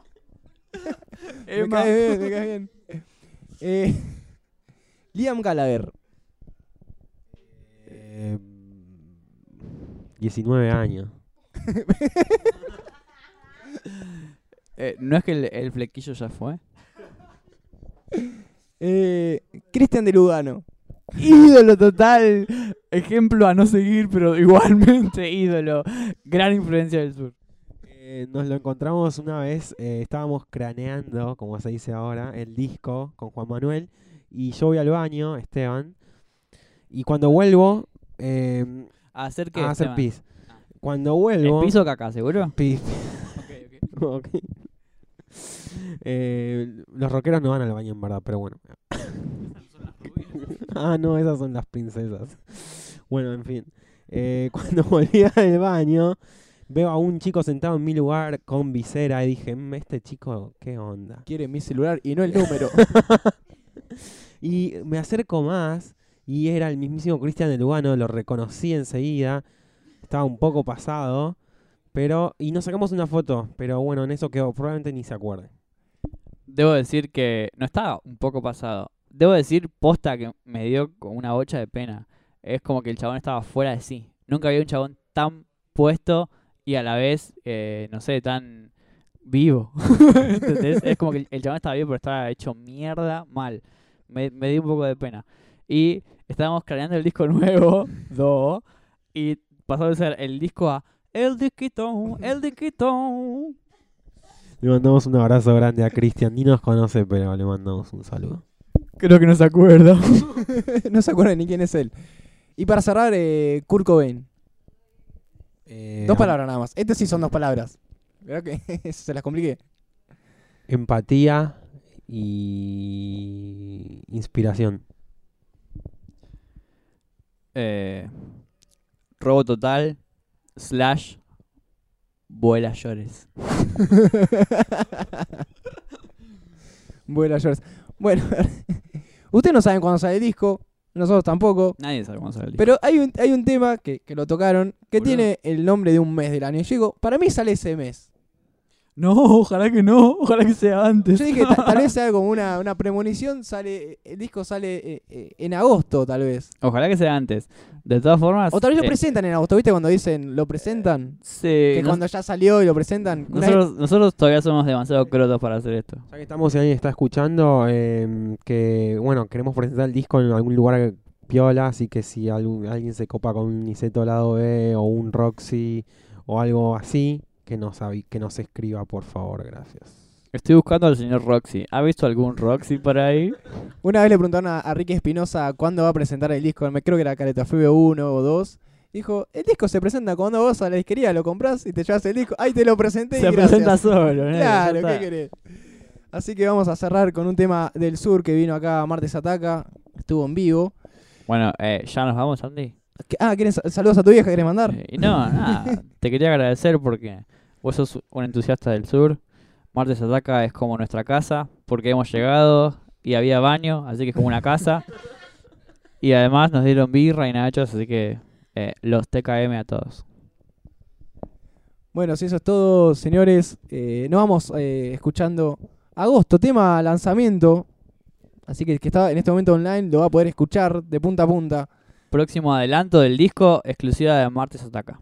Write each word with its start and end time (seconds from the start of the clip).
Me 1.46 1.60
Emma. 1.60 1.78
cae 1.84 2.08
bien, 2.10 2.22
me 2.22 2.30
cae 2.30 2.46
bien. 2.46 2.70
Eh, 3.62 3.94
Liam 5.14 5.42
Gallagher. 5.42 5.92
Eh, 7.88 8.38
19 10.20 10.70
años. 10.70 11.10
Eh, 14.78 14.96
¿No 15.00 15.16
es 15.16 15.24
que 15.24 15.34
el, 15.34 15.46
el 15.52 15.72
flequillo 15.72 16.14
ya 16.14 16.30
fue? 16.30 16.58
Eh, 18.84 19.44
Cristian 19.72 20.04
de 20.06 20.12
Lugano. 20.12 20.66
Ídolo 21.16 21.78
total. 21.78 22.48
Ejemplo 22.90 23.46
a 23.46 23.54
no 23.54 23.68
seguir, 23.68 24.10
pero 24.10 24.36
igualmente 24.36 25.30
ídolo. 25.30 25.84
Gran 26.26 26.54
influencia 26.54 27.00
del 27.00 27.14
sur. 27.14 27.34
Eh, 28.14 28.28
nos 28.30 28.46
lo 28.50 28.56
encontramos 28.56 29.20
una 29.20 29.40
vez, 29.40 29.74
eh, 29.78 30.02
estábamos 30.02 30.44
craneando, 30.50 31.38
como 31.38 31.58
se 31.62 31.70
dice 31.70 31.94
ahora, 31.94 32.34
el 32.36 32.54
disco 32.54 33.14
con 33.16 33.30
Juan 33.30 33.48
Manuel. 33.48 33.90
Y 34.30 34.52
yo 34.52 34.68
voy 34.68 34.80
al 34.80 34.90
baño, 34.90 35.38
Esteban. 35.38 35.96
Y 36.90 37.06
cuando 37.06 37.30
vuelvo, 37.30 37.88
eh, 38.18 38.86
¿A 39.14 39.28
hacer 39.28 39.50
qué? 39.50 39.62
a 39.62 39.70
hacer 39.70 39.88
Esteban? 39.88 39.96
pis. 39.96 40.24
Ah. 40.50 40.60
Cuando 40.82 41.14
¿Es 41.14 41.22
vuelvo. 41.22 41.62
piso 41.62 41.84
o 41.84 41.86
caca, 41.86 42.12
seguro? 42.12 42.52
Pis. 42.54 42.82
Ok, 43.38 44.02
ok. 44.02 44.28
Eh, 46.04 46.84
los 46.92 47.10
rockeros 47.10 47.42
no 47.42 47.52
van 47.52 47.62
al 47.62 47.72
baño 47.72 47.94
en 47.94 48.02
verdad, 48.02 48.22
pero 48.26 48.40
bueno. 48.40 48.58
ah, 50.76 50.98
no, 51.00 51.18
esas 51.18 51.40
son 51.40 51.54
las 51.54 51.66
princesas. 51.66 52.38
Bueno, 53.10 53.32
en 53.32 53.46
fin. 53.46 53.66
Cuando 54.52 54.84
volví 54.84 55.24
del 55.34 55.60
baño, 55.60 56.18
veo 56.72 56.90
a 56.90 56.98
un 56.98 57.20
chico 57.20 57.44
sentado 57.44 57.76
en 57.76 57.84
mi 57.84 57.94
lugar 57.94 58.42
con 58.42 58.72
visera 58.72 59.24
y 59.24 59.28
dije, 59.28 59.56
"Mm, 59.56 59.74
este 59.76 60.02
chico, 60.02 60.54
¿qué 60.60 60.78
onda? 60.78 61.24
Quiere 61.26 61.48
mi 61.48 61.62
celular 61.62 62.00
y 62.04 62.16
no 62.16 62.24
el 62.24 62.34
número. 62.34 62.70
Y 64.42 64.74
me 64.86 64.98
acerco 64.98 65.44
más 65.44 65.96
y 66.26 66.50
era 66.50 66.70
el 66.70 66.78
mismísimo 66.78 67.20
Cristian 67.20 67.50
de 67.50 67.58
Lugano, 67.58 67.96
lo 67.96 68.08
reconocí 68.08 68.74
enseguida. 68.74 69.44
Estaba 70.02 70.24
un 70.24 70.38
poco 70.38 70.64
pasado, 70.64 71.38
pero 71.92 72.36
y 72.40 72.52
nos 72.52 72.66
sacamos 72.66 72.92
una 72.92 73.06
foto, 73.06 73.50
pero 73.56 73.80
bueno, 73.82 74.04
en 74.04 74.12
eso 74.12 74.30
quedó, 74.30 74.52
probablemente 74.54 74.94
ni 74.94 75.04
se 75.04 75.14
acuerde. 75.14 75.50
Debo 76.48 76.72
decir 76.72 77.12
que 77.12 77.50
no 77.56 77.66
estaba 77.66 78.02
un 78.04 78.18
poco 78.18 78.42
pasado. 78.42 78.92
Debo 79.10 79.34
decir, 79.34 79.70
posta 79.80 80.18
que 80.18 80.32
me 80.44 80.66
dio 80.66 80.92
como 80.98 81.16
una 81.16 81.34
bocha 81.34 81.60
de 81.60 81.68
pena. 81.68 82.08
Es 82.42 82.62
como 82.62 82.82
que 82.82 82.90
el 82.90 82.98
chabón 82.98 83.18
estaba 83.18 83.44
fuera 83.44 83.72
de 83.72 83.82
sí. 83.82 84.10
Nunca 84.26 84.48
había 84.48 84.62
un 84.62 84.66
chabón 84.66 84.98
tan 85.14 85.46
puesto 85.74 86.30
y 86.72 86.76
a 86.78 86.84
la 86.84 86.96
vez, 86.96 87.34
eh, 87.44 87.90
no 87.92 88.00
sé, 88.00 88.22
tan 88.22 88.72
vivo. 89.26 89.74
Es 90.84 90.96
como 90.96 91.12
que 91.12 91.28
el- 91.30 91.42
chabón 91.42 91.58
estaba 91.58 91.76
vivo, 91.76 91.88
pero 91.90 91.96
estaba 91.98 92.30
hecho 92.30 92.54
mierda 92.54 93.26
mal. 93.26 93.62
Me, 94.08 94.30
me 94.32 94.50
dio 94.50 94.62
un 94.62 94.68
poco 94.70 94.86
de 94.86 94.96
pena. 94.96 95.26
Y 95.68 96.02
estábamos 96.30 96.64
craneando 96.64 96.96
el 96.96 97.04
disco 97.04 97.28
nuevo, 97.28 97.90
Do, 98.10 98.64
y 99.14 99.36
pasó 99.66 99.90
de 99.90 99.96
ser 99.96 100.16
el 100.18 100.40
disco 100.40 100.70
a 100.70 100.86
el 101.12 101.38
disquito, 101.38 102.18
el 102.22 102.40
disquito. 102.40 103.50
Le 104.62 104.70
mandamos 104.70 105.06
un 105.08 105.16
abrazo 105.18 105.54
grande 105.54 105.84
a 105.84 105.90
Cristian. 105.90 106.34
Ni 106.34 106.46
nos 106.46 106.62
conoce, 106.62 107.06
pero 107.06 107.36
le 107.36 107.44
mandamos 107.44 107.92
un 107.92 108.06
saludo. 108.06 108.46
Creo 108.98 109.20
que 109.20 109.26
no 109.26 109.36
se 109.36 109.44
acuerda. 109.44 110.00
no 110.92 111.02
se 111.02 111.12
acuerdan 111.12 111.38
ni 111.38 111.48
quién 111.48 111.60
es 111.60 111.76
él. 111.76 111.92
Y 112.56 112.66
para 112.66 112.82
cerrar, 112.82 113.12
eh, 113.14 113.62
Kurt 113.68 113.86
Cobain. 113.86 114.26
Eh, 115.74 116.04
Dos 116.06 116.18
palabras 116.18 116.46
nada 116.48 116.60
más. 116.60 116.74
Estas 116.76 116.98
sí 116.98 117.08
son 117.08 117.22
dos 117.22 117.32
palabras. 117.32 117.80
Creo 118.26 118.44
que 118.44 118.60
se 118.94 119.14
las 119.14 119.24
compliqué. 119.24 119.58
Empatía 120.68 121.56
y 122.08 124.04
inspiración. 124.10 124.86
Eh, 127.56 128.10
robo 129.20 129.46
total 129.46 129.98
slash 130.58 131.16
vuela 132.28 132.74
llores. 132.74 133.30
Bueno, 137.08 137.38
George. 137.40 137.62
Bueno, 138.00 138.24
ustedes 139.32 139.54
no 139.54 139.62
saben 139.62 139.80
cuándo 139.80 140.00
sale 140.00 140.16
el 140.16 140.22
disco, 140.22 140.60
nosotros 140.94 141.24
tampoco. 141.24 141.76
Nadie 141.80 142.04
sabe 142.06 142.20
cuándo 142.20 142.34
sale 142.34 142.46
el 142.48 142.52
disco. 142.52 142.58
Pero 142.60 142.78
hay 142.82 143.00
un, 143.00 143.12
hay 143.18 143.32
un 143.32 143.46
tema 143.46 143.78
que, 143.78 144.00
que 144.00 144.16
lo 144.16 144.28
tocaron 144.28 144.76
que 144.90 145.00
Boludo. 145.00 145.16
tiene 145.16 145.40
el 145.44 145.66
nombre 145.66 145.92
de 145.92 146.00
un 146.00 146.14
mes 146.14 146.32
del 146.32 146.44
año. 146.44 146.60
Y 146.60 146.64
digo, 146.64 146.96
para 147.00 147.18
mí 147.18 147.30
sale 147.30 147.54
ese 147.54 147.76
mes. 147.76 148.11
No, 148.96 149.12
ojalá 149.14 149.72
que 149.72 149.82
no, 149.82 150.12
ojalá 150.20 150.44
que 150.46 150.54
sea 150.54 150.86
antes. 150.86 151.18
Yo 151.18 151.26
dije, 151.26 151.44
ta- 151.48 151.64
tal 151.66 151.78
vez 151.78 151.94
sea 151.94 152.12
como 152.12 152.30
una, 152.30 152.60
una 152.60 152.76
premonición, 152.76 153.44
sale, 153.44 154.00
el 154.04 154.18
disco 154.20 154.44
sale 154.44 154.76
eh, 154.96 155.02
eh, 155.10 155.32
en 155.38 155.54
agosto, 155.54 156.06
tal 156.06 156.22
vez. 156.22 156.50
Ojalá 156.62 156.90
que 156.90 156.98
sea 156.98 157.16
antes. 157.16 157.48
De 157.84 158.00
todas 158.02 158.20
formas. 158.20 158.54
O 158.54 158.60
tal 158.60 158.72
vez 158.72 158.78
lo 158.80 158.84
eh, 158.84 158.88
presentan 158.88 159.26
en 159.26 159.34
agosto, 159.34 159.56
¿viste? 159.56 159.72
Cuando 159.72 159.88
dicen, 159.90 160.36
lo 160.36 160.46
presentan. 160.46 161.18
sí, 161.22 161.48
Que 161.48 161.80
nos- 161.82 161.90
cuando 161.90 162.06
ya 162.06 162.22
salió 162.22 162.62
y 162.62 162.66
lo 162.66 162.76
presentan. 162.76 163.26
vez- 163.30 163.50
nosotros, 163.76 164.14
todavía 164.14 164.42
somos 164.42 164.66
demasiado 164.66 165.06
crotos 165.08 165.40
para 165.40 165.56
hacer 165.56 165.74
esto. 165.74 165.98
Ya 166.12 166.18
que 166.18 166.24
estamos 166.24 166.54
y 166.54 166.58
alguien 166.58 166.76
está 166.76 166.90
escuchando, 166.90 167.66
eh, 167.70 168.36
que 168.44 168.98
bueno, 169.02 169.26
queremos 169.28 169.56
presentar 169.56 169.86
el 169.86 169.94
disco 169.94 170.20
en 170.20 170.32
algún 170.32 170.54
lugar 170.56 170.94
piola, 171.28 171.68
así 171.68 171.88
que 171.88 172.04
si 172.04 172.28
algún- 172.30 172.68
alguien 172.68 172.94
se 172.94 173.08
copa 173.08 173.34
con 173.34 173.46
un 173.46 173.64
Niceto 173.64 174.04
lado 174.04 174.34
B 174.34 174.76
o 174.76 174.82
un 174.82 175.14
Roxy 175.14 175.86
o 176.26 176.40
algo 176.42 176.76
así, 176.76 177.22
que 177.52 177.58
nos, 177.58 177.80
que 178.10 178.18
nos 178.20 178.40
escriba, 178.40 178.86
por 178.86 179.04
favor, 179.04 179.44
gracias. 179.44 179.84
Estoy 180.32 180.56
buscando 180.56 180.88
al 180.88 180.96
señor 180.96 181.26
Roxy. 181.26 181.66
¿Ha 181.70 181.82
visto 181.82 182.06
algún 182.06 182.38
Roxy 182.38 182.78
por 182.78 182.98
ahí? 182.98 183.34
Una 183.82 184.00
vez 184.02 184.10
le 184.10 184.18
preguntaron 184.18 184.48
a, 184.50 184.62
a 184.62 184.74
Ricky 184.74 184.94
Espinosa 184.94 185.52
cuándo 185.52 185.84
va 185.84 185.90
a 185.90 185.94
presentar 185.94 186.32
el 186.32 186.42
disco. 186.42 186.72
Me 186.72 186.82
creo 186.82 186.96
que 186.98 187.02
era 187.02 187.14
Caleta 187.18 187.44
Febe 187.44 187.68
1 187.68 188.14
o 188.14 188.22
2. 188.22 188.60
Dijo, 188.94 189.28
el 189.34 189.44
disco 189.44 189.68
se 189.68 189.82
presenta 189.82 190.16
cuando 190.16 190.40
vos 190.40 190.62
a 190.62 190.70
la 190.70 190.78
disquería 190.78 191.12
lo 191.12 191.26
compras 191.26 191.66
y 191.66 191.74
te 191.74 191.84
llevas 191.84 192.06
el 192.06 192.16
disco. 192.16 192.36
Ahí 192.38 192.54
te 192.54 192.64
lo 192.64 192.78
presenté 192.78 193.18
y 193.18 193.20
Se 193.20 193.26
gracias. 193.32 193.50
presenta 193.50 193.78
solo, 193.78 194.14
¿no? 194.32 194.38
Claro, 194.38 194.80
¿qué 194.88 195.00
querés? 195.00 195.30
Así 196.10 196.34
que 196.36 196.48
vamos 196.48 196.70
a 196.70 196.78
cerrar 196.78 197.12
con 197.12 197.28
un 197.28 197.36
tema 197.36 197.70
del 197.76 197.98
sur 197.98 198.24
que 198.24 198.34
vino 198.34 198.56
acá 198.56 198.86
Martes 198.86 199.14
Ataca. 199.16 199.66
Estuvo 199.98 200.26
en 200.26 200.34
vivo. 200.34 200.74
Bueno, 201.28 201.52
eh, 201.60 201.84
ya 201.86 202.06
nos 202.06 202.16
vamos, 202.16 202.42
Andy. 202.46 202.74
¿Qué- 203.10 203.18
Ah, 203.20 203.36
¿quieres 203.36 203.60
saludos 203.66 203.98
a 203.98 204.04
tu 204.04 204.12
vieja? 204.12 204.30
¿Querés 204.30 204.46
mandar? 204.46 204.74
Eh, 204.74 204.86
y 204.92 204.98
no, 204.98 205.18
nada. 205.30 205.66
te 206.00 206.10
quería 206.12 206.30
agradecer 206.30 206.80
porque 206.80 207.20
vos 207.62 207.76
sos 207.76 208.00
un 208.10 208.24
entusiasta 208.24 208.72
del 208.72 208.86
sur. 208.86 209.18
Martes 209.74 210.02
Ataca 210.02 210.44
es 210.44 210.54
como 210.54 210.78
nuestra 210.78 211.04
casa 211.04 211.48
porque 211.66 211.90
hemos 211.90 212.12
llegado 212.12 212.76
y 213.04 213.14
había 213.14 213.40
baño, 213.40 213.88
así 213.88 214.04
que 214.04 214.10
es 214.10 214.16
como 214.16 214.28
una 214.28 214.42
casa. 214.42 214.84
Y 216.04 216.14
además 216.14 216.52
nos 216.52 216.66
dieron 216.66 216.92
birra 216.92 217.30
y 217.30 217.34
nachos, 217.34 217.76
así 217.76 217.86
que 217.86 218.18
eh, 218.56 218.74
los 218.82 219.08
TKM 219.08 219.52
a 219.52 219.64
todos. 219.64 220.04
Bueno, 221.94 222.16
si 222.16 222.26
eso 222.26 222.38
es 222.38 222.42
todo, 222.42 222.96
señores, 222.96 223.60
eh, 223.70 224.08
nos 224.10 224.20
vamos 224.20 224.52
eh, 224.58 224.94
escuchando 224.96 225.60
Agosto, 225.94 226.40
tema 226.40 226.82
lanzamiento. 226.82 227.68
Así 228.48 228.66
que 228.66 228.74
el 228.74 228.80
que 228.80 228.88
está 228.88 229.12
en 229.12 229.20
este 229.20 229.30
momento 229.30 229.54
online 229.54 229.92
lo 229.92 230.00
va 230.00 230.06
a 230.06 230.10
poder 230.10 230.26
escuchar 230.26 230.84
de 230.84 231.00
punta 231.00 231.24
a 231.24 231.28
punta. 231.28 231.70
Próximo 232.10 232.54
adelanto 232.54 233.00
del 233.00 233.16
disco, 233.16 233.62
exclusiva 233.64 234.16
de 234.18 234.30
Martes 234.32 234.64
Ataca. 234.64 235.00